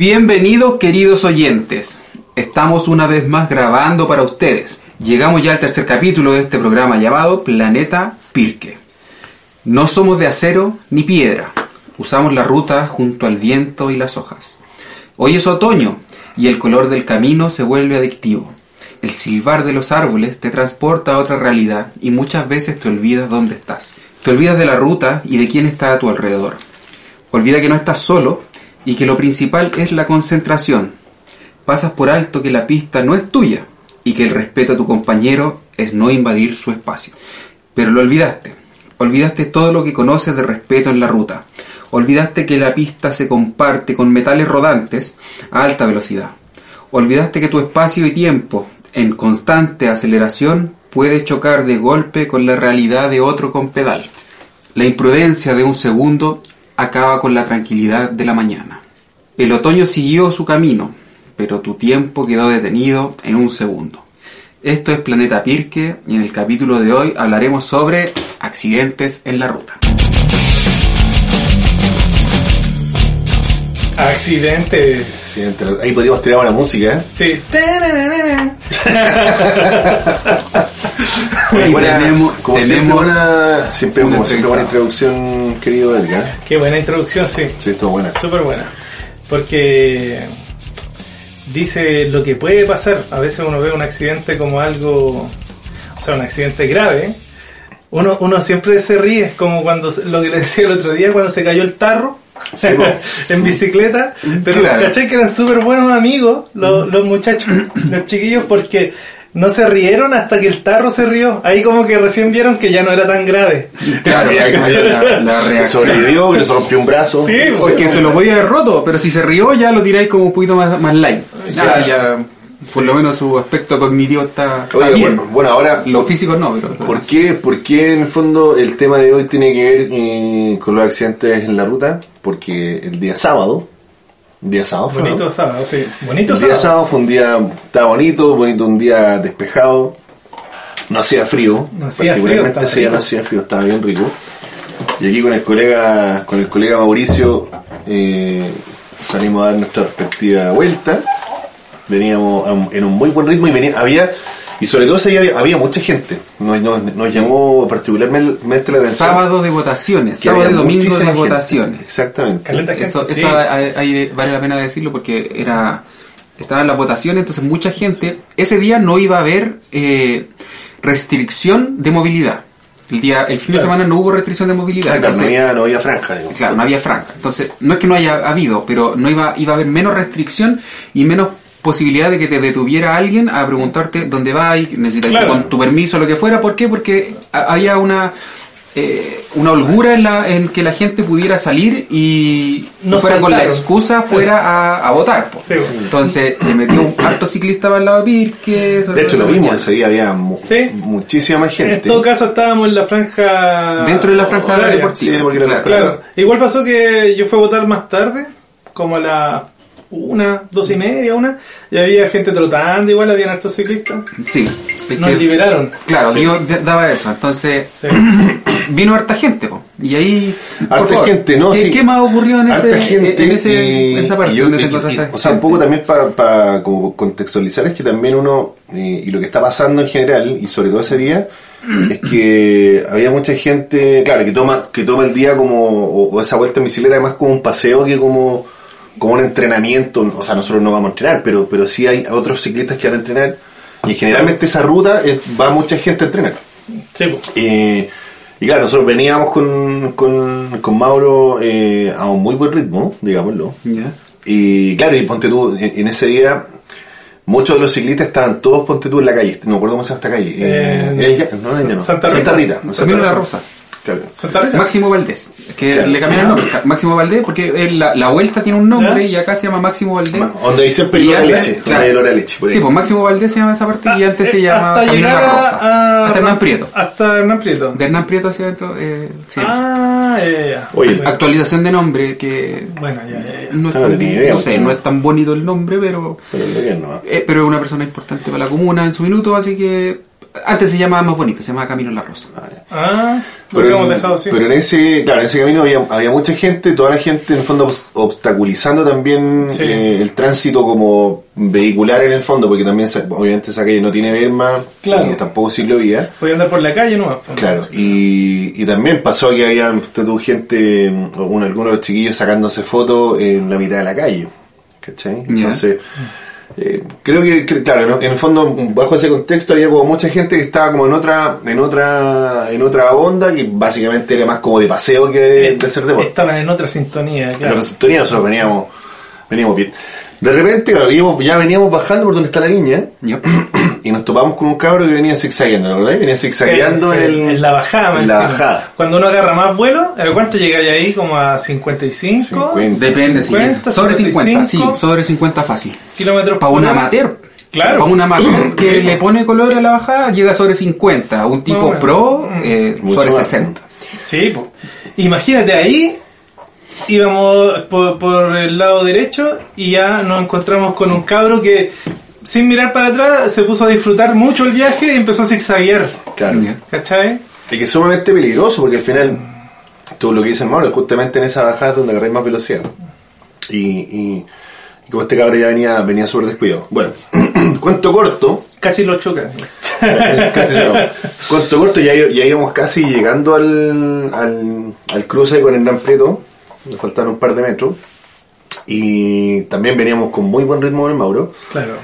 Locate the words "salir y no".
191.36-193.00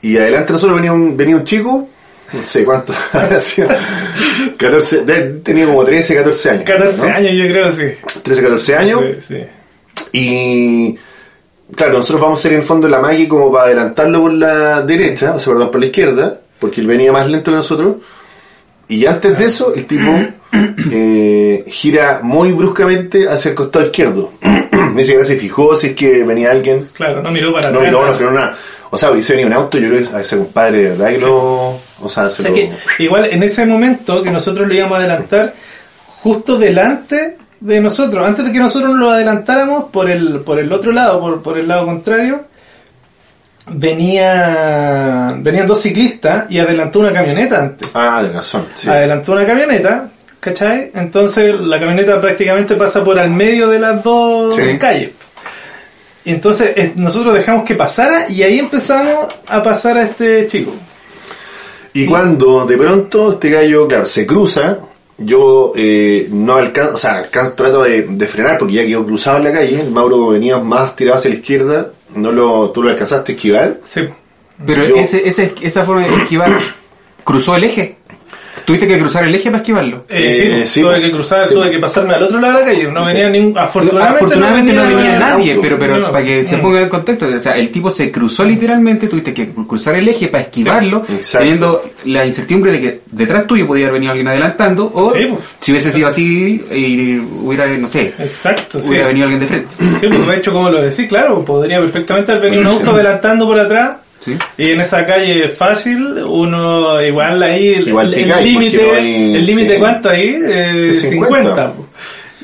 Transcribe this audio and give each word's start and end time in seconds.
Y 0.00 0.16
adelante 0.16 0.48
de 0.48 0.52
nosotros 0.54 0.76
venía 0.76 0.92
un, 0.92 1.16
venía 1.16 1.36
un 1.36 1.44
chico, 1.44 1.88
no 2.32 2.42
sé 2.42 2.64
cuánto, 2.64 2.92
habrá 3.12 3.38
sido, 3.38 3.68
14, 4.56 5.04
de- 5.04 5.22
tenía 5.40 5.66
como 5.66 5.84
13, 5.84 6.14
14 6.16 6.50
años. 6.50 6.64
14 6.64 6.98
¿no? 7.08 7.14
años 7.14 7.32
yo 7.34 7.44
creo, 7.48 7.72
sí. 7.72 7.84
13, 8.22 8.42
14 8.42 8.76
años. 8.76 9.02
Sí, 9.20 9.34
sí. 9.34 9.42
Y 10.12 10.98
claro, 11.76 11.98
nosotros 11.98 12.20
vamos 12.20 12.38
a 12.38 12.40
hacer 12.40 12.52
en 12.52 12.58
el 12.58 12.64
fondo 12.64 12.88
la 12.88 12.98
Maggie 12.98 13.28
como 13.28 13.52
para 13.52 13.64
adelantarlo 13.66 14.22
por 14.22 14.32
la 14.32 14.82
derecha, 14.82 15.34
o 15.34 15.40
sea, 15.40 15.52
perdón, 15.52 15.70
por 15.70 15.80
la 15.80 15.86
izquierda, 15.86 16.40
porque 16.58 16.80
él 16.80 16.86
venía 16.86 17.12
más 17.12 17.28
lento 17.28 17.50
que 17.50 17.56
nosotros. 17.58 17.96
Y 18.88 19.06
antes 19.06 19.38
de 19.38 19.44
eso, 19.46 19.72
el 19.74 19.86
tipo 19.86 20.10
eh, 20.90 21.64
gira 21.68 22.20
muy 22.22 22.52
bruscamente 22.52 23.28
hacia 23.28 23.50
el 23.50 23.54
costado 23.54 23.86
izquierdo. 23.86 24.32
Ni 24.94 25.02
siquiera 25.04 25.24
se 25.24 25.36
fijó 25.36 25.74
si 25.74 25.88
es 25.88 25.92
que 25.94 26.24
venía 26.24 26.50
alguien. 26.50 26.88
Claro, 26.92 27.22
no 27.22 27.30
miró 27.30 27.52
para 27.52 27.70
No 27.70 27.78
atrás. 27.78 27.90
miró, 27.92 28.06
no 28.06 28.12
frenó 28.12 28.32
nada. 28.32 28.54
O 28.90 28.98
sea, 28.98 29.10
hubiese 29.10 29.32
venido 29.32 29.48
un 29.48 29.54
auto, 29.54 29.78
yo 29.78 29.88
creo 29.88 30.02
que 30.10 30.16
a 30.16 30.20
ese 30.20 30.36
compadre 30.36 30.78
de 30.78 30.88
verdad 30.90 31.08
que 31.10 31.18
lo. 31.20 31.68
O 32.02 32.08
sea, 32.08 32.24
O 32.24 32.30
se 32.30 32.42
sea 32.42 32.50
lo. 32.50 32.56
que 32.56 32.70
igual 32.98 33.24
en 33.26 33.42
ese 33.42 33.64
momento 33.64 34.22
que 34.22 34.30
nosotros 34.30 34.68
lo 34.68 34.74
íbamos 34.74 34.96
a 34.96 35.00
adelantar, 35.00 35.54
justo 36.22 36.58
delante 36.58 37.38
de 37.60 37.80
nosotros, 37.80 38.26
antes 38.26 38.44
de 38.44 38.52
que 38.52 38.58
nosotros 38.58 38.94
lo 38.94 39.08
adelantáramos 39.10 39.84
por 39.90 40.10
el, 40.10 40.40
por 40.40 40.58
el 40.58 40.70
otro 40.72 40.92
lado, 40.92 41.20
por, 41.20 41.40
por 41.42 41.58
el 41.58 41.68
lado 41.68 41.86
contrario, 41.86 42.42
venía 43.70 45.34
venían 45.38 45.66
dos 45.66 45.80
ciclistas 45.80 46.50
y 46.50 46.58
adelantó 46.58 47.00
una 47.00 47.12
camioneta 47.12 47.60
antes. 47.60 47.90
Ah, 47.94 48.22
de 48.22 48.30
razón. 48.30 48.66
Sí. 48.74 48.88
Adelantó 48.88 49.32
una 49.32 49.46
camioneta, 49.46 50.08
¿cachai? 50.40 50.90
Entonces 50.94 51.54
la 51.60 51.78
camioneta 51.78 52.20
prácticamente 52.20 52.74
pasa 52.76 53.02
por 53.04 53.18
al 53.18 53.30
medio 53.30 53.68
de 53.68 53.78
las 53.78 54.02
dos 54.02 54.56
Sí. 54.56 54.78
calles. 54.78 55.10
Y 56.24 56.30
entonces 56.30 56.94
nosotros 56.96 57.34
dejamos 57.34 57.64
que 57.64 57.74
pasara 57.74 58.28
y 58.30 58.42
ahí 58.42 58.58
empezamos 58.58 59.26
a 59.48 59.62
pasar 59.62 59.98
a 59.98 60.02
este 60.02 60.46
chico. 60.46 60.72
Y 61.94 62.06
cuando 62.06 62.64
de 62.64 62.76
pronto 62.78 63.32
este 63.32 63.50
gallo, 63.50 63.86
claro, 63.88 64.06
se 64.06 64.24
cruza, 64.24 64.78
yo 65.18 65.72
eh, 65.76 66.26
no 66.30 66.54
alcanzo, 66.56 66.94
o 66.94 66.98
sea, 66.98 67.16
alcanzo, 67.16 67.52
trato 67.52 67.82
de, 67.82 68.02
de 68.02 68.26
frenar 68.28 68.56
porque 68.56 68.74
ya 68.74 68.86
quedó 68.86 69.04
cruzado 69.04 69.38
en 69.38 69.44
la 69.44 69.52
calle, 69.52 69.80
el 69.80 69.90
Mauro 69.90 70.28
venía 70.28 70.58
más 70.58 70.96
tirado 70.96 71.18
hacia 71.18 71.30
la 71.30 71.36
izquierda, 71.36 71.90
no 72.14 72.32
lo, 72.32 72.70
tú 72.70 72.82
lo 72.82 72.90
alcanzaste 72.90 73.32
a 73.32 73.34
esquivar. 73.34 73.78
Sí. 73.84 74.02
Pero 74.66 74.86
Yo- 74.86 74.96
ese, 74.96 75.26
ese, 75.26 75.54
esa 75.62 75.84
forma 75.84 76.06
de 76.06 76.14
esquivar, 76.16 76.58
¿cruzó 77.24 77.56
el 77.56 77.64
eje? 77.64 77.96
¿Tuviste 78.64 78.86
que 78.86 78.98
cruzar 78.98 79.24
el 79.24 79.34
eje 79.34 79.46
para 79.50 79.58
esquivarlo? 79.58 80.04
Eh, 80.08 80.28
Eh, 80.30 80.34
sí, 80.34 80.48
pues, 80.50 80.70
sí, 80.70 80.80
tuve 80.82 80.90
pues. 80.92 81.04
que 81.04 81.10
cruzar, 81.10 81.44
Sí, 81.44 81.54
tuve 81.54 81.62
pues. 81.64 81.70
que 81.74 81.78
pasarme 81.80 82.14
al 82.14 82.22
otro 82.22 82.40
lado 82.40 82.54
de 82.54 82.60
la 82.60 82.66
calle. 82.66 82.84
No 82.84 83.02
Sí. 83.02 83.08
venía 83.12 83.30
ningún. 83.30 83.58
Afortunadamente, 83.58 84.16
Afortunadamente 84.24 84.72
no 84.72 84.82
venía, 84.82 85.18
nadie, 85.18 85.50
auto. 85.52 85.62
pero, 85.62 85.78
pero 85.78 85.98
No. 85.98 86.12
para 86.12 86.24
que 86.24 86.44
se 86.46 86.56
Mm. 86.56 86.60
ponga 86.60 86.80
en 86.82 86.88
contexto, 86.88 87.26
o 87.26 87.38
sea, 87.38 87.56
el 87.56 87.70
tipo 87.70 87.90
se 87.90 88.10
cruzó 88.10 88.44
literalmente, 88.44 89.08
tuviste 89.08 89.34
que 89.34 89.48
cruzar 89.50 89.94
el 89.96 90.08
eje 90.08 90.28
para 90.28 90.44
esquivarlo, 90.44 91.04
teniendo 91.32 91.84
la 92.04 92.24
incertidumbre 92.26 92.72
de 92.72 92.80
que 92.80 93.00
detrás 93.10 93.46
tuyo 93.46 93.66
podía 93.66 93.86
haber 93.86 93.94
venido 93.94 94.12
alguien 94.12 94.28
adelantando, 94.28 94.90
o 94.94 95.12
Sí, 95.12 95.26
pues. 95.28 95.40
si 95.60 95.72
hubiese 95.72 95.92
sido 95.92 96.08
así, 96.08 96.64
y 96.72 97.18
hubiera, 97.18 97.66
no 97.66 97.88
sé, 97.88 98.12
Exacto, 98.18 98.80
sí. 98.82 98.88
hubiera 98.90 99.06
venido 99.08 99.24
alguien 99.26 99.40
de 99.40 99.46
frente. 99.46 99.68
Sí, 100.00 100.06
pues 100.08 100.26
de 100.26 100.36
hecho, 100.36 100.52
como 100.52 100.70
lo 100.70 100.82
decís, 100.82 101.06
claro, 101.08 101.44
podría 101.44 101.80
perfectamente 101.80 102.32
haber 102.32 102.44
venido 102.50 102.62
un 102.62 102.68
auto 102.68 102.90
adelantando 102.92 103.46
por 103.46 103.58
atrás. 103.58 103.96
¿Sí? 104.22 104.36
Y 104.56 104.70
en 104.70 104.80
esa 104.80 105.04
calle 105.04 105.48
fácil, 105.48 106.00
uno 106.24 107.02
igual 107.02 107.42
ahí, 107.42 107.68
el- 107.74 107.88
Igual 107.88 108.14
el 108.14 108.44
límite, 108.44 108.76
no 108.86 108.94
el 108.96 109.46
límite 109.46 109.74
sí. 109.74 109.78
cuánto 109.80 110.08
ahí, 110.10 110.36
eh, 110.42 110.88
Es 110.90 111.00
50. 111.02 111.38
50. 111.38 111.72
po. 111.72 111.86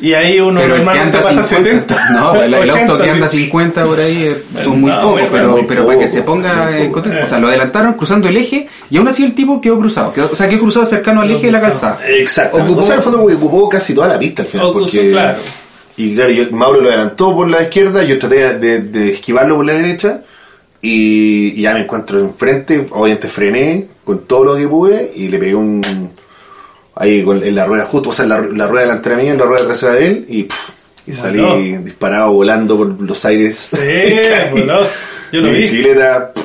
Y 0.00 0.14
ahí 0.14 0.38
uno 0.38 0.60
Pero 0.60 0.76
normalmente 0.76 1.16
anda 1.16 1.28
pasa 1.28 1.42
50, 1.42 1.94
70. 1.96 2.12
no, 2.12 2.34
el, 2.42 2.54
el 2.54 2.70
auto 2.70 2.74
80, 2.94 3.02
que 3.04 3.10
anda 3.10 3.28
sí. 3.28 3.38
50 3.44 3.84
por 3.84 3.98
ahí 3.98 4.22
eh, 4.26 4.42
son 4.62 4.80
muy 4.80 4.92
muy- 4.92 5.22
pero, 5.30 5.50
muy 5.50 5.62
pero 5.66 5.86
para 5.86 5.98
que 5.98 6.04
poco, 6.04 6.16
se 6.16 6.22
ponga 6.22 6.76
en 6.78 6.82
poco. 6.88 6.92
contexto, 7.02 7.26
o 7.26 7.28
sea, 7.30 7.38
lo 7.40 7.48
adelantaron 7.48 7.92
cruzando 7.94 8.28
el 8.28 8.36
eje 8.36 8.68
y 8.90 8.96
aún 8.96 9.08
así 9.08 9.24
el 9.24 9.34
tipo 9.34 9.60
quedó 9.60 9.76
cruzado, 9.78 10.12
quedó- 10.12 10.30
o 10.32 10.36
sea, 10.36 10.48
quedó 10.48 10.60
cruzado 10.60 10.86
cercano 10.86 11.22
al 11.22 11.30
eje 11.32 11.46
de 11.46 11.52
la 11.52 11.60
calzada. 11.60 11.98
Exacto. 12.06 12.58
Ocupó- 12.58 12.78
O 12.78 12.82
sea, 12.82 12.92
en 12.94 12.98
el 12.98 13.02
fondo 13.02 13.22
ocupó 13.24 13.68
casi 13.68 13.92
toda 13.94 14.06
la 14.06 14.18
pista 14.20 14.42
al 14.42 14.48
final. 14.48 14.70
Porque, 14.72 15.10
claro. 15.10 15.38
Y 15.96 16.14
claro, 16.14 16.30
yo- 16.30 16.50
Mauro 16.52 16.80
lo 16.80 16.88
adelantó 16.90 17.34
por 17.34 17.50
la 17.50 17.62
izquierda, 17.62 18.04
yo 18.04 18.20
traté 18.20 18.54
de, 18.54 18.78
de 18.82 19.12
esquivarlo 19.14 19.56
por 19.56 19.66
la 19.66 19.72
derecha. 19.72 20.20
Y, 20.80 21.54
y 21.58 21.62
ya 21.62 21.74
me 21.74 21.80
encuentro 21.80 22.20
enfrente, 22.20 22.86
obviamente 22.90 23.28
frené 23.28 23.88
con 24.04 24.20
todo 24.26 24.44
lo 24.44 24.56
que 24.56 24.68
pude 24.68 25.10
y 25.14 25.28
le 25.28 25.38
pegué 25.38 25.54
un. 25.54 26.10
Ahí 26.94 27.22
con, 27.22 27.42
en 27.42 27.54
la 27.54 27.64
rueda 27.66 27.84
justo, 27.86 28.10
o 28.10 28.12
sea, 28.12 28.24
en 28.24 28.28
la, 28.30 28.40
la 28.40 28.66
rueda 28.68 28.82
delantera 28.86 29.16
mía, 29.16 29.32
en 29.32 29.38
la 29.38 29.44
rueda 29.44 29.66
trasera 29.66 29.94
de 29.94 30.06
él, 30.06 30.24
y, 30.28 30.42
pff, 30.44 30.70
y 31.06 31.12
salí 31.12 31.40
Voló. 31.40 31.56
disparado 31.84 32.32
volando 32.32 32.76
por 32.76 33.00
los 33.00 33.24
aires. 33.24 33.68
Sí, 33.72 33.78
voló. 34.52 34.82
Yo 35.32 35.40
lo 35.40 35.48
Mi 35.48 35.54
vi. 35.54 35.60
bicicleta, 35.60 36.32
pff, 36.32 36.44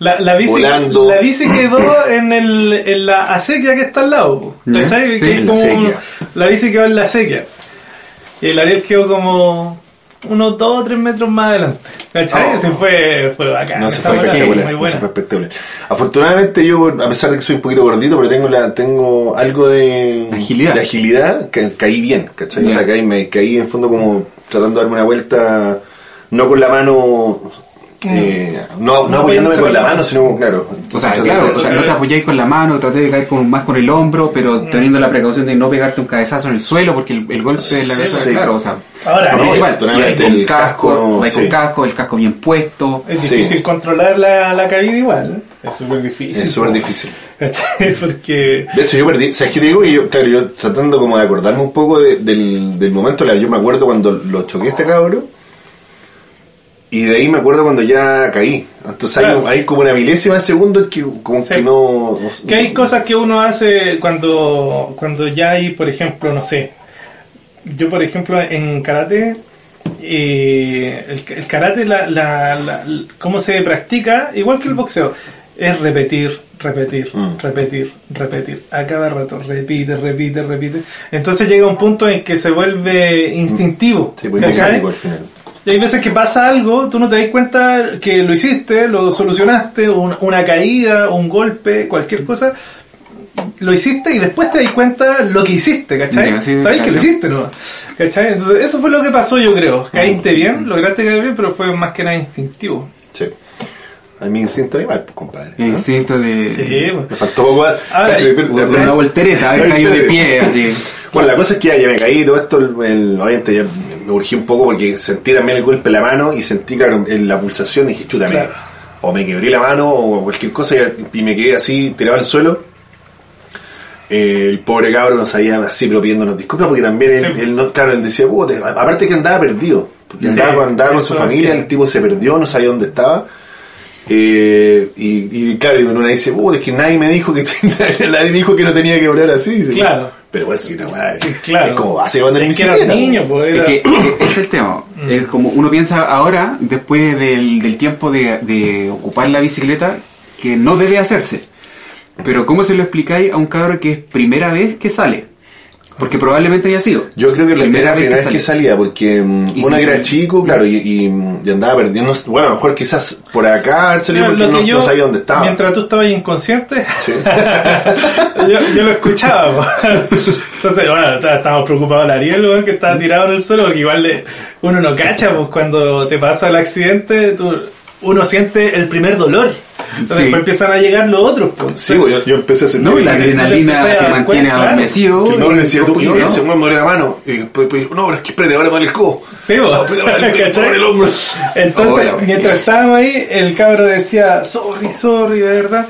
La, 0.00 0.18
la, 0.18 0.34
bici, 0.34 0.50
Volando. 0.50 1.08
la 1.08 1.18
bici 1.20 1.48
quedó 1.48 2.06
en, 2.08 2.32
el, 2.32 2.72
en 2.72 3.06
la 3.06 3.32
acequia 3.34 3.74
que 3.76 3.82
está 3.82 4.00
al 4.00 4.10
lado. 4.10 4.56
¿Cachai? 4.72 5.16
sí, 5.18 5.24
Que 5.24 5.32
es 5.34 5.38
en 5.62 5.84
la 5.84 6.00
la 6.34 6.46
bici 6.48 6.72
quedó 6.72 6.84
en 6.86 6.96
la 6.96 7.02
acequia. 7.04 7.44
Y 8.40 8.48
el 8.48 8.58
Ariel 8.58 8.82
quedó 8.82 9.06
como 9.06 9.80
unos 10.28 10.58
2 10.58 10.80
o 10.80 10.84
3 10.84 10.98
metros 10.98 11.30
más 11.30 11.50
adelante. 11.50 11.90
¿Cachai? 12.12 12.52
Oh. 12.52 12.56
Ese 12.56 12.70
fue, 12.70 13.32
fue 13.36 13.50
bacán. 13.50 13.80
No, 13.80 13.90
se 13.90 14.00
fue 14.00 14.16
espectacular. 14.16 14.64
muy 14.64 14.74
no, 14.74 14.90
se 14.90 14.98
fue 14.98 15.08
espectacular. 15.08 15.50
Afortunadamente 15.88 16.66
yo, 16.66 16.88
a 16.88 17.08
pesar 17.08 17.30
de 17.30 17.36
que 17.36 17.42
soy 17.42 17.56
un 17.56 17.62
poquito 17.62 17.82
gordito, 17.82 18.16
pero 18.16 18.28
tengo 18.28 18.48
la, 18.48 18.74
tengo 18.74 19.36
algo 19.36 19.68
de 19.68 20.28
Agilidad. 20.32 20.74
de 20.74 20.80
agilidad, 20.80 21.50
que 21.50 21.72
caí 21.72 22.00
bien, 22.00 22.30
¿cachai? 22.34 22.64
O 22.66 22.70
sea, 22.70 22.86
caí, 22.86 23.02
me 23.02 23.28
caí 23.28 23.56
en 23.56 23.68
fondo 23.68 23.88
como 23.88 24.26
tratando 24.48 24.80
de 24.80 24.84
darme 24.84 24.96
una 24.96 25.04
vuelta, 25.04 25.78
no 26.30 26.48
con 26.48 26.60
la 26.60 26.68
mano, 26.68 27.40
eh, 28.06 28.60
no, 28.78 29.08
no 29.08 29.18
apoyándome 29.18 29.56
con 29.56 29.72
la 29.72 29.82
mano, 29.82 30.04
sino 30.04 30.36
claro. 30.36 30.66
O 30.92 31.00
sea, 31.00 31.12
claro, 31.12 31.46
de- 31.48 31.52
o 31.54 31.60
sea, 31.60 31.70
no 31.72 31.82
te 31.84 31.90
apoyáis 31.90 32.24
con 32.24 32.36
la 32.36 32.44
mano, 32.46 32.78
traté 32.78 33.00
de 33.00 33.10
caer 33.10 33.26
con, 33.28 33.48
más 33.50 33.62
con 33.64 33.76
el 33.76 33.88
hombro, 33.90 34.30
pero 34.32 34.62
Mm. 34.62 34.70
teniendo 34.70 34.98
la 35.00 35.08
precaución 35.10 35.44
de 35.46 35.54
no 35.54 35.68
pegarte 35.70 36.00
un 36.00 36.06
cabezazo 36.06 36.48
en 36.48 36.54
el 36.54 36.60
suelo, 36.60 36.94
porque 36.94 37.12
el, 37.14 37.26
el 37.30 37.42
golpe 37.42 37.62
de 37.62 37.86
la 37.86 37.94
cabeza, 37.94 38.18
Sí. 38.24 38.30
claro, 38.30 38.54
o 38.56 38.60
sea, 38.60 38.76
Ahora, 39.06 39.32
lo 39.32 39.38
no, 39.38 39.42
principal, 39.44 39.70
vais 39.70 40.16
con 40.16 40.32
el 40.34 40.46
casco, 40.46 41.18
con 41.20 41.30
sí. 41.30 41.48
casco, 41.48 41.84
el 41.84 41.94
casco 41.94 42.16
bien 42.16 42.32
puesto. 42.34 43.04
Es 43.08 43.20
Sí. 43.20 43.36
difícil 43.36 43.62
controlar 43.62 44.18
la, 44.18 44.54
la 44.54 44.66
caída 44.68 44.96
igual. 44.96 45.42
¿eh? 45.64 45.68
Es 45.68 45.74
súper 45.76 46.02
difícil. 46.02 46.42
es 46.42 46.50
súper 46.50 46.72
difícil. 46.72 47.10
Porque. 48.00 48.66
De 48.74 48.82
hecho, 48.82 48.96
yo 48.96 49.06
perdí, 49.06 49.32
¿sabes 49.34 49.52
qué 49.52 49.60
te 49.60 49.66
digo? 49.66 49.84
Y 49.84 49.92
yo, 49.94 50.08
claro, 50.08 50.26
yo 50.28 50.46
tratando 50.52 50.98
como 50.98 51.18
de 51.18 51.24
acordarme 51.24 51.62
un 51.62 51.72
poco 51.72 51.98
de- 52.00 52.16
del, 52.16 52.78
del 52.78 52.92
momento, 52.92 53.24
yo 53.34 53.48
me 53.48 53.56
acuerdo 53.56 53.86
cuando 53.86 54.12
lo 54.12 54.42
choqué 54.46 54.66
a 54.68 54.70
este 54.70 54.84
cabro, 54.84 55.24
y 56.98 57.02
de 57.04 57.16
ahí 57.16 57.28
me 57.28 57.38
acuerdo 57.38 57.62
cuando 57.64 57.82
ya 57.82 58.30
caí. 58.30 58.66
Entonces 58.86 59.16
hay, 59.18 59.24
Claro. 59.24 59.46
hay 59.48 59.64
como 59.64 59.80
una 59.80 59.92
milésima 59.94 60.34
de 60.34 60.40
segundo 60.40 60.88
que 60.90 61.04
como 61.22 61.40
Sí. 61.42 61.54
que 61.54 61.62
no... 61.62 62.18
Que 62.46 62.54
hay 62.54 62.72
cosas 62.72 63.04
que 63.04 63.14
uno 63.14 63.40
hace 63.40 63.98
cuando, 64.00 64.92
cuando 64.96 65.26
ya 65.28 65.50
hay, 65.52 65.70
por 65.70 65.88
ejemplo, 65.88 66.32
no 66.32 66.42
sé. 66.42 66.70
Yo, 67.64 67.88
por 67.88 68.02
ejemplo, 68.02 68.40
en 68.40 68.82
karate, 68.82 69.36
eh, 70.02 71.04
el, 71.08 71.36
el 71.38 71.46
karate, 71.46 71.84
la, 71.84 72.06
la, 72.08 72.54
la- 72.56 72.84
cómo 73.18 73.40
se 73.40 73.60
practica, 73.62 74.30
igual 74.34 74.60
que 74.60 74.68
el 74.68 74.74
boxeo, 74.74 75.14
es 75.56 75.80
repetir, 75.80 76.38
repetir, 76.60 77.10
Mm. 77.14 77.38
repetir, 77.40 77.92
repetir. 78.10 78.62
A 78.70 78.84
cada 78.86 79.08
rato, 79.08 79.38
repite, 79.38 79.96
repite, 79.96 80.42
repite. 80.42 80.82
Entonces 81.10 81.48
llega 81.48 81.66
un 81.66 81.76
punto 81.76 82.08
en 82.08 82.22
que 82.22 82.36
se 82.36 82.50
vuelve 82.50 83.32
instintivo. 83.34 84.14
Sí, 84.20 84.28
pues 84.28 84.42
¿cachai? 84.42 84.56
mecánico 84.58 84.88
al 84.88 84.94
final. 84.94 85.18
Y 85.66 85.70
hay 85.70 85.78
veces 85.78 86.00
que 86.00 86.10
pasa 86.10 86.48
algo, 86.48 86.88
tú 86.88 86.98
no 86.98 87.08
te 87.08 87.16
das 87.16 87.26
cuenta 87.30 87.92
que 88.00 88.18
lo 88.18 88.32
hiciste, 88.34 88.86
lo 88.86 89.10
solucionaste, 89.10 89.88
un- 89.88 90.16
una 90.20 90.44
caída, 90.44 91.08
un 91.08 91.28
golpe, 91.28 91.88
cualquier 91.88 92.24
cosa, 92.24 92.52
lo 93.60 93.72
hiciste 93.72 94.12
y 94.14 94.18
después 94.18 94.50
te 94.50 94.62
das 94.62 94.72
cuenta 94.72 95.22
lo 95.22 95.42
que 95.42 95.52
hiciste, 95.52 95.98
¿cachai? 95.98 96.40
Sí, 96.42 96.58
Sabes 96.62 96.80
que 96.82 96.90
lo 96.90 96.98
hiciste, 96.98 97.28
¿no? 97.28 97.50
¿Cachai? 97.96 98.34
Entonces, 98.34 98.64
eso 98.64 98.78
fue 98.80 98.90
lo 98.90 99.00
que 99.02 99.10
pasó, 99.10 99.38
yo 99.38 99.54
creo. 99.54 99.84
Caíste 99.90 100.32
bien, 100.34 100.68
lograste 100.68 101.04
caer 101.04 101.22
bien, 101.22 101.34
pero 101.34 101.52
fue 101.52 101.74
más 101.74 101.92
que 101.92 102.04
nada 102.04 102.16
instintivo. 102.16 102.88
Sí. 103.12 103.24
A 104.20 104.26
mi 104.26 104.40
instinto 104.40 104.78
animal, 104.78 105.02
pues, 105.04 105.14
compadre. 105.14 105.52
El 105.58 105.64
¿no? 105.64 105.70
instinto 105.72 106.18
de, 106.18 106.52
Sí, 106.52 106.92
pues. 106.94 107.10
Me 107.10 107.16
faltó 107.16 107.42
poco... 107.42 107.66
Una 108.52 108.92
voltereta, 108.92 109.50
haber 109.52 109.68
caído 109.70 109.92
de 109.92 110.00
pie, 110.02 110.40
así. 110.40 110.72
Bueno, 111.12 111.28
la 111.28 111.36
cosa 111.36 111.54
es 111.54 111.60
que 111.60 111.68
ya, 111.68 111.76
ya 111.76 111.88
me 111.88 111.96
caí 111.96 112.20
y 112.20 112.24
todo 112.24 112.36
esto, 112.36 112.58
el, 112.58 112.64
el- 112.86 113.20
obviamente 113.20 113.54
ya 113.54 113.62
me 114.04 114.12
urgí 114.12 114.34
un 114.34 114.46
poco 114.46 114.64
porque 114.64 114.96
sentí 114.98 115.32
también 115.34 115.58
el 115.58 115.64
golpe 115.64 115.88
en 115.88 115.92
la 115.94 116.00
mano 116.02 116.32
y 116.32 116.42
sentí 116.42 116.76
claro, 116.76 117.04
en 117.06 117.26
la 117.28 117.40
pulsación 117.40 117.86
dije, 117.86 118.06
chuta, 118.06 118.26
Claro. 118.26 118.52
o 119.02 119.12
me 119.12 119.24
quebré 119.26 119.50
la 119.50 119.60
mano 119.60 119.88
o 119.88 120.22
cualquier 120.22 120.52
cosa 120.52 120.76
y, 121.12 121.22
me 121.22 121.34
quedé 121.36 121.56
así 121.56 121.94
tirado 121.96 122.18
al 122.18 122.24
suelo. 122.24 122.58
Eh, 124.10 124.48
el 124.50 124.58
pobre 124.60 124.92
cabro 124.92 125.16
nos 125.16 125.30
sabía 125.30 125.58
así, 125.58 125.86
pero 125.86 126.00
pidiéndonos 126.00 126.36
disculpas 126.36 126.68
porque 126.68 126.82
también 126.82 127.12
él, 127.12 127.32
Sí. 127.34 127.40
él 127.40 127.56
no, 127.56 127.72
claro, 127.72 127.92
él 127.92 128.02
decía, 128.02 128.26
aparte 128.64 129.08
que 129.08 129.14
andaba 129.14 129.40
perdido, 129.40 129.88
porque 130.06 130.26
Sí, 130.30 130.40
andaba, 130.40 130.66
andaba 130.66 130.92
con 130.92 131.02
su 131.04 131.14
familia, 131.14 131.52
sí. 131.52 131.58
el 131.58 131.66
tipo 131.66 131.86
se 131.86 132.00
perdió, 132.00 132.36
no 132.38 132.46
sabía 132.46 132.68
dónde 132.68 132.86
estaba. 132.86 133.26
Eh, 134.08 134.90
y, 134.96 135.50
y 135.52 135.56
claro, 135.56 135.80
y 135.80 135.84
una 135.84 136.08
dice, 136.08 136.32
"Puta, 136.32 136.58
es 136.58 136.62
que 136.64 136.72
nadie 136.72 136.98
me 136.98 137.08
dijo 137.08 137.32
que 137.32 137.44
nadie 138.10 138.30
me 138.30 138.38
dijo 138.38 138.54
que 138.54 138.62
no 138.62 138.72
tenía 138.72 138.98
que 139.00 139.06
hablar 139.06 139.30
así. 139.30 139.56
Dice, 139.56 139.72
Claro. 139.72 140.10
Pero 140.30 140.46
pues 140.46 140.60
sí, 140.60 140.74
no, 140.76 140.88
madre. 140.90 141.20
Claro. 141.42 141.66
Es 141.66 141.72
como 141.74 142.00
hace 142.00 142.20
cuando 142.20 142.40
en 142.40 142.50
Es 142.50 142.56
que 143.62 143.82
pues. 144.18 144.30
Es 144.30 144.38
el 144.38 144.48
tema. 144.48 144.82
Mm. 145.06 145.10
Es 145.10 145.26
como 145.26 145.48
uno 145.50 145.70
piensa 145.70 146.02
ahora, 146.04 146.56
después 146.60 147.18
del, 147.18 147.60
del 147.60 147.76
tiempo 147.78 148.10
de, 148.10 148.38
de 148.42 148.90
ocupar 148.90 149.28
la 149.30 149.40
bicicleta, 149.40 149.96
que 150.42 150.56
no 150.56 150.76
debe 150.76 150.98
hacerse. 150.98 151.42
Pero 152.24 152.46
¿cómo 152.46 152.62
se 152.64 152.74
lo 152.74 152.82
explicáis 152.82 153.32
a 153.32 153.36
un 153.36 153.46
cabro 153.46 153.78
que 153.80 153.92
es 153.92 153.98
primera 153.98 154.52
vez 154.52 154.76
que 154.76 154.90
sale? 154.90 155.26
Porque 155.98 156.18
probablemente 156.18 156.68
haya 156.68 156.80
sido. 156.80 157.04
Yo 157.14 157.32
creo 157.32 157.46
que 157.46 157.54
la 157.54 157.62
primera, 157.62 157.90
vez 157.92 158.00
primera 158.06 158.16
vez 158.16 158.26
que 158.26 158.40
salía, 158.40 158.76
porque 158.76 159.20
uno 159.20 159.46
si 159.54 159.60
era 159.64 159.92
sale. 159.92 160.00
chico, 160.02 160.42
claro, 160.42 160.66
y, 160.66 160.76
y, 160.76 161.12
y 161.44 161.50
andaba 161.50 161.76
perdiendo. 161.76 162.12
Bueno, 162.26 162.48
a 162.48 162.50
lo 162.50 162.56
mejor 162.56 162.74
quizás 162.74 163.16
por 163.32 163.46
acá 163.46 164.00
Mira, 164.08 164.26
porque 164.26 164.46
no, 164.48 164.58
que 164.58 164.66
yo, 164.66 164.78
no 164.78 164.84
sabía 164.84 165.02
dónde 165.04 165.18
estaba. 165.20 165.42
Mientras 165.42 165.72
tú 165.72 165.80
estabas 165.82 166.06
inconsciente, 166.08 166.84
yo, 168.48 168.58
yo 168.76 168.82
lo 168.82 168.90
escuchaba. 168.90 169.66
Entonces, 169.82 170.88
bueno, 170.88 171.14
está- 171.14 171.36
estábamos 171.36 171.66
preocupados 171.68 172.10
Ariel, 172.10 172.44
weón, 172.44 172.64
que 172.64 172.72
estaba 172.72 172.98
tirado 172.98 173.26
en 173.28 173.34
el 173.34 173.42
suelo, 173.42 173.64
porque 173.64 173.80
igual 173.80 174.02
le- 174.02 174.24
uno 174.62 174.80
no 174.80 174.94
cacha, 174.96 175.30
pues 175.34 175.48
cuando 175.48 176.06
te 176.08 176.18
pasa 176.18 176.48
el 176.48 176.56
accidente, 176.56 177.30
tú- 177.32 177.56
uno 178.04 178.24
siente 178.24 178.76
el 178.76 178.88
primer 178.88 179.16
dolor. 179.16 179.52
Entonces 179.92 180.16
Sí. 180.16 180.22
después 180.24 180.40
empiezan 180.40 180.72
a 180.72 180.76
llegar 180.78 181.08
los 181.08 181.30
otros. 181.30 181.50
pues. 181.56 181.72
Sí, 181.76 181.94
pues, 181.94 182.12
yo, 182.12 182.24
yo 182.24 182.34
empecé 182.36 182.64
a 182.64 182.68
sentir. 182.68 182.90
No, 182.90 182.98
la 182.98 183.12
adrenalina 183.12 183.96
te 183.98 184.08
mantiene 184.08 184.50
adormecido. 184.50 185.24
que 185.24 185.36
no 185.36 185.48
me 185.50 185.58
decía 185.60 185.80
tú, 185.84 186.00
y 186.00 186.06
poquito, 186.06 186.26
ese 186.26 186.40
weón 186.40 186.58
me 186.58 186.64
duele 186.66 186.76
la 186.76 186.84
mano. 186.84 187.20
Y 187.26 187.36
después, 187.38 187.66
pues, 187.68 187.90
no, 187.90 188.06
pero 188.06 188.14
es 188.14 188.20
que 188.22 188.30
espérate, 188.30 188.54
ahora 188.56 188.70
para 188.70 188.84
el 188.84 188.92
codo. 188.92 189.22
Sí, 189.42 189.58
vos. 189.58 189.90
El- 189.90 190.38
¿Cachai? 190.38 190.64
por 190.64 190.74
el 190.74 190.82
hombro. 190.84 191.08
Entonces, 191.54 192.06
mientras 192.26 192.58
estábamos 192.58 192.96
ahí, 192.98 193.26
el 193.30 193.54
cabro 193.54 193.84
decía, 193.86 194.44
sorry, 194.44 194.90
sorry, 194.90 195.38
de 195.40 195.48
verdad, 195.48 195.86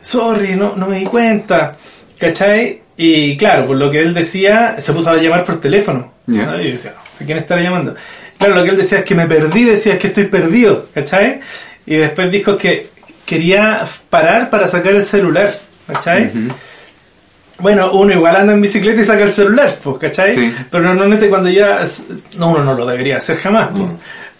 sorry, 0.00 0.54
no, 0.56 0.74
no 0.76 0.86
me 0.88 0.98
di 0.98 1.04
cuenta, 1.06 1.76
¿cachai? 2.18 2.80
Y 2.98 3.36
claro, 3.36 3.66
por 3.66 3.76
lo 3.76 3.90
que 3.90 4.00
él 4.00 4.14
decía, 4.14 4.76
se 4.78 4.92
puso 4.92 5.10
a 5.10 5.16
llamar 5.16 5.44
por 5.44 5.60
teléfono. 5.60 6.12
Ya. 6.26 6.46
¿no? 6.46 6.60
Y 6.60 6.64
yo 6.64 6.70
decía, 6.72 6.94
¿a 7.20 7.24
quién 7.24 7.38
estará 7.38 7.62
llamando? 7.62 7.94
Claro, 8.38 8.54
lo 8.56 8.64
que 8.64 8.70
él 8.70 8.76
decía 8.76 8.98
es 8.98 9.04
que 9.04 9.14
me 9.14 9.26
perdí, 9.26 9.64
decía 9.64 9.94
es 9.94 9.98
que 9.98 10.08
estoy 10.08 10.24
perdido, 10.24 10.86
¿cachai? 10.94 11.40
Y 11.86 11.96
después 11.96 12.30
dijo 12.30 12.56
que 12.56 12.90
quería 13.24 13.86
parar 14.10 14.50
para 14.50 14.68
sacar 14.68 14.94
el 14.94 15.04
celular, 15.04 15.58
¿cachai? 15.86 16.30
Bueno, 17.58 17.90
uno 17.92 18.12
igual 18.12 18.36
anda 18.36 18.52
en 18.52 18.60
bicicleta 18.60 19.00
y 19.00 19.04
saca 19.04 19.24
el 19.24 19.32
celular, 19.32 19.78
pues, 19.82 19.98
¿cachai? 19.98 20.34
Sí. 20.34 20.54
Pero 20.70 20.84
normalmente 20.84 21.28
cuando 21.28 21.48
ya... 21.48 21.80
No, 22.36 22.50
uno 22.50 22.62
no 22.62 22.74
lo 22.74 22.84
debería 22.84 23.16
hacer 23.16 23.38
jamás, 23.38 23.70
pues, 23.74 23.88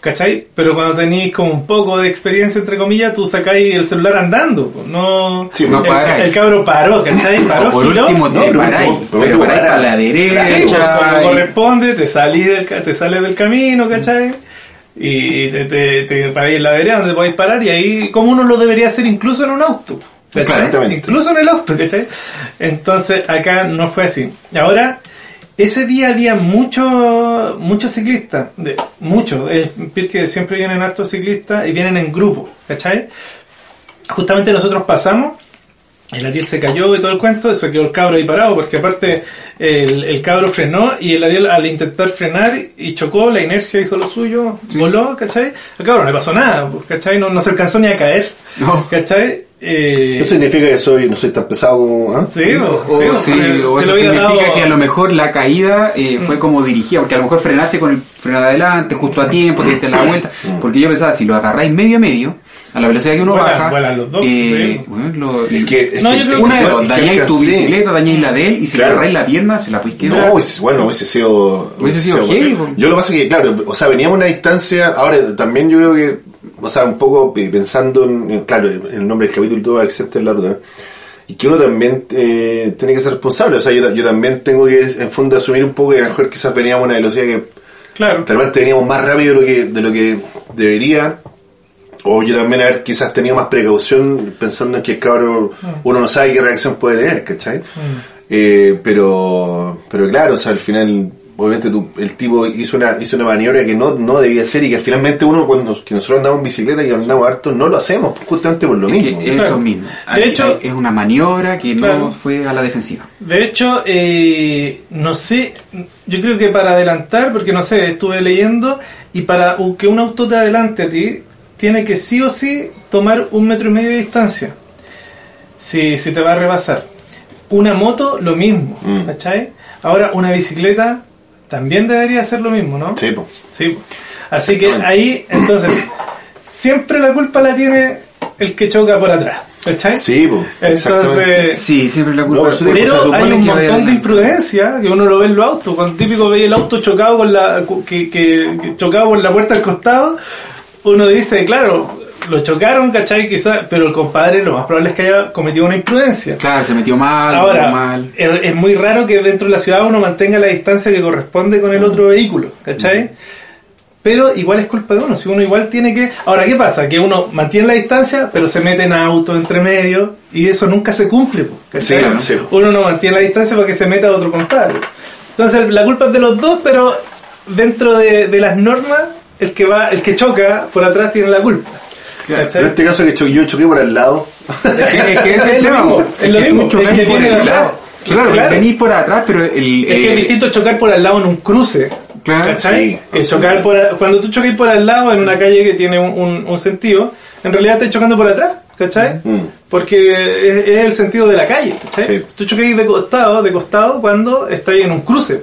¿cachai? 0.01 0.47
Pero 0.55 0.73
cuando 0.73 0.93
tenéis 0.95 1.33
como 1.33 1.51
un 1.51 1.65
poco 1.67 1.97
de 1.97 2.07
experiencia, 2.07 2.59
entre 2.59 2.77
comillas, 2.77 3.13
tú 3.13 3.25
sacáis 3.25 3.75
el 3.75 3.87
celular 3.87 4.17
andando, 4.17 4.71
no... 4.87 5.49
Sí, 5.53 5.65
no 5.67 5.83
el, 5.83 6.21
el 6.21 6.31
cabro 6.31 6.63
paró, 6.63 7.03
¿cachai? 7.03 7.45
Paró, 7.45 7.71
por 7.71 7.85
giró, 7.87 8.07
último, 8.07 8.29
no, 8.29 8.41
pero- 8.41 8.59
paráis. 8.59 8.91
pero 9.11 9.39
paráis 9.39 9.59
para 9.61 9.77
la 9.77 9.97
derecha. 9.97 10.97
como 10.97 11.19
y- 11.19 11.23
corresponde, 11.23 11.93
te 11.93 12.07
salís 12.07 12.45
del, 12.45 12.65
te 12.65 12.93
sales 12.93 13.21
del 13.21 13.35
camino, 13.35 13.89
¿cachai? 13.89 14.31
Y 14.95 15.49
te, 15.49 15.65
te, 15.65 16.03
te 16.03 16.29
paráis 16.29 16.57
en 16.57 16.63
la 16.63 16.71
vereda 16.71 16.99
donde 16.99 17.13
podéis 17.13 17.35
parar 17.35 17.61
y 17.63 17.69
ahí, 17.69 18.09
como 18.09 18.31
uno 18.31 18.43
lo 18.43 18.57
debería 18.57 18.87
hacer 18.87 19.05
incluso 19.05 19.43
en 19.43 19.51
un 19.51 19.61
auto. 19.61 19.99
¿cachai? 20.33 20.69
Incluso 20.93 21.31
en 21.31 21.37
el 21.37 21.49
auto, 21.49 21.77
¿cachai? 21.77 22.05
Entonces 22.59 23.23
acá 23.27 23.63
no 23.65 23.87
fue 23.89 24.05
así. 24.05 24.29
Ahora, 24.59 24.99
ese 25.57 25.85
día 25.85 26.09
había 26.09 26.35
muchos 26.35 27.57
muchos 27.59 27.91
ciclistas, 27.91 28.51
muchos, 28.99 29.49
eh, 29.51 29.71
porque 29.93 30.27
siempre 30.27 30.57
vienen 30.57 30.81
hartos 30.81 31.09
ciclistas 31.09 31.67
y 31.67 31.71
vienen 31.71 31.97
en 31.97 32.11
grupo, 32.11 32.49
¿cachai? 32.67 33.09
Justamente 34.09 34.53
nosotros 34.53 34.83
pasamos 34.83 35.33
el 36.11 36.25
Ariel 36.25 36.47
se 36.47 36.59
cayó 36.59 36.95
y 36.95 36.99
todo 37.01 37.11
el 37.11 37.17
cuento, 37.17 37.53
se 37.53 37.69
quedó 37.69 37.81
el 37.83 37.91
cabro 37.91 38.15
ahí 38.15 38.23
parado, 38.23 38.55
porque 38.55 38.77
aparte 38.77 39.23
el, 39.59 40.03
el 40.05 40.21
cabro 40.21 40.47
frenó 40.47 40.93
y 40.99 41.13
el 41.15 41.23
Ariel 41.23 41.47
al 41.47 41.65
intentar 41.65 42.07
frenar 42.09 42.57
y 42.77 42.93
chocó, 42.93 43.29
la 43.29 43.41
inercia 43.43 43.81
hizo 43.81 43.97
lo 43.97 44.07
suyo, 44.07 44.59
voló, 44.75 45.15
¿cachai? 45.17 45.51
Al 45.79 45.85
cabro 45.85 46.03
no 46.03 46.09
le 46.09 46.13
pasó 46.15 46.31
nada, 46.33 46.69
pues, 46.69 46.85
¿cachai? 46.87 47.19
No, 47.19 47.29
no 47.29 47.41
se 47.41 47.49
alcanzó 47.49 47.77
ni 47.79 47.87
a 47.87 47.97
caer, 47.97 48.31
No. 48.57 48.87
¿cachai? 48.89 49.45
Eh, 49.59 50.19
Eso 50.21 50.29
significa 50.35 50.67
que 50.67 50.77
soy, 50.77 51.09
no 51.09 51.15
soy 51.15 51.31
tan 51.31 51.47
pesado 51.47 51.77
como. 51.79 52.15
¿ah? 52.15 52.27
sí, 52.31 52.41
pues, 52.43 52.69
O, 52.87 52.99
sí, 53.01 53.07
pues, 53.09 53.23
sí, 53.23 53.31
o 53.65 53.79
eso 53.81 53.95
significa 53.95 54.21
dado- 54.21 54.53
que 54.53 54.61
a 54.61 54.67
lo 54.69 54.77
mejor 54.77 55.11
la 55.13 55.31
caída 55.31 55.93
eh, 55.95 56.19
fue 56.23 56.37
como 56.37 56.61
dirigida, 56.61 56.99
porque 56.99 57.15
a 57.15 57.17
lo 57.17 57.23
mejor 57.23 57.41
frenaste 57.41 57.79
con 57.79 57.89
el 57.91 57.97
freno 57.97 58.39
de 58.39 58.45
adelante, 58.49 58.93
justo 58.93 59.19
a 59.19 59.27
tiempo, 59.29 59.63
te 59.63 59.69
diste 59.71 59.89
la 59.89 60.03
vuelta, 60.03 60.29
porque 60.61 60.79
yo 60.79 60.87
pensaba, 60.89 61.13
si 61.13 61.25
lo 61.25 61.33
agarráis 61.35 61.71
medio 61.71 61.97
a 61.97 61.99
medio, 61.99 62.35
a 62.77 62.81
la 62.81 62.87
velocidad 62.87 63.13
que 63.15 63.21
uno 63.21 63.33
Vuelan- 63.35 63.43
baja, 63.45 63.69
vuelan 63.69 63.97
los 63.97 64.11
dos, 64.11 64.25
eh, 64.25 64.75
sí. 64.79 64.83
bueno, 64.87 65.11
lo- 65.17 65.45
Es 65.47 65.65
que, 65.65 65.91
es 65.95 66.01
No, 66.03 66.11
que- 66.11 66.19
yo 66.19 66.25
creo 66.25 66.39
una 66.43 66.59
de 66.61 66.69
dos, 66.69 66.87
dañáis 66.87 67.25
tu 67.27 67.39
bicicleta, 67.39 67.91
dañáis 67.91 68.19
la 68.21 68.31
de 68.31 68.47
él, 68.47 68.63
y 68.63 68.67
si 68.67 68.77
Claro. 68.77 68.89
le 68.89 68.93
agarráis 68.93 69.13
la 69.13 69.25
pierna, 69.25 69.59
se 69.59 69.71
la 69.71 69.81
podéis 69.81 69.97
quedar. 69.99 70.27
No, 70.27 70.33
hubiese- 70.33 70.61
bueno, 70.61 70.83
hubiese 70.85 71.05
sido. 71.05 71.73
Hubiese 71.79 72.01
sido 72.03 72.27
heavy, 72.27 72.53
po. 72.53 72.69
Yo 72.77 72.87
lo 72.89 72.95
que 72.95 72.99
pasa 73.01 73.13
es 73.15 73.21
que, 73.21 73.27
claro, 73.27 73.55
o 73.65 73.75
sea, 73.75 73.87
veníamos 73.87 74.15
a 74.15 74.17
una 74.17 74.25
distancia. 74.27 74.87
Ahora, 74.89 75.35
también 75.35 75.69
yo 75.69 75.77
creo 75.79 75.93
que, 75.95 76.19
o 76.61 76.69
sea, 76.69 76.85
un 76.85 76.97
poco 76.97 77.33
pensando 77.33 78.03
en, 78.05 78.31
en- 78.31 78.45
claro, 78.45 78.69
en 78.69 78.81
el 78.93 79.07
nombre 79.07 79.27
del 79.27 79.35
capítulo, 79.35 79.61
todo 79.61 79.81
excepto 79.81 80.19
la 80.21 80.33
ruta. 80.33 80.57
Y 81.29 81.33
que 81.35 81.47
uno 81.47 81.57
también 81.57 82.05
eh, 82.11 82.73
tiene 82.77 82.93
que 82.93 83.01
ser 83.01 83.11
responsable. 83.13 83.57
O 83.57 83.59
sea, 83.61 83.71
yo, 83.73 83.93
yo 83.93 84.03
también 84.05 84.41
tengo 84.43 84.65
que, 84.65 84.81
en 84.81 85.11
fondo, 85.11 85.35
asumir 85.37 85.63
un 85.65 85.73
poco 85.73 85.91
que 85.91 85.97
a 85.97 86.03
lo 86.03 86.09
mejor 86.09 86.29
quizás 86.29 86.55
veníamos 86.55 86.83
a 86.83 86.85
una 86.85 86.93
velocidad 86.95 87.25
que 87.25 87.43
Claro. 87.95 88.23
De 88.25 88.31
repente 88.33 88.59
veníamos 88.59 88.85
más 88.87 89.03
rápido 89.03 89.33
de 89.33 89.39
lo 89.41 89.45
que, 89.45 89.63
de 89.65 89.81
lo 89.81 89.91
que 89.91 90.17
debería. 90.55 91.17
O 92.03 92.23
yo 92.23 92.35
también 92.37 92.61
haber 92.61 92.83
quizás 92.83 93.11
tenido 93.13 93.35
más 93.35 93.47
precaución 93.47 94.33
pensando 94.39 94.77
en 94.77 94.83
que 94.83 94.93
el 94.93 94.99
cabro, 94.99 95.51
uno 95.83 95.99
no 95.99 96.07
sabe 96.07 96.33
qué 96.33 96.41
reacción 96.41 96.75
puede 96.75 96.97
tener, 96.99 97.23
¿cachai? 97.23 97.61
Eh, 98.29 98.79
pero, 98.83 99.79
pero 99.89 100.09
claro, 100.09 100.33
o 100.33 100.37
sea, 100.37 100.51
al 100.51 100.59
final, 100.59 101.09
obviamente 101.37 101.69
tú- 101.69 101.89
el 101.97 102.13
tipo 102.13 102.45
hizo 102.45 102.75
una, 102.77 102.97
hizo 102.99 103.15
una 103.15 103.25
maniobra 103.25 103.63
que 103.65 103.73
no, 103.73 103.95
no 103.95 104.19
debía 104.19 104.41
hacer 104.41 104.63
y 104.65 104.69
que 104.71 104.79
finalmente 104.79 105.23
uno 105.23 105.45
cuando 105.47 105.81
que 105.85 105.95
nosotros 105.95 106.17
andamos 106.17 106.39
en 106.39 106.43
bicicleta 106.43 106.83
y 106.83 106.91
andamos 106.91 107.25
harto, 107.27 107.51
no 107.53 107.67
lo 107.69 107.77
hacemos 107.77 108.13
pues, 108.17 108.27
justamente 108.27 108.67
por 108.67 108.77
lo 108.77 108.87
Es 108.89 108.93
mismo. 109.01 109.19
que 109.19 109.29
eso 109.31 109.37
Claro. 109.43 109.57
mismo. 109.59 109.87
De 110.13 110.23
hecho- 110.25 110.57
hay- 110.61 110.67
es 110.67 110.73
una 110.73 110.91
maniobra 110.91 111.57
que 111.57 111.75
Claro. 111.77 111.99
no 111.99 112.11
fue 112.11 112.45
a 112.47 112.51
la 112.53 112.61
defensiva. 112.61 113.05
De 113.19 113.43
hecho, 113.45 113.83
eh, 113.85 114.81
no 114.89 115.13
sé, 115.15 115.53
yo 116.05 116.19
creo 116.21 116.37
que 116.37 116.49
para 116.49 116.71
adelantar, 116.73 117.31
porque 117.31 117.53
no 117.53 117.63
sé, 117.63 117.91
estuve 117.91 118.19
leyendo, 118.21 118.77
y 119.13 119.21
para 119.21 119.57
que 119.77 119.87
un 119.87 119.99
auto 119.99 120.27
te 120.27 120.35
adelante 120.35 120.83
a 120.83 120.89
ti, 120.89 121.23
tiene 121.57 121.83
que 121.83 121.95
sí 121.97 122.21
o 122.21 122.29
sí 122.29 122.71
tomar 122.89 123.27
un 123.31 123.47
metro 123.47 123.69
y 123.69 123.73
medio 123.73 123.89
de 123.89 123.97
distancia. 123.97 124.53
Si, 125.57 125.97
si 125.97 126.11
te 126.11 126.21
va 126.21 126.33
a 126.33 126.35
rebasar. 126.35 126.85
Una 127.49 127.73
moto, 127.73 128.19
lo 128.21 128.35
mismo, 128.35 128.77
Mm. 128.81 129.05
¿cachai? 129.05 129.49
Ahora, 129.83 130.11
una 130.13 130.31
bicicleta 130.31 131.01
también 131.49 131.87
debería 131.87 132.21
hacer 132.21 132.41
lo 132.41 132.51
mismo, 132.51 132.77
¿no? 132.77 132.95
Sí, 132.97 133.11
pues. 133.11 133.27
Sí. 133.51 133.77
Así 134.29 134.57
que 134.57 134.73
ahí, 134.73 135.25
entonces, 135.29 135.71
siempre 136.45 136.99
la 136.99 137.13
culpa 137.13 137.41
la 137.41 137.55
tiene 137.55 137.99
el 138.37 138.53
que 138.53 138.67
choca 138.69 138.99
por 138.99 139.09
atrás, 139.09 139.39
¿cachai? 139.63 139.97
Sí, 139.97 140.27
pues. 140.29 140.85
Entonces, 140.85 141.57
Sí, 141.57 141.87
siempre 141.87 142.13
la 142.13 142.25
culpa 142.25 142.49
No, 142.49 142.73
pero 142.73 143.13
hay 143.13 143.31
un 143.31 143.45
montón 143.45 143.85
de 143.85 143.91
imprudencia 143.93 144.75
que 144.81 144.89
uno 144.89 145.05
lo 145.05 145.19
ve 145.19 145.27
en 145.27 145.35
los 145.35 145.45
autos. 145.45 145.73
Cuando 145.75 145.95
típico 145.95 146.29
ve 146.29 146.45
el 146.45 146.53
auto 146.53 146.81
chocado 146.81 147.17
con 147.17 147.31
la 147.31 147.63
que, 147.85 148.09
que, 148.09 148.57
que 148.61 148.75
chocado 148.75 149.05
por 149.09 149.23
la 149.23 149.31
puerta 149.31 149.55
al 149.55 149.61
costado, 149.61 150.17
uno 150.87 151.07
dice, 151.07 151.45
claro, 151.45 151.99
lo 152.29 152.39
chocaron, 152.41 152.91
¿cachai? 152.91 153.27
Quizás, 153.27 153.65
pero 153.69 153.87
el 153.87 153.93
compadre 153.93 154.43
lo 154.43 154.53
más 154.53 154.65
probable 154.65 154.89
es 154.89 154.95
que 154.95 155.01
haya 155.03 155.31
cometido 155.31 155.65
una 155.65 155.75
imprudencia. 155.75 156.37
Claro, 156.37 156.65
se 156.65 156.73
metió 156.73 156.97
mal, 156.97 157.35
Ahora, 157.35 157.71
mal. 157.71 158.11
Es, 158.15 158.29
es 158.43 158.55
muy 158.55 158.75
raro 158.75 159.05
que 159.05 159.21
dentro 159.21 159.47
de 159.47 159.53
la 159.53 159.59
ciudad 159.59 159.85
uno 159.85 159.99
mantenga 159.99 160.39
la 160.39 160.47
distancia 160.47 160.91
que 160.91 161.01
corresponde 161.01 161.61
con 161.61 161.73
el 161.73 161.83
otro 161.83 162.07
vehículo, 162.07 162.51
¿cachai? 162.63 163.11
Pero 164.01 164.33
igual 164.33 164.59
es 164.59 164.67
culpa 164.67 164.93
de 164.95 165.01
uno, 165.03 165.15
si 165.15 165.27
uno 165.27 165.41
igual 165.41 165.67
tiene 165.67 165.93
que... 165.93 166.09
Ahora, 166.25 166.45
¿qué 166.45 166.55
pasa? 166.55 166.87
Que 166.87 166.97
uno 166.97 167.27
mantiene 167.33 167.67
la 167.67 167.73
distancia, 167.73 168.29
pero 168.31 168.47
se 168.47 168.61
mete 168.61 168.83
en 168.83 168.93
auto 168.93 169.35
entre 169.35 169.59
medio 169.59 170.15
y 170.31 170.47
eso 170.47 170.65
nunca 170.65 170.93
se 170.93 171.09
cumple, 171.09 171.47
¿cachai? 171.69 171.97
Sí, 171.97 172.03
claro, 172.03 172.21
sí. 172.21 172.37
Uno 172.51 172.71
no 172.71 172.83
mantiene 172.83 173.17
la 173.17 173.21
distancia 173.21 173.57
para 173.57 173.67
que 173.67 173.73
se 173.73 173.85
meta 173.85 174.09
otro 174.11 174.31
compadre. 174.31 174.79
Entonces, 175.31 175.69
la 175.69 175.83
culpa 175.83 176.05
es 176.05 176.13
de 176.13 176.19
los 176.19 176.39
dos, 176.39 176.59
pero 176.63 176.95
dentro 177.47 177.97
de, 177.97 178.27
de 178.27 178.39
las 178.39 178.55
normas, 178.55 179.01
el 179.39 179.53
que 179.53 179.65
va, 179.65 179.89
el 179.89 180.01
que 180.01 180.15
choca 180.15 180.67
por 180.71 180.83
atrás 180.83 181.11
tiene 181.13 181.27
la 181.29 181.39
culpa. 181.39 181.69
Pero 182.27 182.41
en 182.59 182.65
este 182.67 182.83
caso 182.83 183.05
que 183.05 183.13
cho- 183.13 183.27
yo 183.27 183.45
choqué 183.45 183.65
por 183.65 183.77
al 183.79 183.93
lado. 183.93 184.27
Es 184.63 184.71
que, 184.71 185.13
es 185.13 185.21
que 185.21 185.35
es 185.35 185.43
Es 185.45 185.63
el 185.63 185.63
lo 185.71 185.71
mismo, 185.85 186.05
es 186.21 186.29
lo 186.33 186.39
que 186.39 186.51
mismo, 186.51 186.69
que 186.69 187.03
por 187.05 187.23
el 187.23 187.45
lado. 187.45 187.71
Claro, 188.05 188.31
Claro. 188.31 188.49
venís 188.51 188.75
por 188.75 188.91
atrás, 188.91 189.23
pero 189.27 189.43
el... 189.43 189.83
Es 189.85 189.99
que 189.99 190.09
es 190.11 190.15
distinto 190.17 190.49
chocar 190.49 190.77
por 190.77 190.91
al 190.93 191.03
lado 191.03 191.19
en 191.19 191.25
un 191.27 191.35
cruce. 191.37 191.89
Claro, 192.23 192.45
¿cachai? 192.51 192.91
sí, 192.91 192.99
que 193.11 193.23
chocar 193.23 193.61
por, 193.61 193.77
cuando 193.97 194.19
tú 194.19 194.29
chocas 194.29 194.55
por 194.55 194.67
al 194.69 194.85
lado 194.85 195.13
en 195.13 195.21
una 195.21 195.37
calle 195.37 195.63
que 195.63 195.73
tiene 195.73 195.99
un, 195.99 196.11
un- 196.19 196.45
un 196.47 196.59
sentido, 196.59 197.13
en 197.43 197.51
realidad 197.53 197.75
estás 197.75 197.89
chocando 197.89 198.15
por 198.17 198.27
atrás, 198.27 198.53
¿cachai? 198.77 199.19
Mm. 199.23 199.39
Porque 199.69 200.11
es, 200.11 200.67
es 200.69 200.85
el 200.85 200.93
sentido 200.93 201.27
de 201.27 201.35
la 201.37 201.45
calle, 201.47 201.75
¿cachai? 201.95 202.19
Sí. 202.19 202.25
Tú 202.35 202.45
chocas 202.45 202.75
de 202.77 202.85
costado, 202.85 203.43
de 203.43 203.51
costado 203.51 203.99
cuando 204.01 204.47
estás 204.49 204.75
en 204.75 204.91
un 204.91 205.01
cruce. 205.01 205.41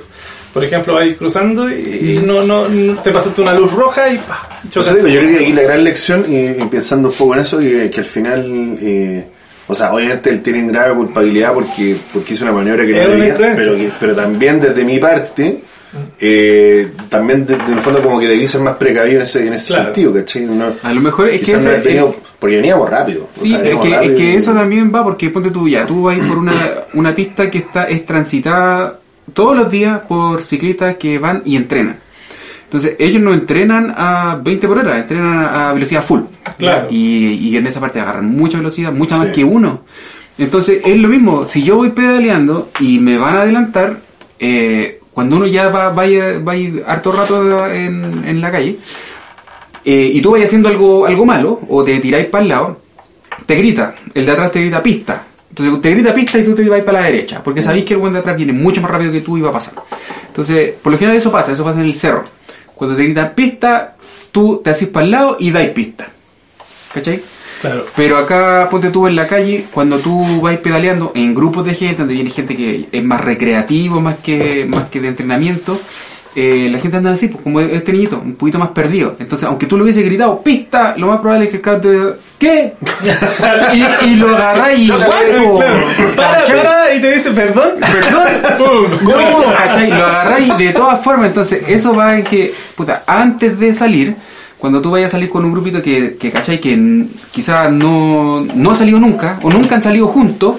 Por 0.55 0.65
ejemplo, 0.65 0.95
vas 0.95 1.07
cruzando 1.19 1.69
y, 1.69 1.75
y 1.75 2.23
no, 2.25 2.43
no, 2.45 2.69
no- 2.69 3.03
te 3.03 3.11
pasaste 3.11 3.43
una 3.43 3.53
luz 3.55 3.73
roja 3.73 4.09
y 4.11 4.19
pa, 4.19 4.61
chocas. 4.71 4.95
digo, 4.95 5.09
yo 5.09 5.21
creo 5.21 5.37
que 5.39 5.45
aquí 5.45 5.53
la 5.53 5.63
gran 5.63 5.83
lección, 5.85 6.25
y, 6.29 6.37
y 6.63 6.67
pensando 6.71 7.09
un 7.09 7.15
poco 7.15 7.35
en 7.35 7.41
eso, 7.41 7.59
que, 7.59 7.91
que 7.91 8.01
al 8.01 8.07
final, 8.07 8.79
eh, 8.81 9.25
o 9.67 9.75
sea, 9.75 9.93
obviamente 9.93 10.31
él 10.31 10.43
tiene 10.43 10.67
grave 10.71 10.95
culpabilidad 10.95 11.53
porque, 11.55 11.97
porque 12.13 12.35
hizo 12.35 12.45
una 12.45 12.53
maniobra 12.53 12.87
que 12.87 13.03
Es 13.03 13.09
no 13.09 13.15
debía, 13.17 13.37
pero, 13.57 13.75
que- 13.77 13.93
pero 13.99 14.15
también 14.15 14.61
desde 14.61 14.85
mi 14.85 14.99
parte, 14.99 15.59
eh, 16.21 16.91
también 17.09 17.47
de, 17.47 17.57
de 17.57 17.65
en 17.65 17.73
el 17.75 17.83
fondo 17.83 18.03
como 18.03 18.19
que 18.21 18.27
debí 18.29 18.47
ser 18.49 18.61
más 18.61 18.75
precavido 18.77 19.17
en 19.17 19.23
ese, 19.23 19.47
en 19.47 19.55
ese 19.55 19.69
Claro. 19.75 19.85
sentido, 19.87 20.15
¿cachai? 20.15 20.43
No, 20.47 20.73
A 20.83 20.93
lo 20.93 21.01
mejor 21.01 21.29
es 21.31 21.41
que 21.43 21.53
ese- 21.55 22.05
porque 22.39 22.57
veníamos 22.57 22.89
rápido. 22.91 23.25
o 23.25 23.29
Sí, 23.33 23.49
sea, 23.49 23.59
es 23.65 23.77
que, 23.79 23.91
es 24.07 24.19
que 24.19 24.25
y- 24.33 24.37
eso 24.37 24.53
también 24.53 24.93
va 24.95 25.03
porque 25.03 25.31
ponte 25.31 25.51
tú 25.51 25.69
ya, 25.69 25.87
tú 25.87 26.05
vas 26.05 26.19
por 26.19 26.39
una, 26.39 26.53
una 26.95 27.15
pista 27.15 27.51
que 27.51 27.59
está 27.59 27.85
es 27.89 28.05
transitada 28.05 29.01
todos 29.33 29.57
los 29.57 29.71
días 29.71 30.01
por 30.01 30.43
ciclistas 30.43 30.97
que 30.97 31.19
van 31.19 31.43
y 31.45 31.57
entrenan. 31.57 31.99
Entonces, 32.65 32.97
ellos 32.99 33.23
no 33.23 33.33
entrenan 33.33 33.95
a 33.97 34.41
20 34.43 34.67
por 34.67 34.79
hora, 34.79 34.99
entrenan 34.99 35.45
a 35.45 35.73
velocidad 35.73 36.03
full. 36.03 36.23
Claro. 36.59 36.89
Y, 36.91 37.35
y 37.35 37.57
en 37.57 37.67
esa 37.67 37.81
parte 37.81 38.01
agarran 38.01 38.27
mucha 38.27 38.59
velocidad, 38.59 38.93
mucha 38.93 39.17
más 39.17 39.29
que 39.29 39.45
uno. 39.45 39.83
Entonces, 40.37 40.81
es 40.85 40.97
lo 40.97 41.09
mismo, 41.09 41.47
si 41.47 41.63
yo 41.63 41.77
voy 41.77 41.91
pedaleando 41.91 42.71
y 42.81 42.99
me 42.99 43.17
van 43.17 43.37
a 43.37 43.43
adelantar, 43.43 44.01
eh, 44.41 44.99
cuando 45.13 45.37
uno 45.37 45.47
ya 45.47 45.69
va, 45.69 45.91
vaya, 45.91 46.41
va 46.41 46.53
a 46.53 46.57
ir 46.57 46.83
harto 46.87 47.13
rato 47.13 47.69
en, 47.69 48.25
en 48.27 48.41
la 48.41 48.51
calle, 48.51 48.79
eh, 49.85 50.11
y 50.13 50.21
tú 50.21 50.33
vayas 50.33 50.47
haciendo 50.47 50.69
algo, 50.69 51.07
algo 51.07 51.25
malo, 51.25 51.61
o 51.69 51.85
te 51.85 52.01
tiráis 52.01 52.27
para 52.27 52.43
el 52.43 52.49
lado, 52.49 52.81
te 53.47 53.55
grita, 53.55 53.95
el 54.13 54.27
de 54.27 54.33
atrás 54.33 54.51
te 54.51 54.61
grita 54.61 54.83
pista. 54.83 55.23
Entonces 55.57 55.81
te 55.81 55.91
grita 55.91 56.13
pista 56.13 56.37
y 56.37 56.45
tú 56.45 56.53
te 56.53 56.69
vas 56.69 56.81
para 56.81 57.01
la 57.01 57.07
derecha, 57.07 57.41
porque 57.41 57.63
sabéis 57.63 57.85
que 57.85 57.95
el 57.95 58.01
buen 58.01 58.13
de 58.13 58.19
atrás 58.19 58.37
viene 58.37 58.53
mucho 58.53 58.83
más 58.83 58.91
rápido 58.91 59.13
que 59.13 59.21
tú 59.21 59.39
y 59.39 59.41
va 59.41 59.51
a 59.51 59.53
pasar. 59.53 59.75
Entonces, 60.27 60.73
por 60.83 60.91
lo 60.91 60.99
general 60.99 61.17
eso 61.17 61.31
pasa, 61.31 61.53
eso 61.53 61.63
pasa 61.63 61.79
en 61.79 61.87
el 61.87 61.95
cerro. 61.95 62.25
Cuando 62.75 62.97
te 62.97 63.05
gritan 63.05 63.35
pista, 63.37 63.95
tú 64.33 64.61
te 64.65 64.71
haces 64.71 64.89
para 64.89 65.05
el 65.05 65.13
lado 65.13 65.37
y 65.39 65.53
dais 65.53 65.71
pista. 65.71 66.09
¿Cachai? 66.93 67.23
Claro. 67.61 67.87
Pero 67.95 68.19
acá, 68.19 68.67
ponte 68.69 68.91
tú 68.91 69.07
en 69.07 69.15
la 69.15 69.29
calle, 69.29 69.67
cuando 69.71 70.01
tú 70.01 70.41
vas 70.41 70.57
pedaleando 70.57 71.13
en 71.15 71.33
grupos 71.37 71.65
de 71.65 71.75
gente, 71.75 71.99
donde 71.99 72.15
viene 72.15 72.31
gente 72.31 72.57
que 72.57 72.89
es 72.91 73.05
más 73.05 73.21
recreativo, 73.21 74.01
más 74.01 74.17
que, 74.17 74.67
más 74.69 74.89
que 74.89 75.01
de 75.01 75.07
entrenamiento, 75.07 75.81
eh, 76.37 76.69
la 76.71 76.79
gente 76.81 76.97
anda 76.97 77.13
así, 77.13 77.29
pues 77.29 77.43
como 77.43 77.61
este 77.61 77.93
niñito, 77.93 78.21
un 78.21 78.35
poquito 78.35 78.59
más 78.59 78.71
perdido. 78.71 79.15
Entonces, 79.19 79.47
aunque 79.47 79.67
tú 79.67 79.77
le 79.77 79.85
hubiese 79.85 80.03
gritado, 80.03 80.43
pista, 80.43 80.95
lo 80.97 81.07
más 81.07 81.21
probable 81.21 81.45
es 81.45 81.51
que 81.51 81.57
el 81.57 81.63
cabrón 81.63 82.19
te 82.39 82.47
¿qué? 82.47 82.75
y, 84.03 84.07
y 84.07 84.15
lo 84.17 84.29
agarráis 84.37 84.89
igual, 84.89 85.45
po. 85.45 85.59
Claro. 85.59 85.87
Para, 86.17 86.95
y 86.95 87.01
te 87.01 87.13
dice 87.13 87.31
perdón. 87.31 87.73
Perdón. 87.81 88.87
No, 89.03 89.53
¿cachai? 89.57 89.91
Lo 89.91 90.05
agarráis 90.05 90.59
de 90.59 90.73
todas 90.73 91.03
formas. 91.05 91.29
Entonces, 91.29 91.63
eso 91.69 91.95
va 91.95 92.19
en 92.19 92.25
que, 92.25 92.53
puta, 92.75 93.05
antes 93.07 93.59
de 93.59 93.73
salir, 93.73 94.17
cuando 94.59 94.83
tú 94.83 94.91
vayas 94.91 95.11
a 95.11 95.13
salir 95.13 95.31
con 95.31 95.45
un 95.45 95.53
grupito 95.53 95.83
que, 95.83 96.17
que 96.17 96.33
¿cachai? 96.33 96.61
Que 96.61 97.07
quizás 97.31 97.71
no, 97.71 98.41
no 98.55 98.71
ha 98.71 98.75
salido 98.75 98.99
nunca, 98.99 99.39
o 99.43 99.51
nunca 99.51 99.77
han 99.77 99.83
salido 99.83 100.09
juntos, 100.09 100.57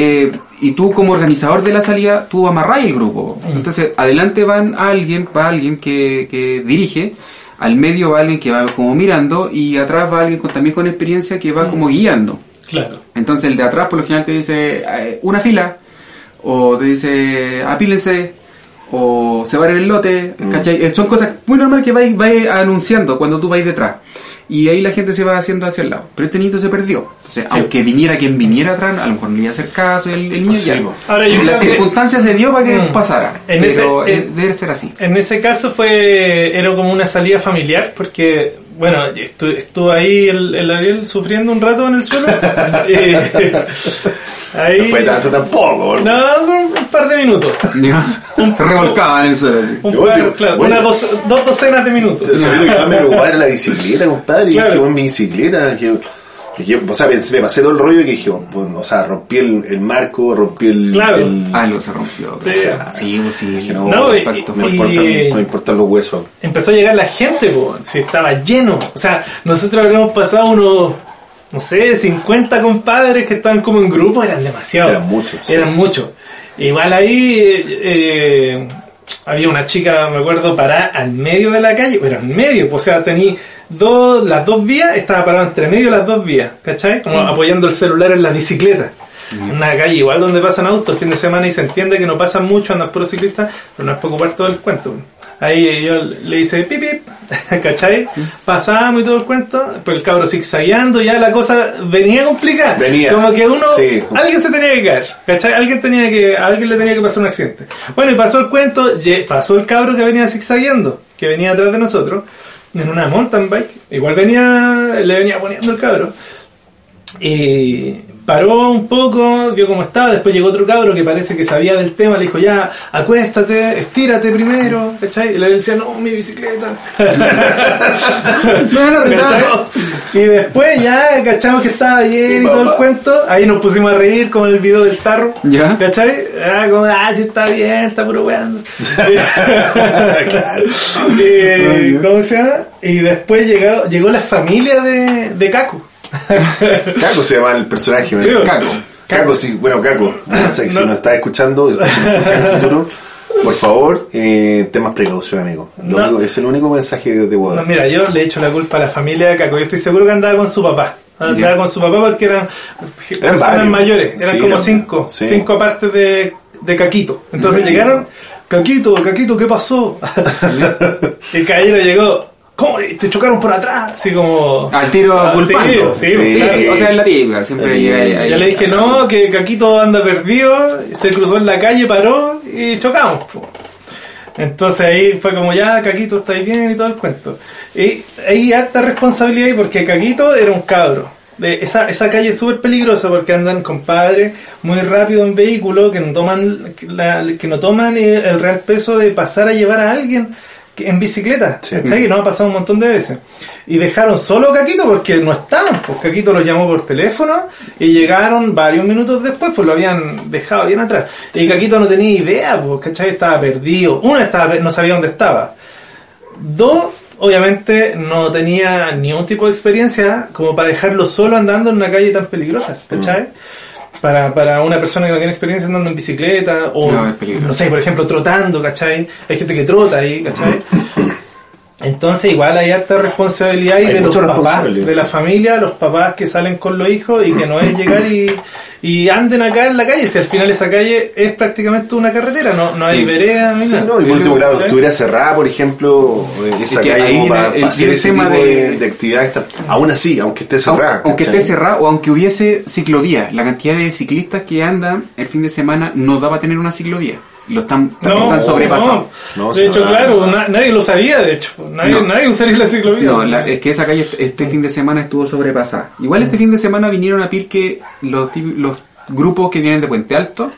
eh, 0.00 0.32
y 0.60 0.72
tú 0.72 0.92
como 0.92 1.12
organizador 1.12 1.62
de 1.62 1.72
la 1.72 1.80
salida, 1.80 2.26
tú 2.28 2.46
amarráis 2.46 2.86
el 2.86 2.94
grupo. 2.94 3.40
Entonces, 3.54 3.92
adelante 3.96 4.44
van 4.44 4.74
alguien, 4.76 5.28
va 5.36 5.48
alguien 5.48 5.76
que, 5.78 6.28
que 6.30 6.62
dirige, 6.66 7.14
al 7.58 7.74
medio 7.76 8.10
va 8.10 8.20
alguien 8.20 8.38
que 8.38 8.50
va 8.50 8.72
como 8.74 8.94
mirando, 8.94 9.50
y 9.52 9.76
atrás 9.76 10.12
va 10.12 10.20
alguien 10.20 10.38
con- 10.38 10.52
también 10.52 10.74
con 10.74 10.86
experiencia 10.86 11.38
que 11.38 11.50
va 11.52 11.68
como 11.68 11.88
guiando. 11.88 12.38
Claro. 12.68 12.98
Entonces 13.14 13.44
el 13.50 13.56
de 13.56 13.62
atrás 13.62 13.88
por 13.88 13.98
lo 14.00 14.04
general 14.06 14.24
te 14.26 14.32
dice 14.32 14.84
eh, 14.86 15.18
una 15.22 15.40
fila, 15.40 15.76
o 16.42 16.76
te 16.78 16.84
dice 16.84 17.62
apílense, 17.66 18.32
o 18.92 19.42
se 19.46 19.56
va 19.58 19.66
a 19.66 19.70
ir 19.70 19.76
el 19.78 19.88
lote, 19.88 20.34
¿cachai? 20.50 20.82
Eh, 20.84 20.94
Son 20.94 21.06
cosas 21.06 21.30
muy 21.46 21.58
normales 21.58 21.84
que 21.84 21.92
vais, 21.92 22.16
vais 22.16 22.48
anunciando 22.48 23.18
cuando 23.18 23.38
tú 23.40 23.48
vais 23.48 23.64
detrás. 23.64 23.96
Y 24.50 24.68
ahí 24.68 24.80
la 24.80 24.92
gente 24.92 25.12
se 25.12 25.24
va 25.24 25.36
haciendo 25.36 25.66
hacia 25.66 25.82
el 25.84 25.90
lado. 25.90 26.04
Pero 26.14 26.26
este 26.26 26.38
niño 26.38 26.58
se 26.58 26.68
perdió. 26.70 27.06
Entonces, 27.18 27.46
aunque 27.50 27.82
viniera 27.82 28.16
quien 28.16 28.38
viniera 28.38 28.72
atrás, 28.72 28.98
a 28.98 29.06
lo 29.06 29.12
mejor 29.14 29.28
no 29.28 29.36
le 29.36 29.42
iba 29.42 29.50
a 29.50 29.52
hacer 29.52 29.68
caso, 29.70 30.08
el, 30.10 30.32
el 30.32 30.42
niño 30.42 30.54
Sí, 30.54 30.66
ya. 30.70 30.80
Ahora, 31.06 31.28
yo 31.28 31.42
la 31.42 31.42
creo 31.52 31.60
que- 31.60 31.66
circunstancia 31.68 32.20
se 32.20 32.34
dio 32.34 32.52
para 32.52 32.64
que 32.64 32.78
Mm. 32.78 32.92
pasara. 32.92 33.40
En 33.46 33.60
pero 33.60 34.04
ese- 34.06 34.12
eh, 34.12 34.24
en- 34.26 34.36
debe 34.36 34.52
ser 34.54 34.70
así. 34.70 34.90
En 34.98 35.16
ese 35.18 35.40
caso 35.40 35.70
fue 35.72 36.58
era 36.58 36.74
como 36.74 36.90
una 36.90 37.06
salida 37.06 37.38
familiar 37.38 37.92
porque 37.96 38.54
bueno 38.78 39.06
estu- 39.14 39.56
estuvo 39.56 39.90
ahí 39.92 40.28
el, 40.28 40.54
el 40.54 40.70
Ariel 40.70 41.04
sufriendo 41.06 41.52
un 41.52 41.60
rato 41.60 41.86
en 41.88 41.94
el 41.94 42.04
suelo 42.04 42.26
Eh, 42.88 43.52
ahí 44.58 44.78
No 44.78 44.84
fue 44.86 45.02
tanto 45.02 45.28
tampoco. 45.28 45.98
no 46.00 46.18
un, 46.46 46.86
par 46.90 47.08
de 47.08 47.16
minutos 47.18 47.52
se 48.56 48.64
revolcaba 48.64 49.24
en 49.24 49.30
el 49.30 49.36
suelo. 49.36 49.58
así. 49.62 49.78
un 49.82 49.92
Yo, 49.92 50.04
par- 50.06 50.32
claro, 50.34 50.56
bueno. 50.56 50.74
una 50.74 50.82
dos, 50.82 51.06
dos 51.28 51.44
docenas 51.44 51.84
de 51.84 51.90
minutos 51.90 52.28
Entonces, 52.28 52.52
lo 52.60 52.64
que 52.64 52.78
más 52.78 52.88
me 52.88 52.96
preocupaba 52.96 53.28
era 53.28 53.38
la 53.38 53.46
bicicleta, 53.46 54.06
compadre. 54.06 54.50
Y 54.50 54.54
Claro. 54.54 54.68
dije, 54.68 54.78
bueno, 54.78 54.94
mi 54.94 55.02
bicicleta. 55.02 55.76
O 56.88 56.94
sea, 56.94 57.08
pensé- 57.08 57.32
me 57.36 57.40
pasé 57.42 57.60
todo 57.62 57.72
el 57.72 57.78
rollo 57.78 58.00
y 58.00 58.04
que 58.04 58.10
dije, 58.12 58.30
bueno, 58.30 58.78
o 58.80 58.84
sea, 58.84 59.04
rompí 59.06 59.38
el, 59.38 59.64
el 59.68 59.80
marco, 59.80 60.34
rompí 60.34 60.66
el. 60.68 60.90
Claro. 60.92 61.16
el- 61.18 61.46
Algo 61.52 61.80
se 61.80 61.92
rompió. 61.92 62.38
Sí. 62.42 62.50
Sí, 62.94 63.20
pues 63.22 63.34
sí. 63.36 63.46
dije, 63.46 63.72
no, 63.72 63.88
No, 63.88 64.14
y- 64.14 64.18
impacto 64.18 64.54
me 64.54 64.66
y- 64.66 64.70
importan, 64.70 64.96
me 65.04 65.40
importan 65.40 65.76
los 65.78 65.88
huesos. 65.88 66.22
empezó 66.42 66.70
a 66.70 66.74
llegar 66.74 66.94
la 66.94 67.04
gente, 67.06 67.48
po, 67.50 67.76
si 67.82 68.00
estaba 68.00 68.32
lleno. 68.42 68.78
O 68.94 68.98
sea, 68.98 69.24
nosotros 69.44 69.84
habíamos 69.84 70.12
pasado 70.12 70.46
unos, 70.50 70.92
no 71.52 71.60
sé, 71.60 71.96
50 71.96 72.60
compadres 72.60 73.26
que 73.26 73.34
estaban 73.34 73.60
como 73.62 73.80
en 73.80 73.88
grupo, 73.88 74.22
eran 74.22 74.42
demasiados. 74.44 74.90
Eran 74.92 75.08
muchos, 75.08 75.40
sí. 75.46 75.52
Eran 75.52 75.74
muchos. 75.76 76.06
Igual 76.58 76.92
ahí, 76.92 77.36
eh, 77.40 78.68
había 79.24 79.48
una 79.48 79.66
chica, 79.66 80.08
me 80.10 80.18
acuerdo, 80.18 80.54
parada 80.56 80.86
al 80.94 81.10
medio 81.12 81.50
de 81.50 81.60
la 81.60 81.74
calle, 81.74 81.98
pero 82.00 82.18
en 82.18 82.34
medio, 82.34 82.68
pues, 82.68 82.82
o 82.82 82.84
sea, 82.84 83.02
tenía 83.02 83.34
dos, 83.68 84.24
las 84.24 84.44
dos 84.44 84.64
vías, 84.64 84.96
estaba 84.96 85.24
parado 85.24 85.46
entre 85.48 85.68
medio 85.68 85.86
de 85.86 85.98
las 85.98 86.06
dos 86.06 86.24
vías, 86.24 86.50
¿cachai? 86.62 87.02
Como 87.02 87.18
apoyando 87.20 87.66
el 87.66 87.74
celular 87.74 88.12
en 88.12 88.22
la 88.22 88.30
bicicleta. 88.30 88.90
Una 89.52 89.76
calle 89.76 89.94
igual 89.94 90.20
donde 90.20 90.40
pasan 90.40 90.66
autos 90.66 90.94
el 90.94 90.98
fin 90.98 91.10
de 91.10 91.16
semana 91.16 91.46
y 91.46 91.50
se 91.50 91.60
entiende 91.60 91.98
que 91.98 92.06
no 92.06 92.16
pasan 92.16 92.46
mucho, 92.46 92.72
andan 92.72 92.90
puros 92.90 93.10
ciclistas, 93.10 93.52
pero 93.76 93.86
no 93.86 93.92
es 93.92 93.98
para 93.98 94.08
ocupar 94.08 94.34
todo 94.34 94.46
el 94.46 94.56
cuento. 94.56 94.94
Ahí 95.40 95.84
yo 95.84 95.94
le 96.02 96.40
hice 96.40 96.64
pip 96.64 96.80
pip, 96.80 97.08
¿cachai? 97.62 98.08
Pasamos 98.44 99.02
y 99.02 99.04
todo 99.04 99.18
el 99.18 99.24
cuento, 99.24 99.78
pues 99.84 99.98
el 99.98 100.02
cabro 100.02 100.26
zigzagueando, 100.26 101.00
ya 101.00 101.18
la 101.20 101.30
cosa 101.30 101.74
venía 101.84 102.24
complicada. 102.24 102.74
Venía. 102.74 103.12
Como 103.12 103.32
que 103.32 103.46
uno, 103.46 103.64
Sí. 103.76 104.02
alguien 104.14 104.42
se 104.42 104.50
tenía 104.50 104.72
que 104.74 104.84
caer, 104.84 105.06
¿cachai? 105.26 105.52
Alguien 105.52 105.80
tenía 105.80 106.10
que, 106.10 106.36
a 106.36 106.46
alguien 106.46 106.68
le 106.70 106.76
tenía 106.76 106.94
que 106.94 107.00
pasar 107.00 107.20
un 107.22 107.28
accidente. 107.28 107.66
Bueno, 107.94 108.10
y 108.10 108.14
pasó 108.16 108.40
el 108.40 108.48
cuento, 108.48 108.94
pasó 109.28 109.56
el 109.56 109.64
cabro 109.64 109.94
que 109.94 110.04
venía 110.04 110.26
zigzagueando, 110.26 111.02
que 111.16 111.28
venía 111.28 111.52
atrás 111.52 111.70
de 111.70 111.78
nosotros, 111.78 112.24
en 112.74 112.88
una 112.88 113.06
mountain 113.06 113.48
bike, 113.48 113.70
igual 113.90 114.14
venía, 114.16 114.96
le 115.04 115.18
venía 115.18 115.38
poniendo 115.38 115.70
el 115.70 115.78
cabro. 115.78 116.12
Y 117.20 117.94
paró 118.28 118.72
un 118.72 118.86
poco, 118.86 119.52
vio 119.52 119.66
cómo 119.66 119.80
estaba, 119.80 120.12
después 120.12 120.34
llegó 120.34 120.48
otro 120.48 120.66
cabro 120.66 120.94
que 120.94 121.02
parece 121.02 121.34
que 121.34 121.44
sabía 121.44 121.74
del 121.74 121.94
tema, 121.94 122.18
le 122.18 122.24
dijo, 122.24 122.38
ya, 122.38 122.70
acuéstate, 122.92 123.78
estírate 123.78 124.30
primero, 124.30 124.92
¿cachai? 125.00 125.34
Y 125.34 125.38
le 125.38 125.48
decía, 125.48 125.76
no, 125.76 125.94
mi 125.94 126.10
bicicleta. 126.10 126.66
¿Cachai? 129.08 129.44
Y 130.12 130.18
después 130.18 130.82
ya 130.82 131.24
cachamos 131.24 131.62
que 131.62 131.68
estaba 131.68 132.02
bien 132.02 132.42
y 132.42 132.46
todo 132.46 132.70
el 132.70 132.76
cuento, 132.76 133.18
ahí 133.30 133.46
nos 133.46 133.62
pusimos 133.62 133.92
a 133.92 133.94
reír 133.96 134.28
con 134.28 134.46
el 134.46 134.58
video 134.58 134.84
del 134.84 134.98
tarro, 134.98 135.32
Ya. 135.44 135.78
¿cachai? 135.78 136.28
Ah, 136.44 136.66
como, 136.68 136.84
ah, 136.84 137.10
sí 137.14 137.22
está 137.22 137.46
bien, 137.46 137.86
está 137.86 138.04
puro 138.04 138.26
weando. 138.26 138.60
Y, 141.18 141.94
¿Cómo 141.94 142.22
se 142.22 142.36
llama? 142.36 142.56
Y 142.82 142.98
después 142.98 143.46
llegó, 143.46 143.84
llegó 143.84 144.10
la 144.10 144.20
familia 144.20 144.82
de, 144.82 145.30
de 145.30 145.50
Kaku. 145.50 145.80
Caco 147.00 147.22
se 147.22 147.36
llama 147.36 147.56
el 147.56 147.66
personaje. 147.66 148.16
Caco. 148.44 148.66
Caco, 149.06 149.34
sí, 149.34 149.52
bueno, 149.60 149.80
Caco. 149.80 150.14
No 150.26 150.50
sé, 150.50 150.70
si 150.70 150.74
No. 150.78 150.86
nos 150.86 150.96
estás 150.96 151.14
escuchando, 151.14 151.72
si 151.72 151.78
nos 151.78 151.88
escuchas 151.88 152.26
en 152.40 152.46
el 152.46 152.56
futuro, 152.60 152.88
por 153.42 153.54
favor, 153.54 154.08
eh, 154.12 154.68
ten 154.72 154.82
más 154.82 154.92
precaución, 154.92 155.40
amigo. 155.40 155.70
Lo 155.86 155.98
No. 155.98 156.08
único- 156.08 156.22
es 156.24 156.38
el 156.38 156.44
único 156.46 156.68
mensaje 156.70 157.12
que 157.12 157.20
te 157.20 157.36
puedo 157.36 157.50
No, 157.50 157.56
dar. 157.56 157.66
mira, 157.66 157.86
yo 157.88 158.08
le 158.08 158.20
he 158.20 158.24
hecho 158.24 158.40
la 158.40 158.50
culpa 158.50 158.76
a 158.76 158.80
la 158.80 158.88
familia 158.88 159.28
de 159.30 159.36
Caco. 159.36 159.56
Yo 159.58 159.62
estoy 159.64 159.78
seguro 159.78 160.04
que 160.04 160.12
andaba 160.12 160.36
con 160.36 160.48
su 160.48 160.62
papá. 160.62 160.96
Andaba 161.20 161.56
con 161.56 161.68
su 161.68 161.80
papá 161.80 162.00
porque 162.00 162.26
eran 162.26 162.48
personas 163.08 163.40
varios. 163.40 163.66
mayores. 163.66 164.22
Eran 164.22 164.34
Sí, 164.34 164.40
como 164.40 164.52
eran- 164.54 164.62
cinco. 164.62 165.06
sí. 165.08 165.26
Cinco 165.28 165.52
aparte 165.54 165.88
de, 165.88 166.32
de 166.60 166.76
Caquito. 166.76 167.24
Entonces 167.32 167.64
llegaron, 167.66 168.06
Caquito, 168.46 168.94
Caquito, 168.94 169.36
¿qué 169.36 169.46
pasó? 169.46 169.98
y 171.32 171.44
Caballero 171.44 171.76
llegó, 171.78 172.27
¿cómo? 172.58 172.78
¿Te 172.98 173.08
chocaron 173.08 173.38
por 173.38 173.52
atrás? 173.52 173.92
Así 173.94 174.10
como... 174.10 174.68
Al 174.72 174.90
tiro 174.90 175.16
Ah, 175.16 175.32
culpando. 175.32 175.94
Sí, 175.94 176.08
Sí, 176.08 176.16
sí, 176.16 176.34
claro. 176.36 176.72
O 176.72 176.76
sea, 176.76 176.90
es 176.90 176.96
la 176.96 177.04
típica, 177.04 177.44
siempre 177.44 177.72
ahí. 177.72 177.88
ahí. 177.88 178.30
Ya 178.30 178.36
le 178.36 178.46
dije, 178.46 178.66
no, 178.66 179.06
que 179.06 179.28
Caquito 179.30 179.80
anda 179.80 180.02
perdido, 180.02 180.80
se 180.92 181.10
cruzó 181.10 181.36
en 181.36 181.46
la 181.46 181.56
calle, 181.60 181.86
paró 181.86 182.42
y 182.52 182.76
chocamos. 182.80 183.24
po. 183.32 183.48
Entonces 184.36 184.80
ahí 184.80 185.12
fue 185.22 185.34
como, 185.34 185.52
ya, 185.52 185.80
Caquito 185.82 186.18
está 186.18 186.32
ahí 186.32 186.44
bien 186.44 186.72
y 186.72 186.74
todo 186.76 186.88
el 186.88 186.94
cuento. 186.94 187.38
Y 187.74 188.02
hay 188.26 188.52
harta 188.52 188.82
responsabilidad 188.82 189.48
ahí 189.48 189.54
porque 189.54 189.84
Caquito 189.84 190.34
era 190.34 190.50
un 190.52 190.62
cabro. 190.62 191.10
De 191.38 191.54
esa, 191.54 191.88
esa 191.88 192.10
calle 192.10 192.30
es 192.30 192.38
súper 192.40 192.60
peligrosa 192.60 193.08
porque 193.08 193.32
andan 193.32 193.62
compadres 193.62 194.32
muy 194.62 194.80
rápido 194.80 195.24
en 195.24 195.36
vehículo 195.36 195.88
que 195.88 196.00
no 196.00 196.12
toman 196.12 196.74
la- 196.88 197.24
que 197.38 197.46
no 197.46 197.60
toman 197.60 197.96
el, 197.96 198.40
real 198.40 198.58
peso 198.66 198.98
de 198.98 199.10
pasar 199.12 199.46
a 199.46 199.52
llevar 199.52 199.78
a 199.78 199.92
alguien 199.92 200.30
en 200.80 200.98
bicicleta, 200.98 201.58
Sí. 201.62 201.76
¿cachai? 201.76 202.02
Que 202.02 202.08
nos 202.08 202.20
ha 202.20 202.24
pasado 202.24 202.48
un 202.48 202.54
montón 202.54 202.78
de 202.80 202.88
veces. 202.88 203.18
Y 203.66 203.78
dejaron 203.78 204.18
solo 204.18 204.50
a 204.50 204.54
Caquito 204.54 204.84
porque 204.84 205.16
no 205.16 205.32
estaban, 205.32 205.80
pues 205.86 205.98
Caquito 205.98 206.32
los 206.32 206.44
llamó 206.44 206.66
por 206.66 206.84
teléfono 206.86 207.48
y 207.78 207.92
llegaron 207.92 208.54
varios 208.54 208.84
minutos 208.84 209.22
después, 209.22 209.52
pues 209.54 209.66
lo 209.66 209.72
habían 209.72 210.30
dejado 210.30 210.66
bien 210.66 210.80
atrás. 210.80 211.06
Y 211.34 211.46
Caquito 211.48 211.78
no 211.78 211.86
tenía 211.86 212.10
idea, 212.10 212.60
pues, 212.62 212.80
¿cachai? 212.80 213.10
Estaba 213.10 213.40
perdido. 213.40 214.00
Una 214.00 214.24
estaba, 214.24 214.54
no 214.56 214.70
sabía 214.70 214.94
dónde 214.94 215.08
estaba. 215.08 215.54
Dos, 216.40 216.86
obviamente 217.18 217.94
no 217.96 218.30
tenía 218.30 218.92
ningún 218.92 219.26
tipo 219.26 219.46
de 219.46 219.52
experiencia 219.52 220.28
como 220.32 220.54
para 220.54 220.68
dejarlo 220.68 221.04
solo 221.06 221.36
andando 221.36 221.70
en 221.70 221.76
una 221.76 221.90
calle 221.90 222.10
tan 222.10 222.26
peligrosa, 222.26 222.78
¿cachai? 222.88 223.28
Para, 224.00 224.32
para 224.32 224.62
una 224.62 224.78
persona 224.78 225.06
que 225.06 225.12
no 225.12 225.18
tiene 225.18 225.32
experiencia 225.32 225.66
andando 225.66 225.90
en 225.90 225.96
bicicleta 225.96 226.70
o, 226.74 226.92
No, 226.92 227.52
sé, 227.52 227.68
por 227.68 227.78
ejemplo, 227.78 228.06
trotando, 228.06 228.62
¿cachai? 228.62 229.08
Hay 229.28 229.36
gente 229.36 229.54
que 229.54 229.64
trota 229.64 229.98
ahí, 229.98 230.22
¿cachai? 230.22 230.60
Entonces 231.80 232.32
igual 232.32 232.58
hay 232.58 232.72
harta 232.72 232.98
responsabilidad 232.98 233.78
y 233.78 233.84
Hay 233.86 233.92
de 233.94 234.00
los 234.00 234.16
papás, 234.16 234.64
de 234.64 234.94
la 234.96 235.04
familia, 235.04 235.58
los 235.58 235.72
papás 235.72 236.14
que 236.14 236.26
salen 236.26 236.56
con 236.56 236.76
los 236.76 236.88
hijos 236.88 237.24
y 237.24 237.32
que 237.32 237.46
no 237.46 237.60
es 237.60 237.76
llegar 237.78 238.04
y, 238.10 238.26
y 238.82 239.08
anden 239.08 239.42
acá 239.42 239.66
en 239.66 239.76
la 239.76 239.86
calle, 239.86 240.08
si 240.08 240.18
al 240.18 240.24
final 240.24 240.50
esa 240.50 240.68
calle 240.68 241.12
es 241.14 241.32
prácticamente 241.34 241.94
una 241.94 242.12
carretera, 242.12 242.52
no, 242.52 242.74
no 242.74 242.84
hay 242.84 243.04
vereda 243.04 243.54
Sí, 243.62 243.74
nada. 243.74 243.84
no, 243.84 244.00
y 244.00 244.04
por 244.06 244.16
último, 244.16 244.34
claro, 244.34 244.56
¿Sí? 244.58 244.62
estuviera 244.64 244.90
cerrada, 244.90 245.36
por 245.36 245.46
ejemplo, 245.46 246.26
eh, 246.44 246.50
esa 246.64 246.80
Es 246.80 246.80
que 246.80 246.88
calle 246.90 247.12
como 247.12 247.28
para, 247.28 247.46
el- 247.46 247.52
para 247.60 247.66
hacer 247.68 247.88
ese 247.90 248.08
tema 248.08 248.24
tipo 248.28 248.42
de, 248.42 248.54
de- 248.54 248.76
de 248.78 248.86
actividad. 248.86 249.24
está- 249.24 249.46
aún 249.68 249.90
así, 249.92 250.18
aunque 250.18 250.42
esté 250.44 250.58
cerrada. 250.58 251.02
Aunque 251.04 251.26
¿cachai? 251.26 251.40
esté 251.40 251.52
cerrado 251.52 251.82
o 251.82 251.86
aunque 251.86 252.10
hubiese 252.10 252.64
ciclovía, 252.66 253.28
la 253.32 253.44
cantidad 253.44 253.76
de 253.76 253.92
ciclistas 253.92 254.42
que 254.42 254.64
andan 254.64 255.04
el 255.16 255.28
fin 255.28 255.42
de 255.42 255.48
semana 255.50 255.92
no 255.94 256.18
da 256.18 256.28
para 256.28 256.40
tener 256.40 256.58
una 256.58 256.72
ciclovía. 256.72 257.18
Lo 257.48 257.60
están, 257.60 257.90
No, 258.02 258.34
están. 258.34 259.04
No, 259.36 259.52
de 259.54 259.66
hecho, 259.66 259.84
claro, 259.86 260.26
na- 260.26 260.48
nadie 260.48 260.70
lo 260.72 260.82
sabía, 260.82 261.20
de 261.20 261.34
hecho. 261.34 261.52
Nadie, 261.72 261.92
No. 261.94 262.02
nadie 262.02 262.28
usaría 262.28 262.58
la 262.58 262.66
ciclovía. 262.66 263.10
No, 263.10 263.22
la- 263.24 263.46
es 263.46 263.60
que 263.60 263.70
esa 263.70 263.86
calle 263.86 264.06
este 264.18 264.48
fin 264.48 264.60
de 264.62 264.68
semana 264.70 265.02
estuvo 265.02 265.26
sobrepasada. 265.26 265.90
Igual 266.00 266.22
este 266.24 266.36
fin 266.36 266.50
de 266.50 266.58
semana 266.58 266.88
vinieron 266.90 267.22
a 267.22 267.30
Pirque 267.30 267.80
los, 268.02 268.30
los 268.36 268.82
grupos 269.08 269.50
que 269.50 269.60
vienen 269.60 269.80
de 269.80 269.88
Puente 269.88 270.14
Alto, 270.16 270.52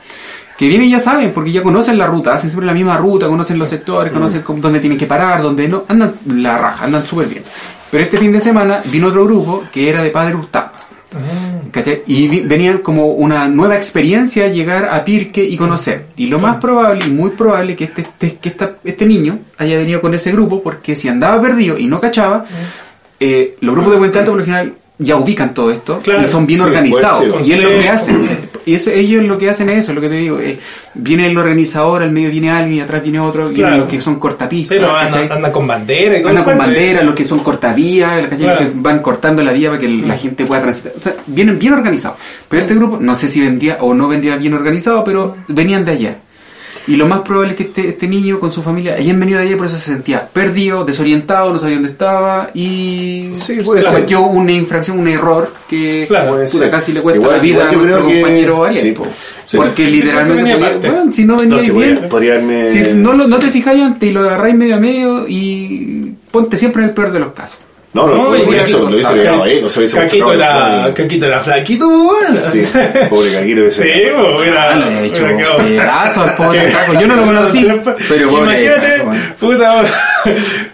que 0.59 0.67
vienen 0.69 0.89
y 0.89 0.91
ya 0.91 0.99
saben, 0.99 1.31
porque 1.33 1.53
ya 1.53 1.63
conocen 1.63 1.97
la 1.97 2.07
ruta, 2.07 2.35
hacen 2.35 2.51
siempre 2.51 2.67
la 2.67 2.75
misma 2.75 2.97
ruta, 2.99 3.27
conocen 3.29 3.59
los 3.59 3.69
sectores, 3.69 4.13
conocen 4.13 4.43
cómo- 4.43 4.61
dónde 4.61 4.81
tienen 4.81 4.99
que 4.99 5.07
parar, 5.07 5.41
dónde 5.43 5.69
no, 5.69 5.85
andan 5.89 6.15
la 6.27 6.59
raja, 6.59 6.85
andan 6.85 7.07
súper 7.07 7.29
bien. 7.29 7.43
Pero 7.91 8.05
este 8.05 8.19
fin 8.19 8.31
de 8.33 8.41
semana 8.41 8.81
vino 8.85 9.09
otro 9.09 9.25
grupo 9.25 9.65
que 9.73 9.89
era 9.89 10.03
de 10.03 10.11
Padre 10.11 10.35
Hurtado. 10.35 10.71
¿Cachai? 11.71 12.03
Y 12.07 12.41
venían 12.41 12.79
como 12.79 13.07
una 13.13 13.49
nueva 13.49 13.77
experiencia 13.77 14.49
llegar 14.49 14.87
a 14.91 15.05
Pirque 15.05 15.45
y 15.45 15.57
conocer. 15.57 16.07
Y 16.17 16.27
lo 16.27 16.39
más 16.39 16.57
probable, 16.57 17.07
y 17.07 17.11
muy 17.11 17.31
probable, 17.31 17.77
que 17.77 17.85
este, 17.85 18.03
este, 18.03 18.37
que 18.37 18.49
esta- 18.51 18.77
este 18.85 19.07
niño 19.07 19.39
haya 19.59 19.77
venido 19.79 20.01
con 20.01 20.15
ese 20.15 20.33
grupo, 20.33 20.63
porque 20.63 20.97
si 20.97 21.09
andaba 21.09 21.41
perdido 21.41 21.79
y 21.79 21.87
no 21.87 22.01
cachaba, 22.01 22.45
eh, 23.19 23.57
los 23.61 23.75
grupos 23.75 23.93
de 23.93 23.99
Puente 23.99 24.19
Alto 24.19 24.31
por 24.33 24.39
lo 24.41 24.45
general 24.47 24.75
ya 25.03 25.17
ubican 25.17 25.55
todo 25.55 25.71
esto 25.73 25.99
Claro, 26.05 26.21
y 26.23 26.25
son 26.27 26.47
bien 26.47 26.61
sí, 26.61 26.67
organizados. 26.67 27.49
Y 27.49 27.53
es 27.53 27.59
lo 27.61 27.69
que 27.71 27.89
hacen. 27.89 28.29
Y 28.67 28.75
eso, 28.75 28.91
ellos 28.91 29.25
lo 29.25 29.39
que 29.39 29.49
hacen 29.49 29.71
es 29.71 29.79
eso, 29.85 29.95
lo 29.95 30.01
que 30.03 30.09
te 30.11 30.17
digo. 30.17 30.39
eh, 30.39 30.59
viene 30.95 31.27
el 31.27 31.37
organizador, 31.39 32.03
al 32.03 32.11
medio 32.13 32.31
viene 32.31 32.51
alguien 32.51 32.77
y 32.77 32.81
atrás 32.83 33.03
viene 33.03 33.19
otro, 33.19 33.45
vienen 33.49 33.57
Claro. 33.67 33.77
los 33.79 33.89
que 33.89 34.01
son 34.03 34.19
cortapistas. 34.21 34.77
Sí, 34.77 34.83
no, 34.85 34.95
andan, 34.95 35.51
con 35.51 35.67
bandera 35.67 36.19
y 36.19 36.21
todo. 36.21 36.29
Andan 36.29 36.45
con 36.45 36.59
bandera, 36.59 37.03
los 37.03 37.15
que 37.15 37.25
son 37.25 37.39
cortavías, 37.41 38.21
¿cachai? 38.29 38.39
Claro. 38.39 38.61
los 38.63 38.73
que 38.73 38.79
van 38.79 38.99
cortando 39.01 39.43
la 39.43 39.53
vía 39.53 39.71
para 39.71 39.81
que 39.81 39.89
la 39.89 40.17
gente 40.19 40.45
pueda 40.45 40.61
transitar. 40.61 40.93
O 40.99 41.03
sea, 41.03 41.15
vienen 41.27 41.59
bien 41.59 41.73
organizados. 41.73 42.19
Pero 42.49 42.63
este 42.63 42.75
grupo, 42.75 42.99
no 43.01 43.15
sé 43.15 43.29
si 43.29 43.41
vendría 43.41 43.79
o 43.81 43.95
no 43.95 44.07
vendría 44.09 44.37
bien 44.37 44.53
organizado, 44.55 45.03
pero 45.03 45.37
venían 45.49 45.85
de 45.87 45.93
allá. 45.93 46.17
Y 46.91 46.97
lo 46.97 47.07
más 47.07 47.21
probable 47.21 47.53
es 47.53 47.57
que 47.57 47.63
este, 47.65 47.89
este 47.89 48.09
niño 48.09 48.41
con 48.41 48.51
su 48.53 48.63
familia 48.63 48.95
hayan 48.95 49.19
venido 49.21 49.39
de 49.39 49.47
allá 49.47 49.57
por 49.57 49.67
eso 49.67 49.77
se 49.77 49.91
sentía 49.93 50.27
perdido, 50.29 50.85
desorientado, 50.85 51.53
no 51.53 51.59
sabía 51.59 51.77
dónde 51.77 51.91
estaba 51.91 52.51
y 52.55 53.31
Sí, 53.33 53.59
puede 53.65 53.83
se 53.83 53.89
cometió 53.89 54.23
una 54.23 54.53
infracción, 54.53 54.99
un 54.99 55.09
error 55.09 55.53
que 55.69 56.07
Claro. 56.09 56.33
Puta, 56.37 56.47
ser. 56.49 56.71
casi 56.71 56.93
le 56.93 57.01
cuesta 57.03 57.21
Igual- 57.21 57.37
la 57.37 57.43
vida 57.43 57.69
a 57.69 57.73
nuestro 57.73 58.07
que- 58.07 58.21
compañero 58.21 58.65
Ariel. 58.65 58.83
sí, 58.85 58.93
po. 58.93 59.07
Sí. 59.47 59.57
Porque 59.57 59.85
Sí, 59.87 59.91
literalmente, 59.91 60.43
venía 60.43 60.59
podía- 60.79 60.91
bueno, 60.93 61.13
si 61.13 61.25
no 61.25 61.35
No, 61.35 61.41
veníais 61.41 61.63
sí, 61.65 61.71
bien, 61.73 62.67
si 62.69 62.81
no, 62.95 63.13
lo, 63.15 63.27
no 63.27 63.39
te 63.39 63.49
fijáis 63.51 63.83
antes 63.83 64.09
y 64.09 64.13
lo 64.13 64.21
agarráis 64.21 64.55
medio 64.55 64.77
a 64.77 64.79
medio 64.81 65.27
y 65.29 66.15
ponte 66.31 66.57
siempre 66.57 66.83
en 66.83 66.89
el 66.91 66.95
peor 66.95 67.13
de 67.13 67.19
los 67.21 67.33
casos. 67.33 67.59
No, 67.93 68.07
no, 68.07 68.15
No, 68.17 68.37
y 68.37 68.41
eso 68.57 68.79
Caquito- 68.79 68.91
lo 68.91 68.99
hizo 69.01 69.17
llegado 69.17 69.43
ahí, 69.43 69.61
no 69.61 69.69
se 69.69 69.81
hubiese 69.81 69.97
Caquito 69.99 70.17
chocado 70.19 70.33
era, 70.35 70.75
después. 70.85 70.95
Caquito 70.95 71.27
era 71.27 71.41
flaquito, 71.41 71.89
bueno. 71.89 72.41
Sí, 72.53 72.65
pobre 73.11 73.33
Caquito 73.33 73.61
ese. 73.67 73.83
Sí, 73.93 74.01
hubiera, 74.39 74.71
Ah, 74.71 74.77
le 74.77 75.01
he 75.01 75.07
hecho 75.07 75.27
pedazo 75.27 76.23
al 76.23 76.35
pobre 76.37 76.71
Caco. 76.71 77.01
Yo 77.01 77.07
no 77.09 77.17
lo 77.17 77.25
conocí, 77.25 77.67
pero 78.09 78.31
pobre 78.31 78.63
Imagínate, 78.63 79.03
puta, 79.41 79.85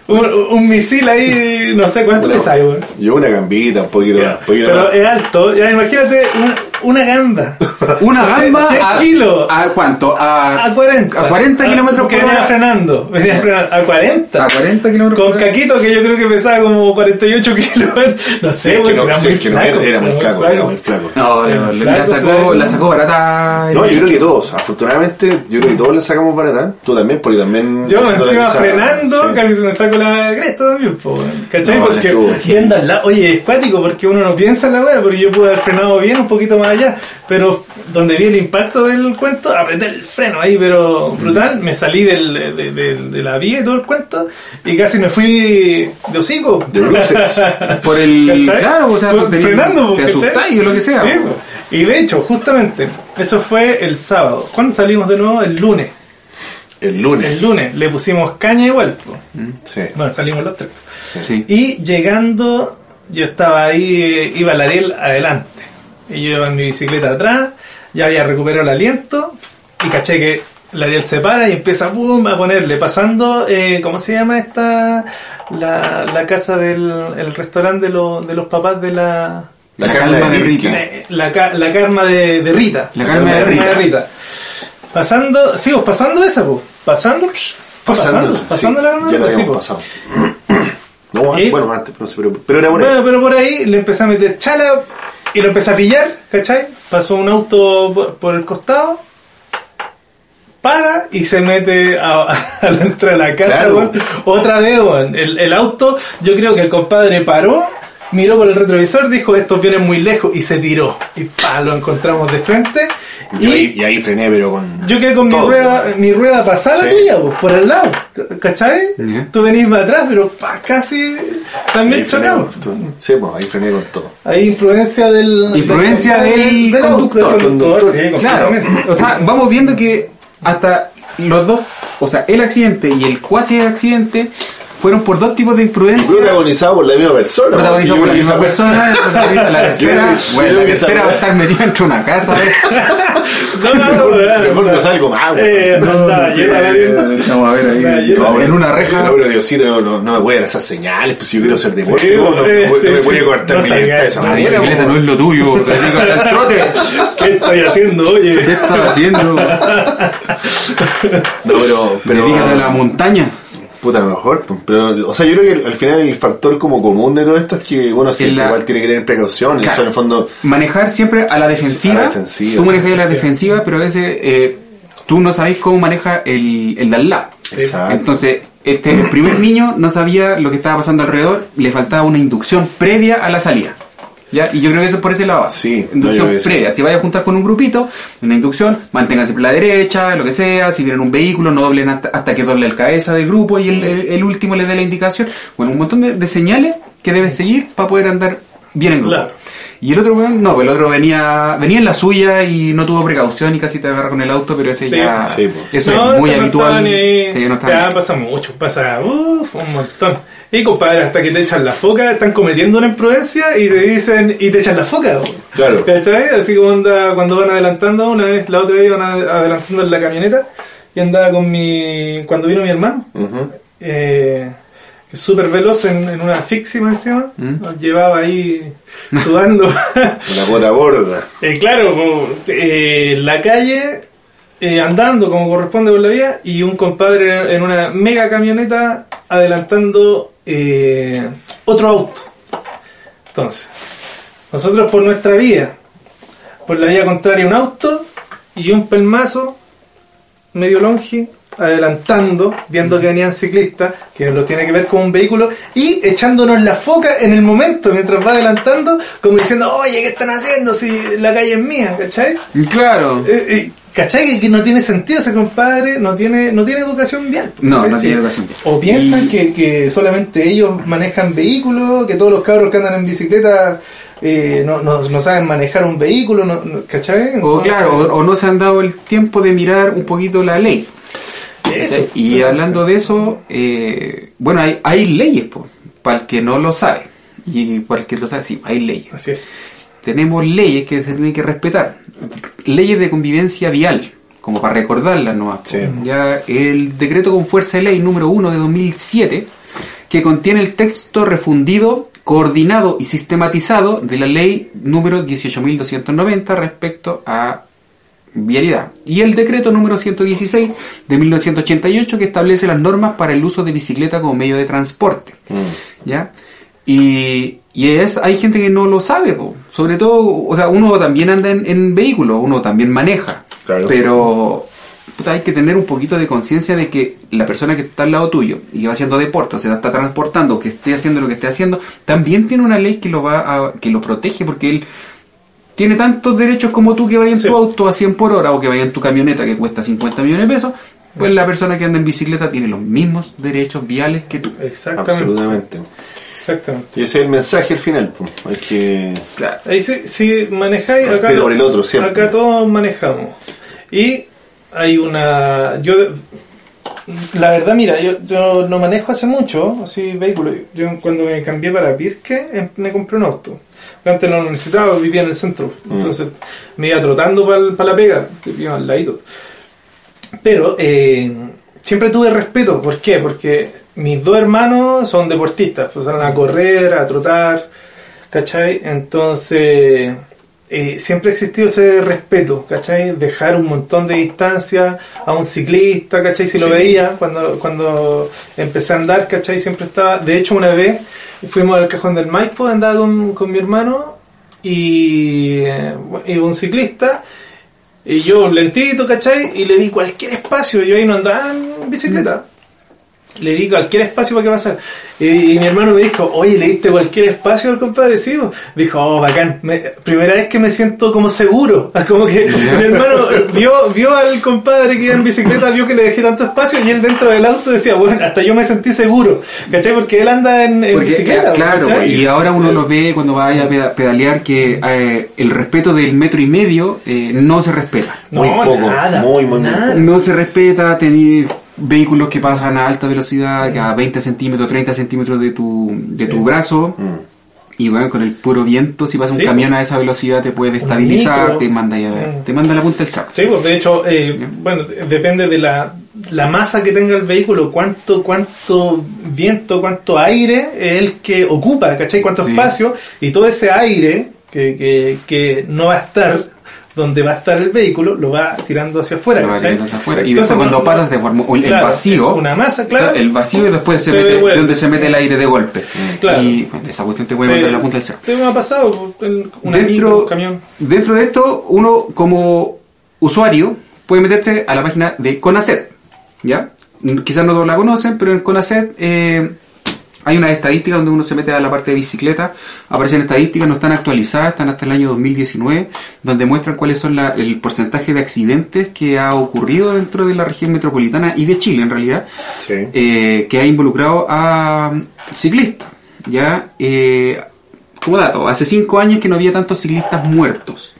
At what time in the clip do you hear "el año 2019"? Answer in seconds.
484.85-485.89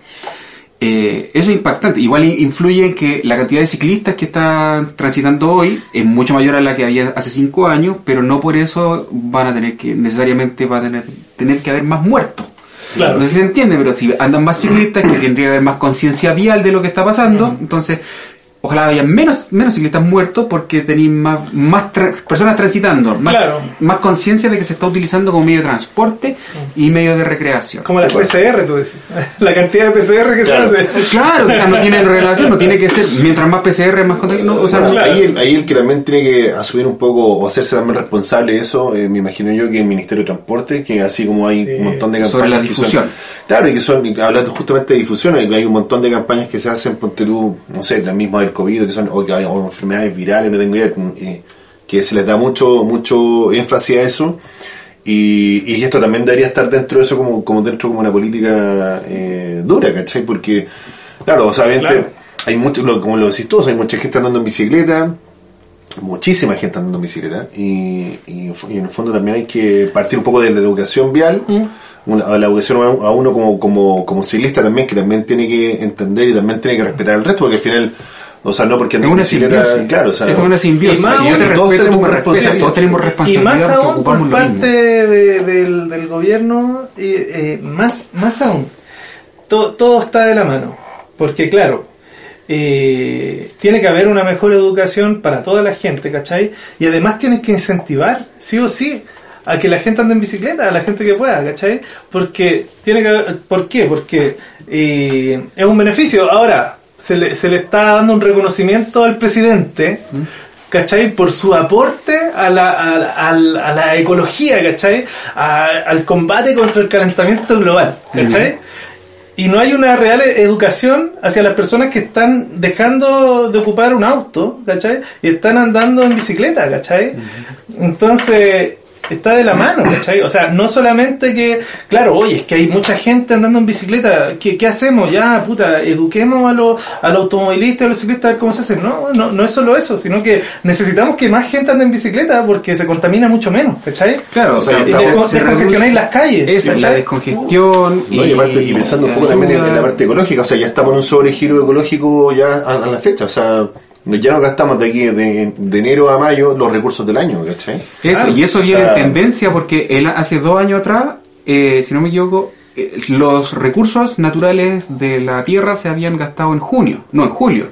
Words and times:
Eh, 0.79 1.31
eso 1.33 1.49
es 1.49 1.55
impactante. 1.57 1.99
Igual 1.99 2.25
in- 2.25 2.39
influye 2.39 2.85
en 2.85 2.93
que 2.93 3.21
la 3.23 3.35
cantidad 3.35 3.61
de 3.61 3.67
ciclistas 3.67 4.15
que 4.15 4.25
están 4.25 4.95
transitando 4.95 5.51
hoy 5.51 5.81
es 5.91 6.05
mucho 6.05 6.33
mayor 6.35 6.55
a 6.55 6.61
la 6.61 6.75
que 6.75 6.83
había 6.85 7.13
hace 7.15 7.29
cinco 7.31 7.67
años, 7.67 7.97
pero 8.05 8.21
no 8.21 8.39
por 8.39 8.55
eso 8.55 9.07
van 9.11 9.47
a 9.47 9.53
tener 9.53 9.75
que, 9.75 9.95
necesariamente 9.95 10.65
va 10.67 10.77
a 10.77 10.81
tener, 10.83 11.03
tener 11.35 11.59
que 11.61 11.71
haber 11.71 11.83
más 11.83 12.01
muertos. 12.03 12.45
Claro. 12.95 13.17
No 13.19 13.23
sé 13.25 13.29
si 13.29 13.35
se 13.35 13.41
entiende, 13.41 13.75
pero 13.75 13.91
si 13.91 14.13
andan 14.19 14.43
más 14.43 14.59
ciclistas, 14.61 15.03
que 15.03 15.09
tendría 15.19 15.45
que 15.47 15.49
haber 15.49 15.61
más 15.61 15.75
conciencia 15.77 16.33
vial 16.33 16.61
de 16.63 16.71
lo 16.71 16.81
que 16.81 16.87
está 16.89 17.03
pasando, 17.03 17.55
entonces 17.59 17.99
ojalá 18.67 18.87
haya 18.87 19.03
menos, 19.03 19.47
menos 19.51 19.73
ciclistas 19.73 20.01
muertos 20.03 20.45
porque 20.49 20.81
tenéis 20.81 21.09
más, 21.09 21.53
más 21.53 21.91
tra- 21.93 22.13
personas 22.23 22.55
transitando, 22.55 23.15
más, 23.15 23.33
Claro. 23.35 23.61
más 23.79 23.97
conciencia 23.97 24.49
de 24.49 24.57
que 24.59 24.65
se 24.65 24.73
está 24.73 24.87
utilizando 24.87 25.31
como 25.31 25.45
medio 25.45 25.59
de 25.59 25.65
transporte 25.67 26.35
y 26.75 26.89
medio 26.91 27.17
de 27.17 27.23
recreación. 27.23 27.83
Como 27.83 27.99
la. 27.99 28.07
PCR, 28.07 28.65
tú 28.65 28.75
decís. 28.75 28.95
La 29.39 29.53
cantidad 29.53 29.85
de 29.85 29.91
PCR 29.91 30.35
que 30.35 30.41
Claro. 30.43 30.69
se 30.71 30.77
hace. 30.79 30.87
Claro, 31.17 31.45
o 31.47 31.49
sea, 31.49 31.67
no 31.67 31.79
tiene 31.81 32.03
relación, 32.03 32.49
no 32.49 32.57
tiene 32.57 32.77
que 32.77 32.89
ser, 32.89 33.05
mientras 33.23 33.47
más 33.47 33.61
PCR, 33.61 34.03
más 34.05 34.17
contagio, 34.17 34.43
no, 34.43 34.61
o 34.61 34.67
sea, 34.67 34.79
Bueno, 34.79 34.93
no- 34.95 34.99
claro. 35.01 35.13
ahí, 35.13 35.21
el, 35.23 35.37
ahí 35.37 35.55
el 35.55 35.65
que 35.65 35.73
también 35.75 36.03
tiene 36.03 36.23
que 36.23 36.51
asumir 36.51 36.85
un 36.87 36.97
poco 36.97 37.23
o 37.25 37.47
hacerse 37.47 37.75
también 37.75 37.95
responsable 37.97 38.53
de 38.53 38.59
eso, 38.59 38.95
eh, 38.95 39.07
me 39.09 39.19
imagino 39.19 39.51
yo 39.53 39.69
que 39.69 39.79
el 39.79 39.85
Ministerio 39.85 40.23
de 40.23 40.27
Transporte, 40.27 40.83
que 40.83 41.01
así 41.01 41.25
como 41.25 41.47
hay 41.47 41.65
Sí. 41.65 41.71
un 41.77 41.83
montón 41.85 42.11
de 42.11 42.19
campañas 42.19 42.31
Sobre 42.31 42.49
la 42.49 42.61
que 42.61 42.67
son- 42.67 42.75
difusión. 42.83 43.05
claro, 43.47 43.67
y 43.69 43.73
que 43.73 43.79
son, 43.79 44.21
hablando 44.21 44.51
justamente 44.51 44.93
de 44.93 44.99
difusión, 44.99 45.35
hay, 45.35 45.53
hay 45.53 45.65
un 45.65 45.73
montón 45.73 46.01
de 46.01 46.11
campañas 46.11 46.47
que 46.47 46.59
se 46.59 46.69
hacen, 46.69 46.95
ponte 46.97 47.25
tú, 47.25 47.57
no 47.73 47.83
sé, 47.83 48.01
la 48.01 48.13
misma 48.13 48.41
del 48.41 48.51
COVID, 48.57 48.85
que 48.87 48.91
son, 48.91 49.09
o 49.11 49.25
que 49.25 49.33
hay 49.33 49.45
enfermedades 49.45 50.15
virales, 50.15 50.51
no 50.51 50.57
tengo 50.57 50.75
idea, 50.75 50.91
eh, 51.17 51.41
que 51.87 52.03
se 52.03 52.15
les 52.15 52.25
da 52.25 52.35
mucho, 52.37 52.83
mucho 52.83 53.51
énfasis 53.53 53.97
a 53.97 54.01
eso. 54.01 54.37
Y, 55.05 55.63
y 55.65 55.83
esto 55.83 55.99
también 56.01 56.25
debería 56.25 56.47
estar 56.47 56.69
dentro 56.69 56.99
de 56.99 57.05
eso 57.05 57.15
como, 57.15 57.43
como 57.45 57.61
dentro 57.61 57.87
como 57.89 58.01
una 58.01 58.11
política 58.11 59.01
eh, 59.05 59.61
dura, 59.63 59.93
¿cachai? 59.93 60.23
Porque, 60.23 60.67
claro, 61.23 61.47
o 61.47 61.53
sea, 61.53 61.65
Claro. 61.79 62.07
hay 62.45 62.55
mucho, 62.57 62.83
lo- 62.83 62.99
como 62.99 63.15
lo 63.15 63.27
decís 63.29 63.47
tú, 63.47 63.61
hay 63.65 63.75
mucha 63.75 63.97
gente 63.97 64.17
andando 64.17 64.39
en 64.39 64.45
bicicleta, 64.45 65.15
muchísima 66.01 66.55
gente 66.55 66.77
andando 66.79 66.97
en 66.97 67.01
bicicleta, 67.03 67.47
y, 67.55 68.19
y, 68.27 68.51
y 68.69 68.77
en 68.77 68.83
el 68.85 68.89
fondo 68.89 69.11
también 69.13 69.35
hay 69.37 69.45
que 69.45 69.89
partir 69.93 70.19
un 70.19 70.23
poco 70.25 70.41
de 70.41 70.49
la 70.51 70.59
educación 70.59 71.13
vial, 71.13 71.41
una- 72.05 72.25
a 72.25 72.37
la 72.37 72.47
educación 72.47 72.77
a 72.81 73.07
a 73.07 73.11
uno 73.11 73.31
como, 73.33 73.57
como, 73.59 74.05
como 74.05 74.23
ciclista 74.23 74.61
también, 74.61 74.87
que 74.87 74.95
también 74.95 75.25
tiene 75.25 75.47
que 75.47 75.81
entender 75.83 76.27
y 76.29 76.33
también 76.33 76.59
tiene 76.61 76.77
que 76.77 76.83
respetar 76.83 77.15
al 77.15 77.23
resto, 77.23 77.39
porque 77.45 77.55
al 77.55 77.61
final, 77.61 77.93
o 78.43 78.51
sea, 78.53 78.65
no 78.65 78.77
porque 78.77 78.97
es 78.97 79.03
una 79.05 79.15
bicicleta, 79.17 79.55
simbiosis. 79.65 79.87
claro, 79.87 80.09
o 80.09 80.13
sea, 80.13 80.25
Sí, 80.27 80.31
es 80.33 80.39
una 80.39 80.57
simbiosis. 80.57 80.99
Y 80.99 81.03
más 81.03 81.17
Si 81.17 81.29
yo 81.29 81.37
te 81.37 81.43
aún, 81.43 81.53
todos 81.55 81.69
tenemos 81.71 82.09
responsabilidad. 82.09 82.59
todos 82.59 82.73
tenemos 82.73 83.01
Y 83.01 83.03
responsabilidad 83.03 83.43
más 83.43 83.61
porque 83.61 83.75
aún 83.87 84.03
por 84.03 84.29
parte 84.29 84.67
de- 84.67 85.39
del, 85.43 85.89
del 85.89 86.07
gobierno, 86.07 86.81
eh, 86.97 87.31
eh, 87.33 87.59
más, 87.61 88.09
más 88.13 88.41
aún, 88.41 88.67
To- 89.47 89.73
todo 89.73 90.01
está 90.03 90.25
de 90.25 90.35
la 90.35 90.43
mano. 90.43 90.75
Porque 91.17 91.49
claro, 91.49 91.85
eh, 92.47 93.51
tiene 93.59 93.81
que 93.81 93.87
haber 93.87 94.07
una 94.07 94.23
mejor 94.23 94.53
educación 94.53 95.21
para 95.21 95.43
toda 95.43 95.61
la 95.61 95.73
gente, 95.73 96.11
¿cachai? 96.11 96.51
Y 96.79 96.85
además 96.85 97.17
tienen 97.17 97.41
que 97.41 97.51
incentivar, 97.51 98.25
sí 98.39 98.57
o 98.59 98.69
sí, 98.69 99.03
a 99.45 99.57
que 99.57 99.67
la 99.67 99.79
gente 99.79 100.01
ande 100.01 100.13
en 100.13 100.19
bicicleta, 100.21 100.67
a 100.67 100.71
la 100.71 100.81
gente 100.81 101.05
que 101.05 101.13
pueda, 101.13 101.43
¿cachai? 101.43 101.81
Porque 102.11 102.65
tiene 102.83 103.01
que 103.03 103.09
¿por 103.47 103.67
qué? 103.67 103.85
Porque 103.85 104.37
eh, 104.67 105.41
es 105.55 105.65
un 105.65 105.77
beneficio. 105.77 106.29
Ahora, 106.31 106.76
se 106.97 107.15
le, 107.15 107.35
se 107.35 107.47
le 107.49 107.57
está 107.57 107.93
dando 107.95 108.13
un 108.13 108.21
reconocimiento 108.21 109.03
al 109.03 109.17
presidente, 109.17 110.01
¿cachai? 110.69 111.11
Por 111.11 111.31
su 111.31 111.53
aporte 111.53 112.17
a 112.35 112.49
la, 112.49 112.71
a, 112.71 113.31
la- 113.33 113.67
a 113.67 113.73
la 113.73 113.95
ecología, 113.95 114.61
¿cachai? 114.63 115.05
A- 115.35 115.67
al 115.87 116.03
combate 116.05 116.53
contra 116.53 116.81
el 116.81 116.89
calentamiento 116.89 117.59
global, 117.59 117.95
¿cachai? 118.13 118.57
Y 119.39 119.47
no 119.49 119.59
hay 119.59 119.71
una 119.73 119.95
real 119.95 120.21
educación 120.21 121.11
hacia 121.21 121.43
las 121.43 121.53
personas 121.53 121.89
que 121.91 121.99
están 121.99 122.59
dejando 122.59 123.51
de 123.51 123.59
ocupar 123.59 123.93
un 123.93 124.03
auto, 124.03 124.61
¿cachai? 124.65 125.01
Y 125.21 125.27
están 125.29 125.57
andando 125.59 126.01
en 126.03 126.15
bicicleta, 126.15 126.67
¿cachai? 126.69 127.13
Entonces, 127.79 128.73
está 129.09 129.33
de 129.35 129.43
la 129.43 129.53
mano, 129.53 129.83
¿cachai? 129.83 130.21
O 130.21 130.29
sea, 130.29 130.47
no 130.49 130.67
solamente 130.69 131.33
que, 131.33 131.59
claro, 131.87 132.15
oye, 132.17 132.37
es 132.37 132.41
que 132.43 132.55
hay 132.55 132.67
mucha 132.67 132.95
gente 132.95 133.33
andando 133.33 133.59
en 133.59 133.65
bicicleta, 133.65 134.33
¿qué, 134.39 134.57
qué 134.57 134.67
hacemos? 134.67 135.11
Ya, 135.11 135.43
puta, 135.45 135.81
eduquemos 135.81 136.49
a 136.49 136.53
los, 136.53 136.81
a 137.01 137.09
los 137.09 137.23
automovilistas, 137.23 137.85
a 137.85 137.89
los 137.89 137.97
ciclistas 137.99 138.25
a 138.25 138.27
ver 138.29 138.37
cómo 138.37 138.53
se 138.53 138.61
hace. 138.61 138.75
No, 138.77 139.09
no, 139.13 139.31
no 139.31 139.43
es 139.43 139.51
solo 139.51 139.75
eso, 139.77 139.97
sino 139.97 140.21
que 140.23 140.41
necesitamos 140.63 141.15
que 141.15 141.29
más 141.29 141.49
gente 141.49 141.71
ande 141.71 141.83
en 141.85 141.91
bicicleta 141.91 142.45
porque 142.45 142.75
se 142.75 142.85
contamina 142.85 143.27
mucho 143.27 143.51
menos, 143.51 143.75
¿cachai? 143.83 144.21
Claro, 144.31 144.57
o 144.57 144.61
sea, 144.61 144.79
y 144.79 144.91
estamos- 144.91 145.07
descon- 145.07 145.27
se 145.27 145.39
descongestionáis 145.39 145.93
las 145.93 146.09
calles. 146.09 146.49
Esa, 146.49 146.73
la 146.77 146.91
descongestión 146.91 148.03
No, 148.09 148.25
y, 148.25 148.33
aparte, 148.33 148.63
y 148.63 148.73
pensando 148.73 149.07
un 149.07 149.13
poco 149.13 149.27
también 149.27 149.51
en, 149.53 149.65
en 149.65 149.75
la 149.75 149.81
parte 149.81 150.03
ecológica, 150.03 150.41
o 150.41 150.45
sea, 150.45 150.57
ya 150.57 150.67
estamos 150.67 150.91
en 150.91 150.97
un 150.97 151.03
sobregiro 151.03 151.61
ecológico 151.63 152.31
ya 152.31 152.47
a, 152.65 152.83
a 152.83 152.87
la 152.87 152.97
fecha, 152.99 153.25
o 153.25 153.29
sea, 153.29 153.67
ya 154.15 154.33
no 154.33 154.39
gastamos 154.39 154.79
de 154.79 154.85
aquí 154.87 155.05
de, 155.05 155.53
de 155.57 155.79
enero 155.79 156.09
a 156.09 156.17
mayo 156.17 156.57
los 156.57 156.71
recursos 156.71 157.05
del 157.05 157.17
año, 157.17 157.43
¿cachai? 157.45 157.75
Eso, 158.03 158.13
Claro, 158.21 158.31
y 158.37 158.43
eso 158.43 158.59
o 158.59 158.61
viene 158.61 158.79
sea- 158.81 158.89
en 158.97 159.03
tendencia 159.13 159.51
porque 159.51 159.87
él 159.89 160.07
hace 160.07 160.39
dos 160.39 160.59
años 160.59 160.79
atrás, 160.81 161.05
eh, 161.45 161.83
si 161.85 161.93
no 161.93 162.01
me 162.01 162.07
equivoco, 162.09 162.51
eh, 162.75 163.01
los 163.09 163.53
recursos 163.53 164.19
naturales 164.19 164.85
de 164.87 165.19
la 165.19 165.43
Tierra 165.43 165.75
se 165.75 165.89
habían 165.89 166.15
gastado 166.17 166.53
en 166.53 166.59
junio, 166.59 167.03
no 167.11 167.23
en 167.23 167.29
julio. 167.29 167.67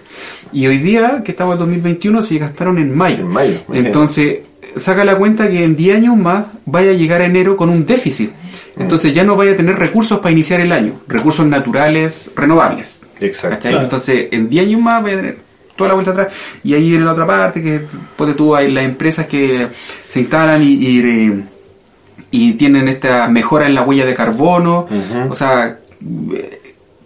Y 0.51 0.67
hoy 0.67 0.77
día, 0.79 1.21
que 1.23 1.31
estamos 1.31 1.53
en 1.55 1.59
2021, 1.59 2.21
se 2.21 2.38
gastaron 2.38 2.77
en 2.79 2.95
mayo. 2.95 3.19
En 3.19 3.27
mayo. 3.27 3.57
Entonces, 3.73 4.39
saca 4.77 5.05
la 5.05 5.15
cuenta 5.17 5.49
que 5.49 5.63
en 5.63 5.75
10 5.75 5.97
años 5.97 6.17
más 6.17 6.45
vaya 6.65 6.91
a 6.91 6.93
llegar 6.93 7.21
a 7.21 7.25
enero 7.25 7.55
con 7.55 7.69
un 7.69 7.86
déficit. 7.86 8.31
Entonces 8.77 9.13
ya 9.13 9.23
no 9.23 9.36
vaya 9.38 9.51
a 9.53 9.55
tener 9.55 9.77
recursos 9.77 10.19
para 10.19 10.31
iniciar 10.31 10.59
el 10.59 10.71
año, 10.73 10.93
recursos 11.07 11.45
naturales 11.45 12.29
renovables. 12.36 13.05
Exacto. 13.21 13.55
¿Cachai? 13.57 13.71
Claro. 13.71 13.86
Entonces, 13.86 14.27
en 14.31 14.49
10 14.49 14.65
años 14.67 14.81
más 14.81 15.01
voy 15.01 15.11
a 15.11 15.15
tener 15.15 15.38
toda 15.76 15.89
la 15.89 15.93
vuelta 15.95 16.11
atrás. 16.11 16.34
Y 16.63 16.73
ahí 16.73 16.93
en 16.95 17.05
la 17.05 17.11
otra 17.13 17.26
parte, 17.26 17.61
que 17.61 17.82
ponte 18.15 18.34
tú, 18.34 18.55
hay 18.55 18.71
las 18.71 18.84
empresas 18.86 19.26
que 19.28 19.67
se 20.07 20.19
instalan 20.21 20.61
y, 20.63 20.73
y, 20.76 20.99
eh, 20.99 21.43
y 22.32 22.53
tienen 22.53 22.88
esta 22.88 23.28
mejora 23.28 23.65
en 23.67 23.76
la 23.76 23.84
huella 23.84 24.05
de 24.05 24.13
carbono. 24.15 24.88
O 25.30 25.36
sea, 25.36 25.78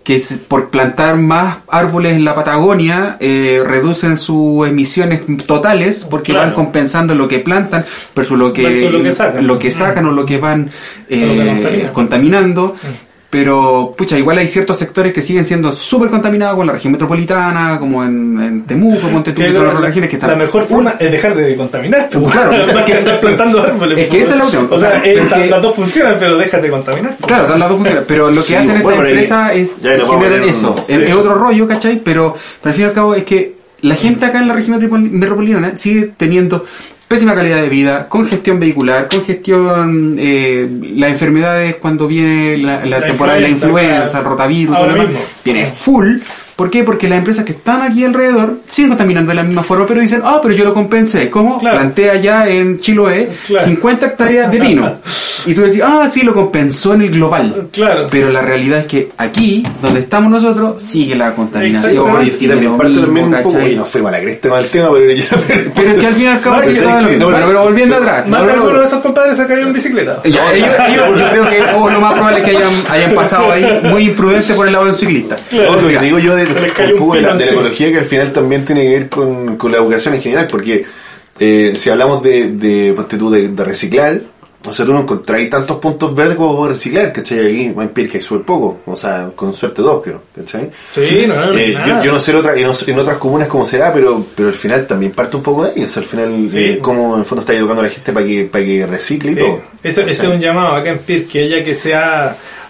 que 0.04 0.22
se- 0.24 0.38
por 0.38 0.70
plantar 0.70 1.18
más 1.18 1.58
árboles 1.68 2.14
en 2.14 2.26
la 2.26 2.34
Patagonia 2.34 3.18
eh, 3.20 3.62
reducen 3.66 4.18
sus 4.18 4.68
emisiones 4.68 5.22
totales 5.46 6.06
porque 6.10 6.32
Claro. 6.32 6.48
van 6.48 6.56
compensando 6.56 7.14
lo 7.14 7.28
que 7.28 7.40
plantan 7.40 7.86
versus 8.16 8.38
lo 8.38 8.52
que, 8.52 8.64
Versus 8.64 8.92
lo 8.92 9.04
que 9.04 9.12
sacan. 9.12 9.46
lo 9.46 9.60
que 9.60 9.70
sacan 9.72 10.06
o 10.08 10.12
lo 10.12 10.26
que 10.26 10.38
van 10.40 10.70
eh, 11.10 11.20
Lo 11.28 11.34
que 11.34 11.62
contaminan. 11.62 11.94
contaminando. 11.94 12.76
Pero, 13.32 13.94
pucha, 13.96 14.18
igual 14.18 14.40
hay 14.40 14.48
ciertos 14.48 14.78
sectores 14.80 15.14
que 15.14 15.22
siguen 15.22 15.46
siendo 15.46 15.72
súper 15.72 16.10
contaminados 16.10 16.56
con 16.56 16.66
la 16.66 16.74
región 16.74 16.94
metropolitana, 16.94 17.78
como 17.80 18.04
en, 18.04 18.42
en 18.42 18.64
Temuco, 18.64 19.08
Monte 19.08 19.36
Que 19.36 19.54
son 19.54 19.68
la, 19.68 19.74
las 19.74 19.84
regiones 19.84 20.10
que 20.10 20.16
están 20.16 20.32
la 20.32 20.36
mejor 20.36 20.64
forma 20.66 20.96
es 21.00 21.12
dejar 21.12 21.36
de 21.36 21.56
contaminar. 21.56 22.10
pues, 22.12 22.32
Claro, 22.34 22.50
más 22.74 22.76
es 22.76 22.76
que 22.86 22.92
que- 22.92 22.98
andar 22.98 23.20
plantando 23.20 23.62
árboles. 23.64 23.98
es 24.00 24.06
que 24.06 24.10
pues, 24.10 24.24
esa 24.24 24.32
es 24.32 24.36
la 24.38 24.42
cuestión, 24.42 24.68
O 24.72 24.76
o 24.76 24.80
sea, 24.80 25.02
eh, 25.06 25.48
las- 25.48 25.62
dos 25.62 25.76
funcionan, 25.76 26.16
pero 26.18 26.38
déjate 26.38 26.64
de 26.64 26.72
contaminar. 26.72 27.16
pues. 27.20 27.28
Claro, 27.28 27.56
las 27.56 27.70
dos 27.70 27.78
funciones, 27.78 28.04
pero 28.08 28.30
lo 28.32 28.36
que 28.42 28.48
Sí, 28.48 28.56
hacen 28.56 28.70
estas 28.70 28.84
bueno, 28.84 29.04
empresas 29.06 29.56
es 29.56 29.72
generan 29.80 30.44
eso. 30.50 30.76
sí. 30.88 30.94
Es, 30.96 31.14
otro 31.14 31.36
rollo, 31.36 31.68
¿cachai? 31.68 32.02
Pero, 32.04 32.36
pero 32.64 32.72
al 32.72 32.74
fin 32.74 32.82
y 32.82 32.88
al 32.88 32.94
cabo 32.94 33.14
es 33.14 33.24
que 33.26 33.56
la 33.82 33.94
gente 33.96 34.26
acá 34.26 34.40
en 34.40 34.48
la 34.48 34.56
región 34.56 34.82
metropol- 34.82 35.08
metropolitana 35.12 35.74
sigue 35.78 36.12
teniendo 36.18 36.66
pésima 37.10 37.34
calidad 37.34 37.60
de 37.60 37.70
vida, 37.70 38.08
congestión 38.08 38.60
vehicular, 38.60 39.08
congestión, 39.10 40.16
eh, 40.20 40.70
las 40.96 41.10
enfermedades 41.10 41.76
cuando 41.78 42.08
viene 42.08 42.56
la, 42.58 42.86
la 42.86 43.00
La 43.00 43.06
temporada 43.08 43.38
de 43.38 43.42
la 43.42 43.50
influenza, 43.50 44.20
el 44.20 44.26
rotavirus, 44.26 44.76
todo 44.78 44.88
mismo. 44.96 45.20
viene 45.44 45.66
full. 45.66 46.18
¿Por 46.60 46.70
qué? 46.70 46.84
Porque 46.84 47.08
las 47.08 47.20
empresas 47.20 47.46
que 47.46 47.54
están 47.54 47.82
aquí 47.82 48.04
alrededor 48.04 48.58
siguen 48.68 48.90
contaminando 48.90 49.30
de 49.30 49.36
la 49.36 49.44
misma 49.44 49.64
forma, 49.64 49.86
pero 49.88 50.02
dicen, 50.02 50.22
ah, 50.26 50.42
pero 50.44 50.54
yo 50.54 50.66
lo 50.66 50.74
compensé. 50.74 51.30
¿Cómo? 51.30 51.58
Claro. 51.58 51.78
Plantea 51.78 52.16
ya 52.18 52.50
en 52.50 52.82
Chiloé 52.82 53.30
Claro. 53.48 53.66
50 53.66 54.06
hectáreas 54.08 54.52
de 54.52 54.60
vino. 54.60 54.96
Y 55.46 55.54
tú 55.54 55.62
decís, 55.62 55.82
ah, 55.84 56.10
sí, 56.12 56.22
lo 56.24 56.34
compensó 56.34 56.94
en 56.94 57.02
el 57.04 57.12
global. 57.12 57.70
Claro. 57.72 58.08
Pero 58.12 58.30
la 58.30 58.42
realidad 58.42 58.80
es 58.80 58.86
que 58.88 59.10
aquí, 59.18 59.64
donde 59.82 60.02
estamos 60.02 60.30
nosotros, 60.30 60.82
sigue 60.84 61.16
la 61.16 61.34
contaminación. 61.34 61.94
Exactamente. 61.94 62.44
Y, 62.44 62.48
también 62.50 62.78
parte 62.78 62.90
mismo, 62.94 63.06
también 63.06 63.26
un 63.34 63.44
poco, 63.44 63.68
y 63.68 63.76
nos 63.76 63.90
fuimos 63.90 64.10
a 64.10 64.18
la 64.18 64.22
cresta 64.22 64.50
con 64.50 64.60
el 64.60 64.68
tema, 64.68 64.90
pero 64.92 65.12
ya... 65.14 65.26
Pero 65.76 65.92
es 65.92 65.98
que 65.98 66.08
al 66.08 66.14
fin 66.14 66.24
y 66.24 66.28
al 66.28 66.42
cabo 66.42 66.56
No, 66.58 66.62
que 66.62 66.70
mismo. 66.70 66.90
no, 66.90 67.28
pero, 67.32 67.48
pero 67.48 67.64
volviendo 67.64 67.96
atrás. 67.96 68.28
Más 68.28 68.42
no, 68.42 68.48
de 68.48 68.52
no, 68.52 68.58
no. 68.58 68.64
alguno 68.64 68.80
de 68.82 68.88
esos 68.88 69.00
compadres 69.02 69.38
se 69.38 69.44
ha 69.44 69.48
caído 69.48 69.68
en 69.68 69.74
bicicleta. 69.74 70.20
Ya, 70.30 70.54
ellos, 70.54 70.70
ellos- 70.90 71.20
yo 71.20 71.30
creo 71.30 71.50
que 71.50 71.64
oh, 71.76 71.90
lo 71.90 72.02
más 72.02 72.14
probable 72.14 72.40
es 72.40 72.46
que 72.46 72.58
hayan, 72.58 72.72
hayan 72.90 73.16
pasado 73.16 73.52
ahí 73.52 73.80
muy 73.84 74.04
imprudentes 74.04 74.56
por 74.56 74.68
el 74.68 74.74
lado 74.74 74.86
de 74.86 74.92
un 74.92 74.98
ciclista. 74.98 75.38
Claro. 75.50 75.76
No, 75.78 75.82
lo 75.82 75.88
que 75.88 76.00
digo 76.00 76.20
yo 76.20 76.36
de, 76.36 76.46
Se 76.54 76.62
les 76.62 76.72
cayó 76.74 76.96
un 76.96 77.02
un 77.02 77.08
poco 77.08 77.16
de 77.16 77.22
la, 77.22 77.36
de 77.36 77.46
la 77.46 77.52
ecología 77.52 77.92
que 77.92 77.98
al 78.00 78.06
final 78.06 78.32
también 78.34 78.66
tiene 78.66 78.84
que 78.84 78.90
ver 78.90 79.10
con, 79.10 79.58
con 79.58 79.72
la 79.72 79.78
educación 79.78 80.14
en 80.16 80.22
general, 80.22 80.48
porque 80.50 80.86
eh, 81.40 81.74
si 81.76 81.90
hablamos 81.90 82.22
de, 82.24 82.52
de, 82.52 82.94
de, 82.94 83.48
de 83.50 83.64
reciclar, 83.64 84.22
o 84.62 84.74
sea, 84.74 84.86
tú 84.86 84.92
no 84.92 85.00
encontráis 85.00 85.50
tantos 85.50 85.78
puntos 85.78 86.14
verdes 86.14 86.36
como 86.36 86.54
poder 86.58 86.74
reciclar, 86.74 87.14
¿cachai? 87.14 87.40
Aquí 87.48 87.62
en 87.80 87.90
Pirque 87.90 88.18
hay 88.18 88.22
súper 88.24 88.46
poco, 88.46 88.80
o 88.88 88.98
sea, 88.98 89.32
con 89.34 89.54
suerte 89.54 89.82
dos, 89.82 90.04
creo, 90.04 90.22
¿cachai? 90.36 90.70
Sí, 90.92 91.24
no, 91.26 91.36
no, 91.38 91.58
Eh, 91.58 91.78
yo, 91.88 92.04
yo 92.04 92.12
no 92.12 92.20
sé 92.20 92.32
en, 92.32 92.38
otra- 92.40 92.56
en, 92.58 93.00
otras 93.00 93.18
comunas 93.18 93.48
cómo 93.48 93.66
será, 93.66 93.94
pero 93.94 94.22
pero 94.36 94.50
al 94.50 94.54
final 94.54 94.86
también 94.86 95.14
parte 95.14 95.38
un 95.38 95.44
poco 95.44 95.64
de 95.64 95.72
ahí. 95.72 95.84
O 95.86 95.88
sea, 95.88 96.02
al 96.02 96.08
final, 96.10 96.44
Sí. 96.50 96.58
eh, 96.60 96.80
cómo 96.82 97.14
en 97.14 97.20
el 97.22 97.26
fondo 97.26 97.40
está 97.40 97.54
educando 97.54 97.82
a 97.82 97.86
la 97.86 97.90
gente 97.90 98.12
para 98.12 98.26
que, 98.26 98.44
para 98.52 98.66
que 98.66 98.86
recicle 98.86 99.32
y 99.32 99.34
Sí. 99.36 99.40
todo. 99.40 99.62
Eso, 99.82 100.02
ese 100.02 100.12
es 100.28 100.30
un 100.30 100.42
llamado 100.42 100.76
acá 100.76 100.90
en 100.90 101.00
PIR, 101.00 101.26
que 101.26 101.42
ella 101.46 101.64
que 101.64 101.74
se 101.74 101.94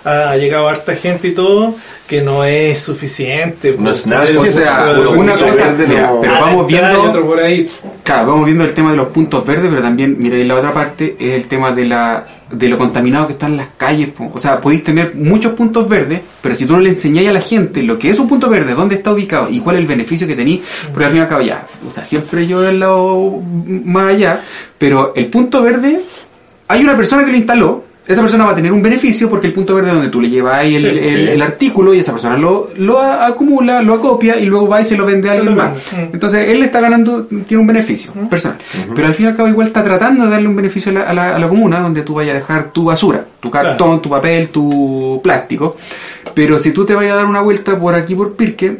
ha, 0.05 0.29
ha 0.31 0.37
llegado 0.37 0.67
harta 0.69 0.95
gente 0.95 1.29
y 1.29 1.31
todo, 1.33 1.75
que 2.07 2.21
no 2.21 2.43
es 2.43 2.79
suficiente. 2.79 3.75
No 3.77 3.91
es 3.91 4.07
nada 4.07 4.23
O 4.37 4.45
sea, 4.45 4.95
una 5.15 5.33
cosa, 5.33 5.45
verde, 5.67 5.87
mira, 5.87 6.07
no- 6.07 6.21
pero 6.21 6.33
Ah, 6.33 6.39
vamos 6.39 6.67
viendo 6.67 7.25
por 7.25 7.39
ahí. 7.39 7.69
Claro, 8.03 8.27
vamos 8.27 8.45
viendo 8.45 8.63
el 8.63 8.73
tema 8.73 8.91
de 8.91 8.97
los 8.97 9.09
puntos 9.09 9.45
verdes, 9.45 9.67
pero 9.69 9.81
también, 9.83 10.15
mira, 10.17 10.35
y 10.37 10.43
la 10.43 10.55
otra 10.55 10.73
parte 10.73 11.15
es 11.19 11.33
el 11.33 11.45
tema 11.47 11.71
de 11.71 11.85
la 11.85 12.25
de 12.51 12.67
lo 12.67 12.79
contaminado 12.79 13.27
que 13.27 13.33
están 13.33 13.55
las 13.55 13.67
calles. 13.77 14.09
po. 14.09 14.31
O 14.33 14.39
sea, 14.39 14.59
podéis 14.59 14.83
tener 14.83 15.13
muchos 15.13 15.53
puntos 15.53 15.87
verdes, 15.87 16.19
pero 16.41 16.55
si 16.55 16.65
tú 16.65 16.73
no 16.73 16.79
le 16.79 16.89
enseñáis 16.89 17.29
a 17.29 17.31
la 17.33 17.41
gente 17.41 17.83
lo 17.83 17.99
que 17.99 18.09
es 18.09 18.17
un 18.17 18.27
punto 18.27 18.49
verde, 18.49 18.73
dónde 18.73 18.95
está 18.95 19.11
ubicado 19.11 19.47
y 19.51 19.59
cuál 19.59 19.75
es 19.75 19.81
el 19.81 19.87
beneficio 19.87 20.25
que 20.25 20.35
tenéis, 20.35 20.61
porque 20.91 21.05
al 21.05 21.11
fin 21.11 21.19
y 21.19 21.21
al 21.21 21.27
cabo 21.29 21.41
ya, 21.41 21.67
o 21.87 21.91
sea, 21.91 22.03
siempre 22.03 22.47
yo 22.47 22.59
del 22.61 22.79
lado 22.79 23.39
más 23.85 24.07
allá, 24.15 24.41
pero 24.79 25.13
el 25.15 25.27
punto 25.27 25.61
verde, 25.61 26.01
hay 26.67 26.81
una 26.81 26.95
persona 26.95 27.23
que 27.23 27.29
lo 27.31 27.37
instaló, 27.37 27.83
esa 28.09 28.21
persona 28.21 28.43
va 28.45 28.51
a 28.51 28.55
tener 28.55 28.71
un 28.73 28.81
beneficio 28.81 29.29
porque 29.29 29.47
el 29.47 29.53
punto 29.53 29.75
verde 29.75 29.89
es 29.89 29.93
donde 29.93 30.09
tú 30.09 30.19
le 30.19 30.29
llevas 30.29 30.55
ahí 30.55 30.75
el, 30.75 30.81
Sí, 30.81 30.87
el- 30.87 31.07
sí. 31.09 31.15
el 31.29 31.41
artículo 31.41 31.93
y 31.93 31.99
esa 31.99 32.11
persona 32.11 32.35
lo, 32.37 32.69
lo 32.77 32.99
acumula, 32.99 33.81
lo 33.81 33.93
acopia 33.93 34.37
y 34.39 34.45
luego 34.47 34.67
va 34.67 34.81
y 34.81 34.85
se 34.85 34.97
lo 34.97 35.05
vende 35.05 35.29
a 35.29 35.33
alguien 35.33 35.55
más. 35.55 35.71
Entonces 36.11 36.49
él 36.49 36.63
está 36.63 36.81
ganando, 36.81 37.25
tiene 37.47 37.61
un 37.61 37.67
beneficio 37.67 38.11
personal. 38.29 38.57
Pero 38.95 39.07
al 39.07 39.13
fin 39.13 39.27
y 39.27 39.29
al 39.29 39.35
cabo 39.35 39.47
igual 39.47 39.67
está 39.67 39.83
tratando 39.83 40.25
de 40.25 40.31
darle 40.31 40.47
un 40.47 40.55
beneficio 40.55 40.91
a 40.91 40.95
la, 40.95 41.01
a 41.03 41.13
la- 41.13 41.35
a 41.35 41.39
la 41.39 41.47
comuna 41.47 41.79
donde 41.79 42.01
tú 42.01 42.15
vayas 42.15 42.31
a 42.31 42.39
dejar 42.39 42.71
tu 42.71 42.85
basura, 42.85 43.25
tu 43.39 43.49
cartón, 43.51 43.87
Claro. 43.87 44.01
tu 44.01 44.09
papel, 44.09 44.49
tu 44.49 45.19
plástico. 45.23 45.77
Pero 46.33 46.57
si 46.59 46.71
tú 46.71 46.85
te 46.85 46.95
vayas 46.95 47.13
a 47.13 47.17
dar 47.17 47.25
una 47.27 47.41
vuelta 47.41 47.79
por 47.79 47.93
aquí 47.95 48.15
por 48.15 48.33
Pirque, 48.35 48.77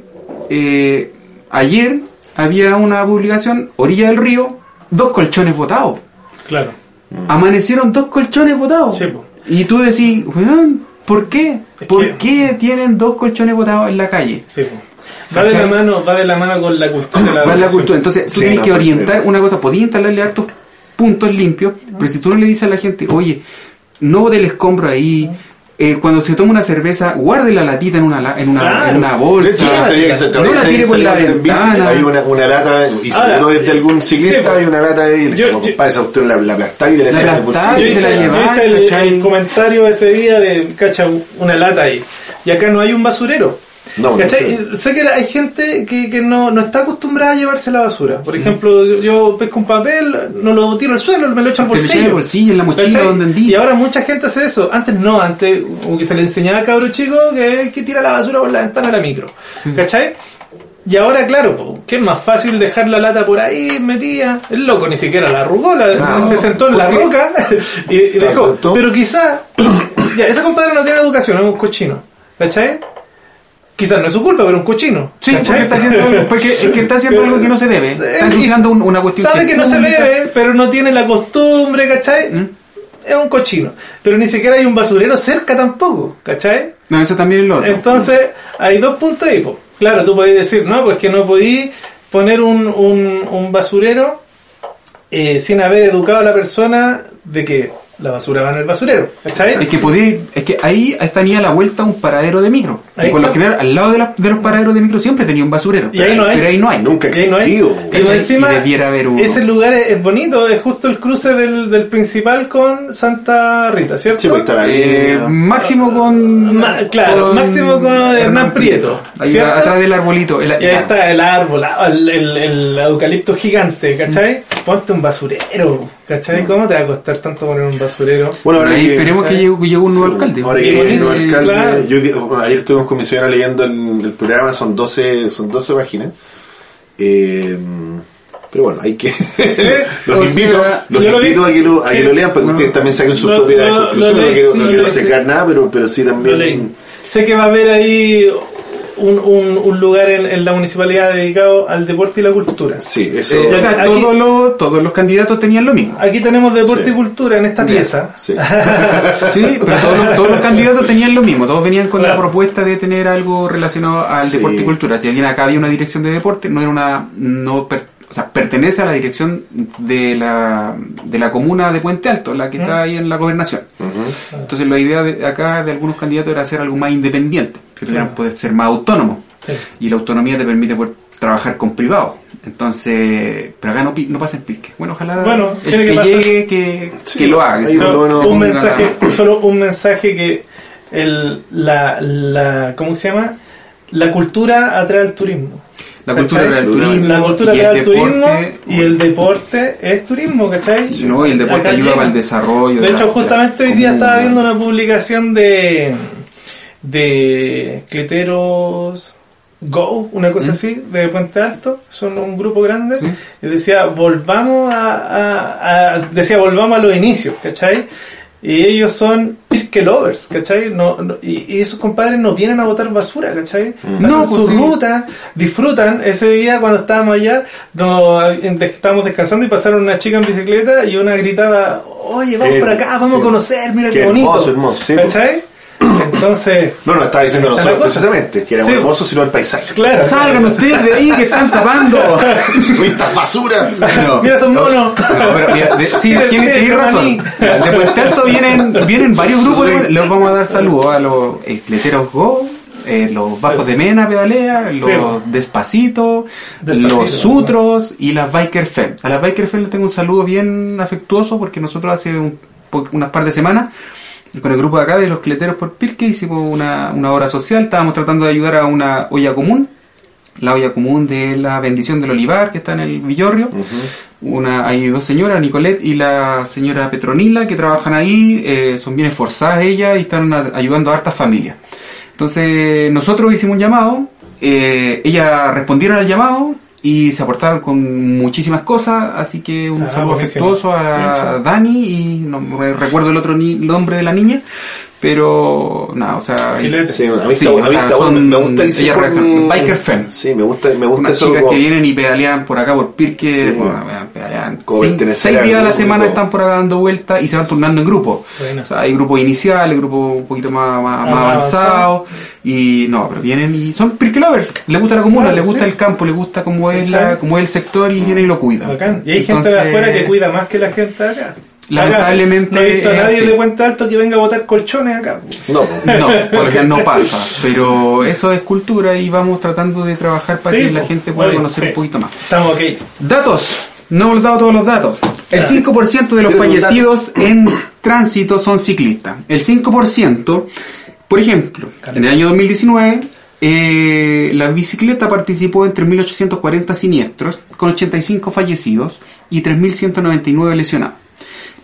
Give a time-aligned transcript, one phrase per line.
[0.50, 1.14] eh,
[1.52, 2.00] ayer
[2.36, 4.58] había una publicación, orilla del río,
[4.90, 6.00] dos colchones botados.
[6.48, 6.72] Claro.
[7.28, 8.98] Amanecieron dos colchones botados.
[8.98, 9.26] Sí, po.
[9.48, 11.60] Y tú decís, weón, ¿por qué?
[11.80, 14.44] Es ¿Por que- qué tienen dos colchones botados en la calle?
[14.48, 15.38] Sí, po.
[15.38, 17.70] Va de la mano, va de la mano con la cultura de la Va la
[17.70, 17.98] cultura.
[17.98, 19.28] Entonces, tú Sí, tienes no, que orientar sí.
[19.28, 20.46] una cosa, podías instalarle hartos
[20.96, 23.42] puntos limpios, pero si tú no le dices a la gente, oye,
[24.02, 25.30] no del escombro ahí,
[25.82, 28.90] eh, cuando se toma una cerveza, guarde la latita en una, la- en una, Claro.
[28.92, 29.66] en una bolsa,
[30.44, 31.88] no la tire por la ventana.
[31.90, 34.58] Hay una, una lata, y Ahora, seguro es de algún ciclista, po.
[34.58, 37.22] hay una lata ahí, y le compadre, esa usted la, la aplastáis y le La
[37.22, 37.78] echáis bolsillo.
[37.78, 41.08] Yo hice, el comentario ese día de, cacha,
[41.38, 42.04] una lata ahí.
[42.44, 43.58] Y acá no hay un basurero.
[43.98, 44.58] No, no ¿Cachai?
[44.58, 44.78] sé.
[44.78, 48.22] Sé que hay gente que, que no, no está acostumbrada a llevarse la basura.
[48.22, 51.64] Por ejemplo, yo, yo pesco un papel, no lo tiro al suelo, me lo echo
[51.64, 52.00] al bolsillo.
[52.00, 53.06] en el bolsillo, en la mochila, ¿Cachai?
[53.06, 53.52] donde andí.
[53.52, 54.70] Y ahora mucha gente hace eso.
[54.72, 58.04] Antes no, antes como que se le enseñaba a cabro chico que hay que tirar
[58.04, 59.28] la basura por la ventana de la micro.
[59.76, 60.14] ¿Cachai?
[60.86, 64.40] Y ahora, claro, que es más fácil dejar la lata por ahí metida.
[64.50, 67.30] El loco ni siquiera la arrugó, la- No, se sentó en la roca
[67.90, 68.56] y, dejó.
[68.74, 69.42] Pero quizá,
[70.18, 72.02] ya, ese compadre no tiene educación, es un cochino.
[72.40, 72.80] ¿Cachai?
[73.80, 75.14] Quizás no es su culpa, pero es un cochino.
[75.20, 75.62] Sí, porque ¿cachai?
[75.64, 77.92] está haciendo algo, porque es que está haciendo algo que no se debe.
[77.94, 81.88] Está ensuciando un- una cuestión Sabe que no se debe, pero no tiene la costumbre,
[81.88, 82.30] ¿cachai?
[82.30, 82.50] ¿Mm?
[83.08, 83.72] Es un cochino.
[84.04, 86.74] Pero ni siquiera hay un basurero cerca tampoco, ¿cachai?
[86.90, 87.72] No, eso también es lo otro.
[87.72, 88.20] Entonces,
[88.58, 89.40] hay dos puntos ahí.
[89.40, 89.58] po.
[89.80, 91.72] Claro, tú podés decir, no, pues que no podí
[92.12, 94.22] poner un, un, un basurero
[95.10, 97.72] eh, sin haber educado a la persona de que
[98.02, 99.56] la basura va en el basurero, ¿cachai?
[99.62, 102.82] Es que podí, es que ahí tenía a la vuelta un paradero de micro.
[102.96, 105.26] Ahí y por lo general, al lado de, la- de los paraderos de micro siempre
[105.26, 105.90] tenía un basurero.
[105.92, 106.38] Y ahí no hay.
[106.38, 106.80] Pero ahí no hay.
[106.82, 107.44] Nunca ahí no.
[107.44, 107.62] Y
[108.12, 109.22] encima, Y debiera haber uno.
[109.22, 113.98] ese lugar es, es bonito, es justo el cruce del, del principal con Santa Rita,
[113.98, 114.22] ¿cierto?
[114.22, 116.56] Sí, pues está la Eh, máximo con.
[116.56, 119.52] Ma- claro, máximo con Hernán Prieto, Ahí ¿cierto?
[119.54, 120.42] atrás del arbolito.
[120.42, 124.44] el- Y ahí está el árbol, ah, el, el, el eucalipto gigante, ¿cachai?
[124.66, 126.44] Ponte un basurero, ¿cachai?
[126.44, 128.32] ¿Cómo te va a costar tanto poner un basurero?
[128.44, 130.42] Bueno, ahora ahí que- esperemos que llegue, llegue un nuevo Sí, alcalde.
[130.44, 131.86] Ahora que bonito, el nuevo alcalde, claro.
[131.88, 135.50] yo di- bueno, ayer estuvimos con mi señora leyendo el, el programa, son 12, son
[135.50, 136.10] 12 páginas.
[136.98, 137.58] Eh,
[138.52, 139.14] pero bueno, hay que.
[140.08, 141.50] los o invito, sea, los invito vi.
[141.50, 142.04] a que lo, a que Sí.
[142.04, 143.96] lo lean para que ustedes también saquen sus lo- lo conclusiones.
[144.26, 146.74] No quiero, sí, no quiero secar nada, pero, pero sí también.
[147.04, 148.30] Sé que va a haber ahí
[149.00, 152.80] un, un, un lugar en, en la municipalidad dedicado al deporte y la cultura.
[152.82, 153.36] Sí, eso.
[153.36, 155.98] Eh, o sea, Aquí- todos, los, todos los candidatos tenían lo mismo.
[156.00, 156.92] Aquí tenemos deporte Sí.
[156.92, 158.10] y cultura en esta pieza.
[158.18, 158.36] Sí.
[159.34, 162.16] Sí, pero todos los, todos los candidatos tenían lo mismo, todos venían con Claro.
[162.16, 164.38] la propuesta de tener algo relacionado al Sí.
[164.38, 165.00] deporte y cultura.
[165.00, 168.26] Si alguien acá había una dirección de deporte, no era una, no per- o sea,
[168.28, 169.44] pertenece a la dirección
[169.78, 170.76] de la,
[171.06, 173.62] de la comuna de Puente Alto, la que está ahí en la gobernación.
[174.34, 178.10] Entonces la idea de acá de algunos candidatos era hacer algo más independiente, que tuvieran
[178.10, 179.18] poder ser más autónomos.
[179.46, 179.54] Sí.
[179.80, 182.14] Y la autonomía te permite poder trabajar con privados.
[182.46, 184.70] Entonces, pero acá no, no pasa en pique.
[184.78, 187.60] Bueno, ojalá Bueno, el que, llegue, que, Sí, que lo haga.
[187.64, 190.44] que ahí se- por lo menos- se un mensaje, solo un mensaje que
[190.92, 193.38] el, la, la, ¿cómo se llama?
[193.92, 195.50] La cultura atrae al turismo.
[196.06, 198.28] La cultura atrae al turismo, La cultura atrae al turismo
[198.68, 200.94] y el deporte es turismo, ¿cachai?
[200.94, 201.26] Sí, ¿no?
[201.26, 201.96] Y el deporte Acá ayuda llega.
[201.96, 202.82] para el desarrollo.
[202.82, 205.94] De hecho, la justamente hoy día estaba viendo una publicación de
[206.82, 209.16] de Cleteros
[209.62, 213.12] Go, una cosa así, de Puente Alto, son un grupo grande, Sí.
[213.42, 217.86] y decía, volvamos a, a- a- decía, volvamos a los inicios, ¿cachai?
[218.42, 220.70] Y ellos son Pirque Lovers, ¿cachai?
[220.70, 223.74] No, no- y, y esos compadres no vienen a botar basura, ¿cachai?
[223.84, 224.54] Hacen No, pues su sí.
[224.56, 225.06] ruta,
[225.36, 226.02] disfrutan.
[226.06, 230.96] Ese día cuando estábamos allá, nos, estábamos descansando y pasaron una chica en bicicleta y
[230.96, 233.18] una gritaba, oye, vamos Eh, por acá, vamos sí.
[233.18, 234.30] a conocer, mira qué, Qué bonito.
[234.30, 235.44] hermoso, hermoso, sí, ¿Cachai?
[236.04, 237.84] Entonces, No, no, estaba diciendo nosotros cosa.
[237.86, 238.72] precisamente, que era Sí.
[238.74, 239.74] hermoso, sino el paisaje.
[239.74, 240.06] claro.
[240.08, 241.98] Salgan ustedes de ahí que están tapando.
[242.80, 243.72] Uy, esta basura!
[244.08, 244.22] No.
[244.22, 244.94] Mira esos monos.
[244.98, 247.18] No, pero mira, de- sí, tienes, razón.
[247.40, 249.66] De Puente Alto vienen, vienen varios grupos.
[249.68, 252.48] de- les vamos a dar saludos a los Escleteros Go,
[252.86, 254.80] eh, los Bajos de Mena Pedalea, Sí.
[254.80, 256.26] los Despacito,
[256.62, 258.96] Despacito, los Sutros y las Biker Fem.
[259.04, 262.40] A las Biker Fem les tengo un saludo bien afectuoso porque nosotros hace un
[262.92, 263.74] unas par de semanas
[264.42, 267.64] con el grupo de acá de los Cleteros por Pirque hicimos una, una obra social,
[267.64, 269.68] estábamos tratando de ayudar a una olla común
[270.42, 273.50] la olla común de la bendición del olivar que está en el Villorrio.
[274.22, 279.10] Una, hay dos señoras, Nicolette y la señora Petronila, que trabajan ahí, eh, son bien
[279.10, 281.58] esforzadas ellas y están a- ayudando a hartas familias.
[282.12, 284.08] Entonces nosotros hicimos un llamado,
[284.40, 289.90] eh, ellas respondieron al llamado y se aportaron con muchísimas cosas, así que un Ah,
[289.90, 290.46] saludo buenísimo.
[290.46, 291.40] afectuoso a Buenísimo.
[291.44, 294.42] Dani y no me recuerdo el otro ni- nombre de la niña,
[295.00, 296.92] pero nada, o sea, Filete.
[296.92, 298.98] Sí, a mí Sí, está- o a mí sea, está bueno, son- me gusta ellas
[298.98, 300.12] con- Biker Fem.
[300.12, 302.76] Sí, me gusta, me gusta unas eso chicas como- que vienen y pedalean por acá
[302.76, 304.60] por Pirque, Sí, bueno, pedalean
[305.14, 307.88] seis días a la semana están por acá dando vueltas y se van turnando en
[307.88, 308.20] grupos.
[308.40, 308.62] Bueno.
[308.62, 312.02] O sea, hay grupos iniciales, grupos un poquito más, más, más avanzados
[312.44, 315.64] y no, pero vienen y son Pirque lovers, les gusta la comuna, Claro, les gusta
[315.64, 315.70] sí.
[315.72, 318.40] el campo, les gusta cómo es la, cómo es el sector y vienen y lo
[318.40, 318.70] cuidan.
[318.70, 319.02] Bacán.
[319.06, 321.36] Y hay gente de afuera que cuida más que la gente de acá.
[321.70, 323.26] Lamentablemente Acá, no he visto a nadie así.
[323.28, 325.22] de Puente Alto que venga a botar colchones acá.
[325.48, 329.96] No, No, por lo general no pasa, pero eso es cultura y vamos tratando de
[329.96, 331.68] trabajar para Sí, que la gente pueda Oye, conocer sí.
[331.70, 332.12] un poquito más.
[332.16, 332.62] Estamos ok.
[333.00, 333.56] Datos.
[333.90, 335.00] No hemos dado todos los datos.
[335.32, 337.50] El 5% de los fallecidos en
[337.82, 339.18] tránsito son ciclistas.
[339.28, 340.46] El 5%,
[341.08, 343.02] por ejemplo, en el año 2019
[343.42, 349.00] eh, la bicicleta participó en 3.840 siniestros, con 85 fallecidos
[349.30, 350.96] y 3.199 lesionados.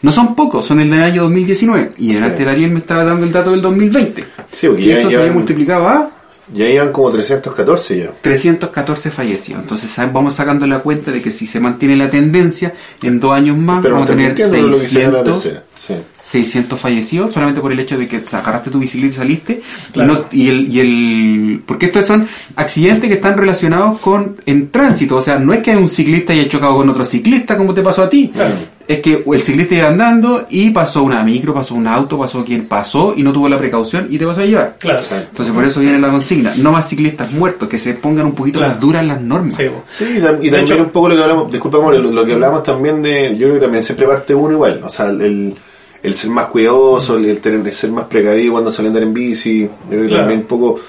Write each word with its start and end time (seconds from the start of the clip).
No 0.06 0.12
son 0.12 0.36
pocos, 0.36 0.64
son 0.64 0.80
el 0.80 0.92
del 0.92 1.02
año 1.02 1.24
2019. 1.24 1.92
Y 1.98 2.14
delante 2.14 2.46
de 2.46 2.52
Ariel 2.52 2.70
me 2.70 2.78
estaba 2.78 3.04
dando 3.04 3.26
el 3.26 3.32
dato 3.32 3.50
del 3.50 3.62
2020. 3.64 4.24
Sí, 4.52 4.68
porque 4.68 4.84
Y 4.84 4.86
ya, 4.86 5.00
eso 5.00 5.10
se 5.10 5.18
había 5.18 5.34
multiplicado 5.34 5.88
a 5.88 6.12
ya 6.54 6.70
iban 6.70 6.92
como 6.92 7.10
314 7.10 7.98
ya. 7.98 8.12
314 8.22 9.10
fallecidos. 9.10 9.64
Entonces 9.64 9.92
vamos 10.14 10.36
sacando 10.36 10.68
la 10.68 10.78
cuenta 10.78 11.12
de 11.12 11.20
que 11.20 11.32
si 11.32 11.48
se 11.48 11.60
mantiene 11.60 11.96
la 11.96 12.08
tendencia, 12.08 12.72
en 13.02 13.20
dos 13.20 13.34
años 13.34 13.58
más 13.58 13.82
Pero 13.82 13.96
vamos 13.96 14.08
a 14.08 14.14
tener 14.14 14.28
mintiendo 14.28 14.68
lo 14.68 14.78
que 14.78 14.86
sea 14.86 15.10
la 15.10 15.24
600, 15.24 15.44
tercera. 15.44 15.64
Sí. 15.88 15.94
600 16.22 16.80
fallecidos 16.80 17.34
solamente 17.34 17.62
por 17.62 17.72
el 17.72 17.80
hecho 17.80 17.98
de 17.98 18.08
que 18.08 18.24
agarraste 18.32 18.70
tu 18.70 18.78
bicicleta 18.78 19.16
y 19.16 19.18
saliste. 19.18 19.62
Claro. 19.92 20.28
Y, 20.32 20.44
no, 20.44 20.44
y, 20.44 20.50
el, 20.50 20.68
y 20.72 20.80
el. 20.80 21.64
Porque 21.66 21.88
estos 21.88 22.06
son 22.06 22.28
accidentes 22.56 23.10
que 23.10 23.16
están 23.16 23.38
relacionados 23.38 24.00
con 24.00 24.36
en 24.46 24.70
tránsito. 24.70 25.16
O 25.16 25.22
sea, 25.24 25.40
no 25.40 25.52
es 25.52 25.64
que 25.64 25.76
un 25.76 25.90
ciclista 25.90 26.34
haya 26.34 26.48
chocado 26.48 26.76
con 26.76 26.88
otro 26.90 27.04
ciclista 27.06 27.58
como 27.58 27.74
te 27.74 27.82
pasó 27.82 28.04
a 28.04 28.10
ti. 28.10 28.30
Claro. 28.32 28.56
Es 28.88 29.00
que 29.02 29.24
el 29.26 29.42
ciclista 29.42 29.74
iba 29.76 29.88
andando 29.88 30.46
y 30.50 30.70
pasó 30.70 31.02
una 31.02 31.24
micro, 31.24 31.56
pasó 31.56 31.74
un 31.74 31.88
auto, 31.88 32.20
pasó 32.20 32.46
quien 32.46 32.68
pasó 32.68 33.14
y 33.18 33.24
no 33.24 33.34
tuvo 33.34 33.50
la 33.50 33.58
precaución 33.58 34.08
y 34.12 34.20
te 34.20 34.26
vas 34.26 34.38
a 34.38 34.46
llevar. 34.46 34.76
Claro. 34.80 35.00
Entonces 35.12 35.54
por 35.56 35.64
eso 35.66 35.80
viene 35.80 35.98
la 35.98 36.10
consigna. 36.10 36.54
No 36.58 36.72
más 36.72 36.88
ciclistas 36.88 37.32
muertos, 37.32 37.68
que 37.68 37.80
se 37.80 37.94
pongan 37.94 38.28
un 38.28 38.34
poquito 38.36 38.60
Claro. 38.60 38.74
más 38.74 38.82
duras 38.82 39.04
las 39.04 39.20
normas. 39.22 39.56
Sí. 39.56 39.64
Sí, 39.90 40.04
y, 40.18 40.22
tam- 40.22 40.38
y 40.40 40.50
De 40.50 40.58
también 40.58 40.60
hecho- 40.62 40.78
un 40.84 40.90
poco 40.92 41.10
lo 41.10 41.16
que 41.16 41.22
hablamos, 41.24 41.52
disculpa, 41.52 41.78
amor, 41.80 41.96
lo, 41.96 42.12
lo 42.12 42.26
que 42.26 42.34
hablamos 42.34 42.62
también 42.62 43.02
de, 43.02 43.32
yo 43.38 43.48
creo 43.48 43.54
que 43.56 43.60
también 43.62 43.84
siempre 43.84 44.06
parte 44.08 44.36
uno 44.36 44.54
igual, 44.54 44.80
o 44.84 44.90
sea, 44.90 45.08
el, 45.10 45.56
el 46.04 46.14
ser 46.14 46.30
más 46.30 46.46
cuidadoso, 46.46 47.18
el, 47.18 47.40
tener, 47.40 47.66
el 47.66 47.74
ser 47.74 47.90
más 47.92 48.06
precavido 48.06 48.52
cuando 48.54 48.72
sale 48.72 48.88
a 48.88 48.90
andar 48.90 49.02
en 49.04 49.14
bici, 49.16 49.62
yo 49.64 49.70
creo 49.90 50.02
que 50.04 50.08
Claro. 50.10 50.22
también 50.22 50.42
un 50.42 50.46
poco, 50.48 50.80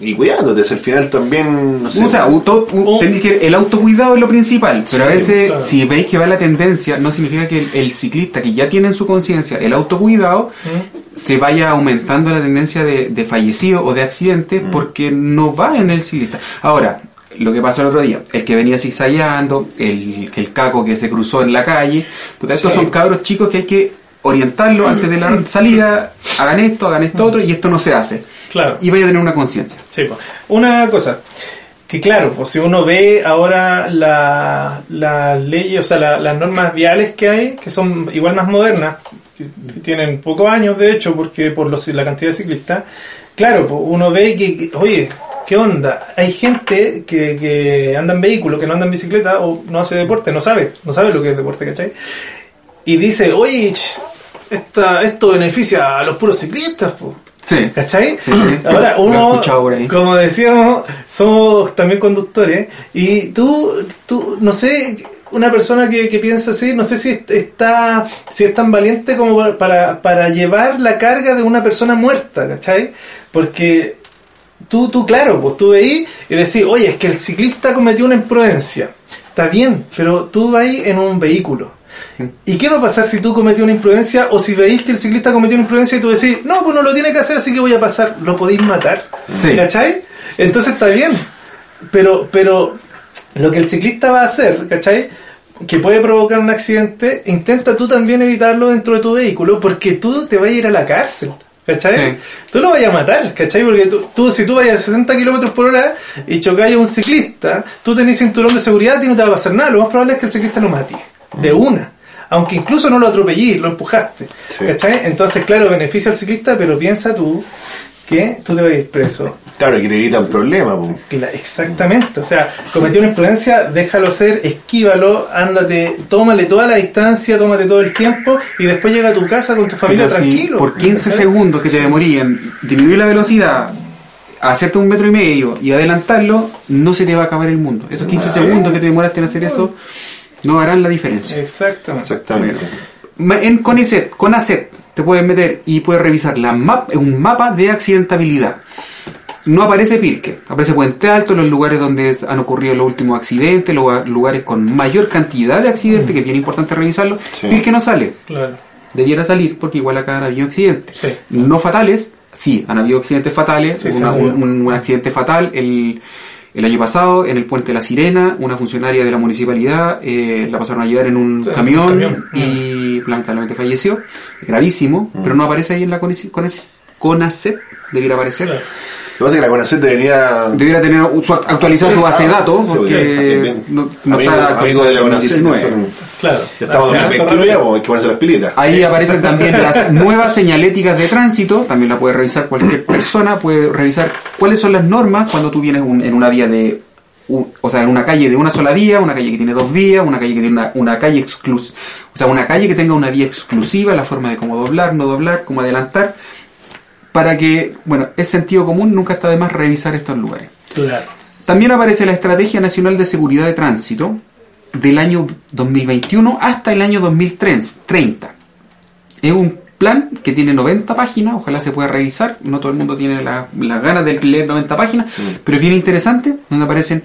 y 0.00 0.14
cuidándote, 0.14 0.64
si 0.64 0.74
al 0.74 0.80
final 0.80 1.10
también, 1.10 1.82
no 1.82 1.90
sé, 1.90 2.04
O 2.04 2.10
sea, 2.10 2.22
auto- 2.22 2.66
Un- 2.72 2.98
tenéis 3.00 3.20
que- 3.22 3.46
el 3.46 3.54
autocuidado 3.54 4.14
es 4.14 4.20
lo 4.20 4.28
principal, 4.28 4.84
pero 4.90 5.04
a 5.04 5.08
veces 5.08 5.48
claro. 5.48 5.60
si 5.62 5.84
veis 5.84 6.06
que 6.06 6.18
va 6.18 6.26
la 6.26 6.38
tendencia, 6.38 6.98
no 6.98 7.10
significa 7.10 7.46
que 7.48 7.58
el, 7.58 7.68
el 7.74 7.92
ciclista 7.92 8.40
que 8.40 8.52
ya 8.54 8.68
tiene 8.68 8.88
en 8.88 8.94
su 8.94 9.06
conciencia 9.06 9.58
el 9.58 9.72
autocuidado 9.72 10.50
¿Mm? 10.64 11.18
se 11.18 11.36
vaya 11.36 11.70
aumentando 11.70 12.30
la 12.30 12.40
tendencia 12.40 12.84
de, 12.84 13.08
de 13.10 13.24
fallecido 13.24 13.84
o 13.84 13.92
de 13.92 14.02
accidente 14.02 14.60
porque 14.60 15.10
no 15.10 15.54
va 15.54 15.76
en 15.76 15.90
el 15.90 16.02
ciclista. 16.02 16.38
Ahora, 16.62 17.02
lo 17.38 17.52
que 17.52 17.60
pasó 17.60 17.80
el 17.82 17.88
otro 17.88 18.02
día, 18.02 18.20
el 18.32 18.44
que 18.44 18.54
venía 18.56 18.78
zigzagueando, 18.78 19.66
el, 19.78 20.30
el 20.34 20.52
caco 20.52 20.84
que 20.84 20.96
se 20.96 21.08
cruzó 21.10 21.42
en 21.42 21.52
la 21.52 21.64
calle, 21.64 22.04
puta, 22.38 22.54
estos 22.54 22.72
Sí. 22.72 22.76
son 22.78 22.90
cabros 22.90 23.22
chicos 23.22 23.48
que 23.48 23.56
hay 23.58 23.62
que 23.64 23.92
orientarlos 24.22 24.88
antes 24.88 25.08
de 25.10 25.16
la 25.18 25.42
salida, 25.46 26.12
hagan 26.38 26.60
esto, 26.60 26.86
hagan 26.88 27.02
esto 27.04 27.24
otro, 27.24 27.40
y 27.40 27.50
esto 27.52 27.68
no 27.68 27.78
se 27.78 27.94
hace. 27.94 28.22
Claro. 28.50 28.78
Y 28.80 28.90
vaya 28.90 29.04
a 29.04 29.08
tener 29.08 29.22
una 29.22 29.34
conciencia. 29.34 29.78
Sí, 29.88 30.06
una 30.48 30.88
cosa, 30.90 31.18
que 31.88 32.00
claro, 32.00 32.32
pues 32.32 32.50
si 32.50 32.58
uno 32.58 32.84
ve 32.84 33.22
ahora 33.24 33.88
la- 33.90 34.82
las 34.90 35.40
leyes, 35.42 35.80
o 35.80 35.82
sea, 35.82 35.98
la- 35.98 36.18
las 36.18 36.38
normas 36.38 36.72
viales 36.74 37.14
que 37.14 37.28
hay, 37.28 37.56
que 37.56 37.70
son 37.70 38.08
igual 38.12 38.34
más 38.34 38.48
modernas, 38.48 38.96
que 39.36 39.44
tienen 39.80 40.20
pocos 40.20 40.48
años 40.50 40.76
de 40.78 40.92
hecho, 40.92 41.14
porque 41.14 41.50
por 41.50 41.66
los, 41.68 41.88
la 41.88 42.04
cantidad 42.04 42.30
de 42.30 42.36
ciclistas, 42.36 42.84
claro, 43.34 43.66
pues 43.66 43.80
uno 43.84 44.10
ve 44.10 44.34
que, 44.36 44.56
que, 44.56 44.76
oye, 44.76 45.08
¿qué 45.46 45.56
onda? 45.56 46.12
Hay 46.16 46.32
gente 46.32 47.04
que, 47.06 47.36
que 47.36 47.96
anda 47.96 48.12
en 48.14 48.20
vehículo, 48.20 48.58
que 48.58 48.66
no 48.66 48.74
anda 48.74 48.84
en 48.84 48.92
bicicleta 48.92 49.40
o 49.40 49.64
no 49.68 49.80
hace 49.80 49.94
deporte, 49.96 50.32
no 50.32 50.40
sabe, 50.40 50.72
no 50.84 50.92
sabe 50.92 51.12
lo 51.12 51.22
que 51.22 51.30
es 51.32 51.36
deporte, 51.36 51.64
¿cachai? 51.66 51.92
Y 52.84 52.96
dice, 52.96 53.32
oye, 53.32 53.72
esta, 54.52 55.02
esto 55.02 55.30
beneficia 55.32 55.98
a 55.98 56.02
los 56.04 56.16
puros 56.16 56.38
ciclistas, 56.38 56.92
pues. 56.98 57.12
Sí. 57.42 57.70
¿Cachai? 57.74 58.18
Sí, 58.22 58.30
sí. 58.32 58.58
Ahora, 58.64 58.94
uno, 58.98 59.40
como 59.88 60.14
decíamos, 60.14 60.82
somos 61.08 61.74
también 61.74 61.98
conductores 61.98 62.68
y 62.94 63.28
tú, 63.28 63.84
tú 64.06 64.36
no 64.40 64.52
sé, 64.52 65.04
una 65.32 65.50
persona 65.50 65.88
que, 65.90 66.08
que 66.08 66.18
piensa 66.20 66.52
así, 66.52 66.72
no 66.72 66.84
sé 66.84 66.98
si 66.98 67.10
est- 67.10 67.30
está 67.32 68.06
si 68.30 68.44
es 68.44 68.54
tan 68.54 68.70
valiente 68.70 69.16
como 69.16 69.36
para- 69.36 69.58
para, 69.58 70.02
para 70.02 70.28
llevar 70.28 70.78
la 70.80 70.96
carga 70.98 71.34
de 71.34 71.42
una 71.42 71.62
persona 71.64 71.94
muerta, 71.96 72.46
¿cachai? 72.46 72.92
Porque 73.32 73.96
tú, 74.68 74.88
tú 74.88 75.04
claro, 75.04 75.40
pues 75.40 75.56
tú 75.56 75.70
veís 75.70 76.08
y 76.28 76.34
decís, 76.36 76.64
oye, 76.64 76.90
es 76.90 76.96
que 76.96 77.08
el 77.08 77.14
ciclista 77.18 77.74
cometió 77.74 78.04
una 78.04 78.14
imprudencia. 78.14 78.90
Está 79.28 79.48
bien, 79.48 79.86
pero 79.96 80.26
tú 80.26 80.50
vas 80.52 80.66
en 80.66 80.98
un 80.98 81.18
vehículo. 81.18 81.72
¿Y 82.44 82.56
qué 82.56 82.68
va 82.68 82.78
a 82.78 82.80
pasar 82.80 83.06
si 83.06 83.20
tú 83.20 83.32
cometí 83.34 83.62
una 83.62 83.72
imprudencia 83.72 84.28
o 84.30 84.38
si 84.38 84.54
veis 84.54 84.82
que 84.82 84.92
el 84.92 84.98
ciclista 84.98 85.32
cometió 85.32 85.56
una 85.56 85.62
imprudencia 85.62 85.98
y 85.98 86.00
tú 86.00 86.10
decís, 86.10 86.38
no, 86.44 86.62
pues 86.62 86.74
no 86.74 86.82
lo 86.82 86.92
tiene 86.92 87.12
que 87.12 87.18
hacer, 87.18 87.38
así 87.38 87.52
que 87.52 87.60
voy 87.60 87.74
a 87.74 87.80
pasar? 87.80 88.16
¿Lo 88.22 88.36
podéis 88.36 88.62
matar? 88.62 89.04
Sí. 89.36 89.56
¿Cachai? 89.56 90.02
Entonces 90.38 90.74
está 90.74 90.86
bien. 90.86 91.12
Pero, 91.90 92.28
pero 92.30 92.76
lo 93.34 93.50
que 93.50 93.58
el 93.58 93.68
ciclista 93.68 94.12
va 94.12 94.22
a 94.22 94.26
hacer, 94.26 94.66
¿cachai? 94.68 95.08
Que 95.66 95.78
puede 95.78 96.00
provocar 96.00 96.38
un 96.38 96.50
accidente, 96.50 97.22
intenta 97.26 97.76
tú 97.76 97.88
también 97.88 98.22
evitarlo 98.22 98.70
dentro 98.70 98.94
de 98.94 99.00
tu 99.00 99.12
vehículo 99.14 99.60
porque 99.60 99.92
tú 99.92 100.26
te 100.26 100.36
vas 100.36 100.48
a 100.48 100.52
ir 100.52 100.66
a 100.66 100.70
la 100.70 100.84
cárcel. 100.86 101.32
¿Cachai? 101.64 101.94
Sí. 101.94 102.16
Tú 102.50 102.60
lo 102.60 102.70
vas 102.70 102.82
a 102.82 102.90
matar, 102.90 103.32
¿cachai? 103.34 103.62
Porque 103.62 103.86
tú, 103.86 104.08
tú, 104.14 104.32
si 104.32 104.44
tú 104.44 104.56
vayas 104.56 104.80
a 104.80 104.82
60 104.82 105.16
kilómetros 105.16 105.52
por 105.52 105.66
hora 105.66 105.94
y 106.26 106.40
chocáis 106.40 106.74
a 106.74 106.78
un 106.78 106.88
ciclista, 106.88 107.64
tú 107.84 107.94
tenés 107.94 108.18
cinturón 108.18 108.54
de 108.54 108.60
seguridad 108.60 109.00
y 109.00 109.06
no 109.06 109.14
te 109.14 109.22
va 109.22 109.28
a 109.28 109.32
pasar 109.32 109.54
nada. 109.54 109.70
Lo 109.70 109.80
más 109.80 109.88
probable 109.88 110.14
es 110.14 110.18
que 110.18 110.26
el 110.26 110.32
ciclista 110.32 110.60
lo 110.60 110.68
mate. 110.68 110.96
De 111.34 111.52
una. 111.52 111.90
Aunque 112.30 112.56
incluso 112.56 112.88
no 112.88 112.98
lo 112.98 113.08
atropellís, 113.08 113.60
lo 113.60 113.68
empujaste. 113.68 114.26
Sí. 114.48 114.64
¿Cachai? 114.64 115.02
Entonces, 115.04 115.44
claro, 115.44 115.68
beneficia 115.68 116.10
al 116.10 116.16
ciclista, 116.16 116.56
pero 116.56 116.78
piensa 116.78 117.14
tú 117.14 117.44
que 118.06 118.38
tú 118.44 118.54
te 118.56 118.62
vas 118.62 118.70
a 118.72 118.74
ir 118.74 118.90
preso. 118.90 119.36
claro, 119.56 119.80
que 119.80 119.88
te 119.88 119.96
evitan 119.96 120.26
problemas, 120.26 120.74
po. 120.74 120.98
Cla- 121.10 121.30
Exactamente, 121.32 122.20
o 122.20 122.22
sea, 122.22 122.52
cometió 122.72 123.00
una 123.00 123.08
imprudencia, 123.10 123.64
déjalo 123.64 124.10
ser, 124.10 124.40
esquívalo, 124.44 125.28
ándate, 125.32 125.96
tómale 126.08 126.44
toda 126.46 126.66
la 126.66 126.76
distancia, 126.76 127.38
tómate 127.38 127.64
todo 127.66 127.80
el 127.80 127.94
tiempo 127.94 128.36
y 128.58 128.64
después 128.64 128.92
llega 128.92 129.10
a 129.10 129.12
tu 129.12 129.26
casa 129.26 129.54
con 129.54 129.68
tu 129.68 129.76
familia 129.76 130.08
Pero 130.08 130.16
si 130.16 130.22
tranquilo. 130.28 130.58
por 130.58 130.74
15 130.76 130.96
¿cachai? 131.10 131.16
segundos 131.26 131.62
que 131.62 131.68
te 131.70 131.80
demorí 131.80 132.18
en 132.18 132.52
disminuir 132.62 132.98
la 132.98 133.06
velocidad, 133.06 133.70
hacerte 134.40 134.78
un 134.78 134.88
metro 134.88 135.06
y 135.06 135.10
medio 135.12 135.58
y 135.62 135.70
adelantarlo, 135.70 136.50
no 136.68 136.92
se 136.94 137.06
te 137.06 137.14
va 137.14 137.22
a 137.22 137.26
acabar 137.26 137.48
el 137.48 137.56
mundo. 137.58 137.86
Esos 137.88 138.08
15 138.08 138.30
segundos 138.30 138.72
que 138.72 138.80
te 138.80 138.86
demoraste 138.86 139.20
en 139.20 139.26
hacer 139.26 139.44
eso 139.44 139.74
no 140.44 140.60
harán 140.60 140.82
la 140.82 140.88
diferencia. 140.88 141.38
Exactamente. 141.40 142.14
Exactamente. 142.14 142.64
En 143.18 143.58
CONICET, 143.58 144.10
CONACET, 144.10 144.70
te 144.94 145.02
puedes 145.02 145.24
meter 145.24 145.62
y 145.66 145.80
puedes 145.80 146.02
revisar 146.02 146.36
la 146.38 146.52
map, 146.52 146.94
un 146.96 147.20
mapa 147.20 147.50
de 147.52 147.70
accidentabilidad. 147.70 148.56
No 149.44 149.62
aparece 149.64 149.96
Pirque, 149.98 150.38
aparece 150.48 150.72
Puente 150.72 151.08
Alto, 151.08 151.34
los 151.34 151.46
lugares 151.46 151.78
donde 151.80 152.16
han 152.28 152.38
ocurrido 152.38 152.74
los 152.76 152.86
últimos 152.86 153.18
accidentes, 153.18 153.74
los 153.74 154.08
lugares 154.08 154.44
con 154.44 154.64
mayor 154.76 155.08
cantidad 155.08 155.60
de 155.60 155.68
accidentes, 155.68 156.12
que 156.12 156.20
es 156.20 156.24
bien 156.24 156.36
importante 156.36 156.74
revisarlo. 156.76 157.18
Sí. 157.32 157.48
Pirque 157.48 157.72
no 157.72 157.80
sale, 157.80 158.12
Claro. 158.26 158.56
debiera 158.94 159.24
salir 159.24 159.58
porque 159.58 159.78
igual 159.78 159.96
acá 159.96 160.18
han 160.18 160.22
habido 160.24 160.46
accidentes. 160.46 160.96
Sí. 160.96 161.08
No 161.30 161.58
fatales, 161.58 162.12
sí, 162.32 162.64
han 162.68 162.78
habido 162.78 162.98
accidentes 162.98 163.32
fatales. 163.32 163.78
Sí, 163.80 163.88
Una- 163.96 164.12
un- 164.12 164.62
un 164.66 164.72
accidente 164.72 165.10
fatal 165.10 165.50
el, 165.54 166.00
el 166.54 166.64
año 166.64 166.78
pasado 166.78 167.24
en 167.24 167.36
el 167.36 167.46
puente 167.46 167.68
de 167.68 167.74
la 167.74 167.82
Sirena, 167.82 168.36
una 168.38 168.56
funcionaria 168.56 169.04
de 169.04 169.10
la 169.10 169.16
municipalidad 169.16 170.00
eh, 170.02 170.48
la 170.50 170.58
pasaron 170.58 170.82
a 170.82 170.86
llevar 170.86 171.06
en 171.06 171.16
un 171.16 171.44
Sí, 171.44 171.50
en 171.50 171.54
un 171.54 171.54
camión, 171.54 172.24
y 172.34 173.00
lamentablemente 173.00 173.54
falleció. 173.54 174.00
Gravísimo, 174.42 175.10
pero 175.22 175.34
no 175.34 175.44
aparece 175.44 175.74
ahí 175.74 175.82
en 175.84 175.90
la. 175.90 176.00
CONACET 176.98 177.58
debiera 177.92 178.14
aparecer. 178.14 178.48
Claro. 178.48 178.62
Lo 179.22 179.28
que 179.28 179.30
pasa 179.30 179.36
es 179.36 179.40
que 179.40 179.46
la 179.46 179.48
CONACET 179.48 179.80
debería... 179.80 180.48
Debería 180.50 180.80
tener 180.82 181.06
su, 181.22 181.32
actualizar 181.34 181.90
su 181.92 182.00
base 182.02 182.22
de 182.24 182.28
datos 182.28 182.60
porque 182.76 183.54
no, 183.68 183.88
no 184.04 184.16
amigo- 184.16 184.32
está 184.32 184.58
amigo 184.60 184.84
de 184.84 184.94
la 184.94 185.00
CONACET, 185.02 185.30
en 185.30 185.36
que 185.36 185.42
2019. 185.50 185.62
son- 185.86 186.12
Claro. 186.22 186.38
Ya 186.60 186.66
estamos 186.66 186.88
en 186.92 186.96
Hace 186.96 187.04
harto 187.20 187.24
2021 187.34 187.44
ya, 187.44 187.74
hay 187.74 187.80
que 187.80 187.86
ponerse 187.86 188.08
las 188.08 188.16
pilitas. 188.18 188.52
Ahí 188.56 188.82
aparecen 188.82 189.22
también 189.22 189.60
las 189.60 189.92
nuevas 189.92 190.34
señaléticas 190.34 190.96
de 190.98 191.08
tránsito, 191.08 191.60
también 191.62 191.88
la 191.90 191.98
puede 191.98 192.14
revisar 192.14 192.46
cualquier 192.48 192.84
persona, 192.84 193.38
puede 193.38 193.68
revisar 193.72 194.10
cuáles 194.38 194.60
son 194.60 194.72
las 194.72 194.84
normas 194.84 195.30
cuando 195.30 195.50
tú 195.50 195.60
vienes 195.60 195.82
un- 195.82 196.00
en 196.02 196.14
una 196.14 196.28
vía 196.28 196.46
de, 196.46 196.80
un- 197.28 197.52
o 197.60 197.68
sea, 197.70 197.82
en 197.82 197.88
una 197.88 198.04
calle 198.04 198.30
de 198.30 198.36
una 198.36 198.50
sola 198.52 198.70
vía, 198.72 199.00
una 199.00 199.14
calle 199.14 199.30
que 199.32 199.36
tiene 199.36 199.52
dos 199.54 199.72
vías, 199.72 200.04
una 200.06 200.18
calle 200.20 200.34
que 200.34 200.40
tiene 200.40 200.52
una, 200.60 200.70
una 200.74 200.98
calle 200.98 201.18
exclusiva, 201.18 201.76
o 202.14 202.16
sea, 202.18 202.26
una 202.28 202.46
calle 202.46 202.68
que 202.68 202.74
tenga 202.76 202.94
una 202.94 203.10
vía 203.10 203.26
exclusiva, 203.26 203.92
la 203.94 204.04
forma 204.04 204.30
de 204.30 204.36
cómo 204.36 204.56
doblar, 204.56 204.94
no 204.94 205.06
doblar, 205.06 205.42
cómo 205.44 205.60
adelantar, 205.60 206.14
para 207.12 207.36
que, 207.36 207.74
bueno, 207.84 208.08
es 208.16 208.28
sentido 208.28 208.64
común, 208.66 208.94
nunca 208.94 209.14
está 209.14 209.28
de 209.28 209.36
más 209.36 209.52
revisar 209.52 209.94
estos 209.94 210.16
lugares. 210.16 210.48
Claro. 210.74 211.04
También 211.44 211.72
aparece 211.72 212.06
la 212.06 212.12
Estrategia 212.12 212.60
Nacional 212.60 212.96
de 212.96 213.04
Seguridad 213.04 213.44
de 213.46 213.52
Tránsito 213.52 214.16
del 214.72 214.98
año 214.98 215.26
2021 215.52 216.38
hasta 216.40 216.72
el 216.72 216.80
año 216.82 217.00
2030. 217.00 218.30
Es 219.20 219.32
un 219.32 219.58
plan 219.76 220.10
que 220.22 220.32
tiene 220.32 220.54
90 220.54 220.94
páginas, 220.94 221.34
ojalá 221.34 221.60
se 221.60 221.72
pueda 221.72 221.88
revisar, 221.88 222.38
no 222.42 222.60
todo 222.60 222.70
el 222.72 222.78
mundo 222.78 222.96
tiene 222.96 223.22
la- 223.22 223.48
las 223.58 223.82
ganas 223.82 224.04
de 224.04 224.20
leer 224.20 224.46
90 224.46 224.76
páginas, 224.76 225.10
pero 225.44 225.56
es 225.56 225.62
bien 225.62 225.74
interesante, 225.74 226.36
donde 226.48 226.64
aparecen 226.64 227.02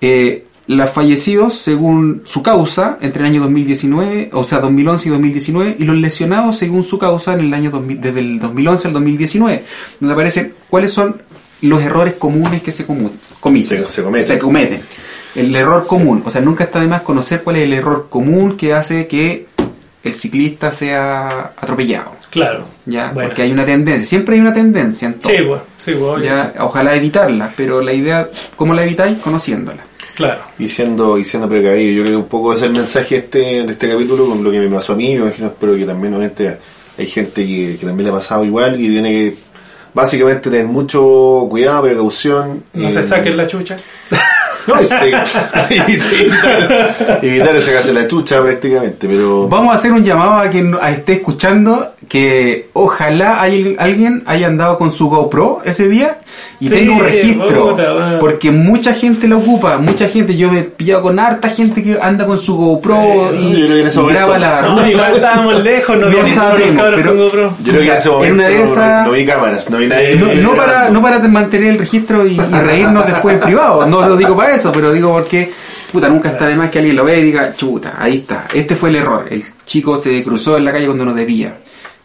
eh, 0.00 0.43
los 0.66 0.90
fallecidos 0.90 1.54
según 1.54 2.22
su 2.24 2.42
causa 2.42 2.96
entre 3.02 3.20
el 3.22 3.30
año 3.30 3.40
2019, 3.42 4.30
o 4.32 4.44
sea, 4.44 4.60
2011 4.60 5.08
y 5.08 5.10
2019, 5.12 5.76
y 5.78 5.84
los 5.84 5.96
lesionados 5.96 6.56
según 6.56 6.84
su 6.84 6.98
causa 6.98 7.34
en 7.34 7.40
el 7.40 7.54
año 7.54 7.70
2000 7.70 8.00
desde 8.00 8.20
el 8.20 8.40
2011 8.40 8.88
al 8.88 8.94
2019, 8.94 9.64
donde 10.00 10.12
aparecen 10.14 10.54
cuáles 10.70 10.92
son 10.92 11.20
los 11.60 11.82
errores 11.82 12.14
comunes 12.14 12.62
que 12.62 12.72
se, 12.72 12.84
comiten, 13.40 13.84
Se- 13.84 13.88
se 13.88 14.02
cometen. 14.02 14.26
se 14.28 14.38
cometen. 14.38 14.80
El 15.34 15.54
error 15.54 15.84
común, 15.86 16.22
o 16.24 16.30
sea, 16.30 16.40
nunca 16.40 16.64
está 16.64 16.80
de 16.80 16.86
más 16.86 17.02
conocer 17.02 17.42
cuál 17.42 17.56
es 17.56 17.64
el 17.64 17.72
error 17.72 18.06
común 18.08 18.56
que 18.56 18.72
hace 18.72 19.06
que 19.06 19.46
el 20.02 20.14
ciclista 20.14 20.70
sea 20.70 21.52
atropellado. 21.56 22.12
Claro. 22.30 22.64
¿ya? 22.86 23.10
Bueno. 23.12 23.28
Porque 23.28 23.42
hay 23.42 23.52
una 23.52 23.64
tendencia, 23.64 24.06
siempre 24.06 24.34
hay 24.36 24.40
una 24.40 24.52
tendencia 24.52 25.08
en 25.08 25.14
todo. 25.14 25.32
Sí, 25.32 25.38
pues, 25.46 25.60
sí, 25.76 25.90
pues, 25.92 26.02
obvio, 26.02 26.24
Ya, 26.24 26.44
sí. 26.46 26.58
Ojalá 26.60 26.94
evitarla, 26.94 27.50
pero 27.56 27.80
la 27.80 27.92
idea, 27.92 28.28
¿cómo 28.56 28.74
la 28.74 28.84
evitáis? 28.84 29.18
Conociéndola. 29.18 29.82
Claro. 30.14 30.42
y 30.58 30.68
siendo, 30.68 31.18
y 31.18 31.24
siendo 31.24 31.48
precavido. 31.48 31.92
Yo 31.92 32.02
creo 32.02 32.16
que 32.16 32.22
un 32.22 32.28
poco 32.28 32.52
ese 32.52 32.64
es 32.64 32.70
el 32.70 32.76
mensaje 32.76 33.16
este, 33.16 33.38
de 33.38 33.72
este 33.72 33.88
capítulo, 33.88 34.26
con 34.28 34.44
lo 34.44 34.50
que 34.50 34.60
me 34.60 34.68
pasó 34.68 34.92
a 34.92 34.96
mí, 34.96 35.14
me 35.14 35.22
imagino, 35.22 35.48
espero 35.48 35.74
que 35.74 35.84
también 35.84 36.14
obviamente 36.14 36.58
hay 36.96 37.06
gente 37.06 37.44
que, 37.46 37.76
que 37.78 37.86
también 37.86 38.06
le 38.06 38.10
ha 38.10 38.16
pasado 38.16 38.44
igual 38.44 38.80
y 38.80 38.88
tiene 38.88 39.10
que 39.10 39.34
básicamente 39.92 40.50
tener 40.50 40.66
mucho 40.66 41.46
cuidado, 41.48 41.82
precaución. 41.82 42.64
No 42.74 42.90
se 42.90 43.02
saquen 43.02 43.36
la 43.36 43.46
chucha. 43.46 43.78
No, 44.66 44.80
y 44.82 44.84
se- 44.86 45.10
evitar 47.22 47.60
sacarse 47.60 47.92
la 47.92 48.06
chucha 48.06 48.40
prácticamente, 48.42 49.06
pero... 49.08 49.48
Vamos 49.48 49.74
a 49.74 49.78
hacer 49.78 49.92
un 49.92 50.04
llamado 50.04 50.34
a 50.34 50.48
quien 50.48 50.76
esté 50.88 51.14
escuchando 51.14 51.92
que 52.08 52.68
ojalá 52.74 53.40
hay, 53.40 53.76
alguien 53.78 54.22
haya 54.26 54.46
andado 54.48 54.76
con 54.76 54.90
su 54.90 55.08
GoPro 55.08 55.62
ese 55.64 55.88
día 55.88 56.18
y 56.60 56.68
Sí, 56.68 56.74
tenga 56.74 56.92
un 56.92 57.00
registro. 57.00 57.68
puta, 57.70 58.18
porque 58.20 58.50
mucha 58.50 58.92
gente 58.92 59.26
lo 59.26 59.38
ocupa, 59.38 59.78
mucha 59.78 60.08
gente, 60.08 60.36
yo 60.36 60.50
me 60.50 60.60
he 60.60 60.62
pillado 60.64 61.02
con 61.02 61.18
harta 61.18 61.48
gente 61.48 61.82
que 61.82 61.98
anda 62.00 62.26
con 62.26 62.38
su 62.38 62.56
GoPro 62.56 63.30
Sí, 63.32 63.38
y, 63.38 63.80
en 63.80 63.88
y 63.88 64.08
graba 64.12 64.38
la 64.38 64.62
No, 64.62 64.68
ruta. 64.76 64.88
igual 64.90 65.14
estábamos 65.14 65.62
lejos, 65.64 65.96
no, 65.98 66.08
No 66.10 66.26
sabemos, 66.34 66.84
pero- 66.94 67.08
con 67.10 67.18
GoPro. 67.18 67.54
Yo 67.64 67.72
creo 67.72 67.82
que 67.82 67.88
en 67.88 67.94
ese 67.96 68.08
En 68.08 68.14
momento 68.14 68.34
una 68.34 68.48
de 68.48 68.62
esas- 68.62 69.06
no 69.06 69.12
vi 69.12 69.26
cámaras, 69.26 69.70
no 69.70 69.78
vi 69.78 69.86
nadie. 69.88 70.16
No, 70.16 70.34
no 70.34 70.54
para, 70.56 70.88
no 70.90 71.02
para 71.02 71.18
mantener 71.20 71.70
el 71.72 71.78
registro 71.78 72.26
y, 72.26 72.34
y 72.34 72.60
reírnos 72.60 73.06
después 73.06 73.34
en 73.36 73.40
privado, 73.40 73.86
no 73.86 74.06
lo 74.06 74.16
digo 74.16 74.36
para 74.36 74.53
eso, 74.54 74.72
pero 74.72 74.92
digo 74.92 75.12
porque, 75.12 75.50
puta, 75.92 76.08
nunca 76.08 76.30
está 76.30 76.46
de 76.46 76.56
más 76.56 76.70
que 76.70 76.78
alguien 76.78 76.96
lo 76.96 77.04
vea 77.04 77.18
y 77.18 77.22
diga, 77.22 77.54
chuta, 77.54 77.96
ahí 77.98 78.18
está, 78.18 78.48
este 78.52 78.76
fue 78.76 78.90
el 78.90 78.96
error, 78.96 79.26
el 79.30 79.42
chico 79.64 79.98
se 79.98 80.22
cruzó 80.22 80.56
en 80.56 80.64
la 80.64 80.72
calle 80.72 80.86
cuando 80.86 81.04
no 81.04 81.14
debía. 81.14 81.58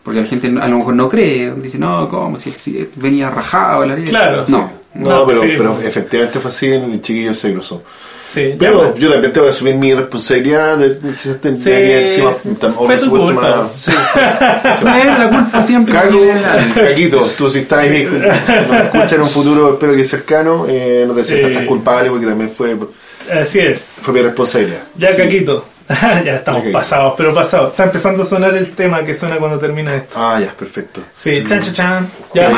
Porque 0.09 0.21
la 0.21 0.27
gente 0.27 0.47
a 0.47 0.67
lo 0.67 0.77
mejor 0.79 0.95
no 0.95 1.07
cree, 1.07 1.53
dice, 1.57 1.77
no, 1.77 2.07
¿cómo? 2.07 2.35
Si 2.35 2.49
él 2.79 2.89
venía 2.95 3.29
rajado 3.29 3.85
la 3.85 3.95
Claro, 3.95 4.43
sí. 4.43 4.51
No, 4.53 4.71
No, 4.95 5.09
No, 5.19 5.25
pero, 5.27 5.41
sí, 5.43 5.49
pero 5.55 5.79
efectivamente 5.83 6.39
fue 6.39 6.49
así, 6.49 6.65
el 6.65 6.99
chiquillo 6.99 7.31
se 7.35 7.53
cruzó. 7.53 7.83
Sí, 8.27 8.55
Pero 8.57 8.95
yo 8.95 9.11
también 9.11 9.31
tengo 9.31 9.45
que 9.45 9.51
asumir 9.53 9.75
mi 9.75 9.93
responsabilidad 9.93 10.77
de 10.79 10.97
quizás 10.97 11.37
Sí, 11.43 11.69
encima, 11.71 12.31
Fue 12.31 12.97
tu 12.97 13.09
culpa. 13.11 13.69
sí. 13.77 13.91
Eh, 14.65 15.15
la 15.19 15.29
culpa 15.29 15.61
siempre 15.61 15.93
Caco, 15.93 16.17
Caquito, 16.73 17.29
tú 17.37 17.47
si 17.47 17.59
estás 17.59 17.79
ahí, 17.81 18.05
nos 18.67 18.81
escuchas 18.81 19.13
en 19.13 19.21
un 19.21 19.29
futuro, 19.29 19.73
espero 19.73 19.93
que 19.95 20.03
cercano, 20.03 20.65
eh, 20.67 21.03
no 21.07 21.13
te 21.13 21.23
sientas 21.23 21.49
Sí. 21.51 21.55
tan 21.55 21.65
culpable 21.67 22.09
porque 22.09 22.25
también 22.25 22.49
fue, 22.49 22.75
Así 23.31 23.59
es. 23.59 23.97
fue 24.01 24.11
mi 24.15 24.21
responsabilidad. 24.23 24.81
Ya, 24.97 25.11
Sí. 25.11 25.17
Caquito. 25.17 25.65
ya 26.23 26.35
estamos 26.35 26.63
pasados, 26.71 27.15
pero 27.17 27.33
pasados. 27.33 27.71
Está 27.71 27.85
empezando 27.85 28.21
a 28.21 28.25
sonar 28.25 28.55
el 28.55 28.71
tema 28.71 29.03
que 29.03 29.15
suena 29.15 29.37
cuando 29.37 29.57
termina 29.57 29.95
esto. 29.95 30.19
Ah, 30.21 30.39
ya, 30.39 30.51
perfecto. 30.51 31.01
Sí, 31.15 31.43
chan, 31.47 31.61
chan, 31.61 31.73
chan. 31.73 32.11
Ya. 32.35 32.51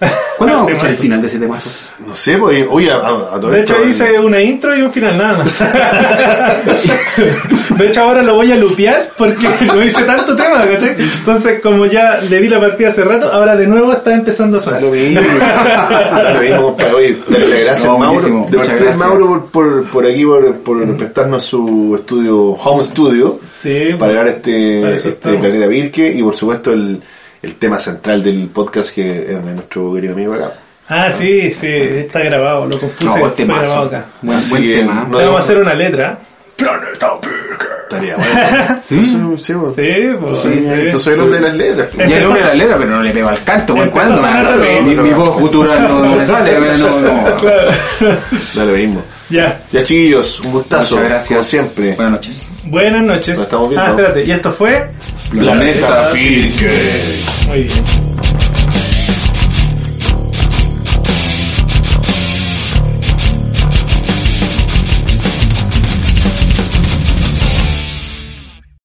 Temazo. 0.58 0.58
¿Cuándo 0.58 0.60
vamos 0.64 0.68
a 0.68 0.72
escuchar 0.72 0.90
el 0.90 0.96
final 0.96 1.20
de 1.20 1.26
ese 1.26 1.38
temazo? 1.38 1.70
No 2.06 2.16
sé, 2.16 2.38
pues, 2.38 2.66
oye, 2.70 2.90
a, 2.90 2.96
a- 2.96 3.36
a 3.36 3.40
todo 3.40 3.50
De 3.50 3.60
hecho 3.60 3.74
esto, 3.76 3.88
hice 3.88 4.18
una 4.20 4.40
intro 4.42 4.76
y 4.76 4.82
un 4.82 4.90
final 4.92 5.18
nada 5.18 5.38
más. 5.38 5.62
De 7.78 7.86
hecho 7.86 8.02
ahora 8.02 8.22
lo 8.22 8.34
voy 8.34 8.50
a 8.52 8.56
lupear 8.56 9.10
porque 9.16 9.48
no 9.66 9.82
hice 9.82 10.02
tanto 10.02 10.34
tema, 10.34 10.64
¿cachai? 10.66 10.96
Entonces 10.98 11.60
como 11.62 11.86
ya 11.86 12.20
le 12.28 12.40
di 12.40 12.48
la 12.48 12.60
partida 12.60 12.88
hace 12.88 13.04
rato, 13.04 13.30
ahora 13.32 13.56
de 13.56 13.66
nuevo 13.66 13.92
está 13.92 14.14
empezando 14.14 14.56
a 14.56 14.60
sonar. 14.60 14.82
lo 14.82 14.90
mismo, 14.90 15.20
lo 16.34 16.40
mismo, 16.40 16.62
compadre. 16.62 16.94
Oye, 16.94 17.16
darle 17.28 17.48
las 17.48 17.64
gracias 17.64 17.84
No, 17.84 17.98
Mauro. 17.98 18.46
De 18.50 18.58
gracias. 18.58 18.96
Mauro 18.98 19.26
por, 19.28 19.46
por, 19.50 19.84
por 19.90 20.06
aquí, 20.06 20.24
por, 20.24 20.56
por 20.58 20.96
prestarnos 20.96 21.44
su 21.44 21.96
estudio, 21.98 22.38
home 22.52 22.84
studio, 22.84 23.40
Sí, 23.60 23.90
para 23.98 24.12
grabar 24.12 24.28
este, 24.28 24.94
este. 24.94 25.10
Planeta 25.36 25.66
Virque 25.66 26.12
y 26.12 26.22
por 26.22 26.36
supuesto 26.36 26.72
el, 26.72 27.00
el 27.42 27.54
tema 27.56 27.78
central 27.78 28.22
del 28.22 28.48
podcast 28.48 28.90
que 28.94 29.22
es 29.22 29.44
de 29.44 29.52
nuestro 29.54 29.94
querido 29.94 30.14
amigo 30.14 30.34
acá. 30.34 30.52
Ah, 30.88 31.10
sí, 31.10 31.50
sí, 31.52 31.66
está 31.66 32.20
grabado, 32.20 32.66
lo 32.66 32.80
compuse, 32.80 33.04
No, 33.20 33.26
este 33.26 33.44
grabado 33.44 33.82
acá. 33.88 34.06
Buen, 34.22 34.48
buen 34.48 34.62
tema. 34.62 35.06
no- 35.08 35.18
vamos 35.18 35.36
a 35.36 35.38
hacer 35.40 35.58
una 35.58 35.74
letra. 35.74 36.18
Planeta 36.56 37.10
Virgen. 37.20 37.77
Estaría 37.90 38.16
bueno. 38.16 38.30
Sí. 38.80 38.94
Entonces, 39.14 39.46
sí, 39.46 39.52
pues. 39.54 39.74
Sí, 39.74 40.16
pues, 40.20 40.36
Sí, 40.38 40.48
sí. 40.60 40.68
Entonces 40.70 41.02
soy 41.02 41.14
el 41.14 41.20
hombre 41.20 41.40
de 41.40 41.46
las 41.48 41.56
letras. 41.56 41.88
Eh, 41.88 41.96
Ya 41.98 42.04
Empezó 42.04 42.28
no 42.28 42.34
a- 42.34 42.48
la 42.48 42.54
letra, 42.54 42.76
pero 42.78 42.90
no 42.90 43.02
le 43.02 43.10
pego 43.10 43.28
al 43.28 43.44
canto, 43.44 43.74
güey. 43.74 43.90
¿Cuándo? 43.90 44.22
de 44.22 44.80
Mi, 44.82 44.94
mi 44.94 45.10
voz 45.10 45.40
gutural 45.40 45.88
no, 45.88 46.16
me 46.16 46.26
sale, 46.26 46.58
no, 46.78 47.00
no. 47.00 47.36
Claro. 47.38 47.70
Da 48.54 48.64
lo 48.64 48.72
mismo. 48.72 49.02
ya. 49.30 49.60
Ya 49.72 49.82
chiquillos, 49.82 50.40
un 50.40 50.52
gustazo. 50.52 50.96
Muchas 50.96 51.08
gracias. 51.10 51.28
Como 51.38 51.42
siempre. 51.42 51.94
Buenas 51.94 52.12
noches. 52.12 52.52
Buenas 52.64 53.02
noches. 53.02 53.34
Nos 53.38 53.44
estamos 53.44 53.68
viendo. 53.70 53.86
Ah, 53.86 53.90
espérate, 53.90 54.24
y 54.24 54.30
esto 54.30 54.52
fue 54.52 54.90
Planeta 55.30 56.10
Pirque. 56.12 57.22
muy 57.46 57.62
bien. 57.62 58.07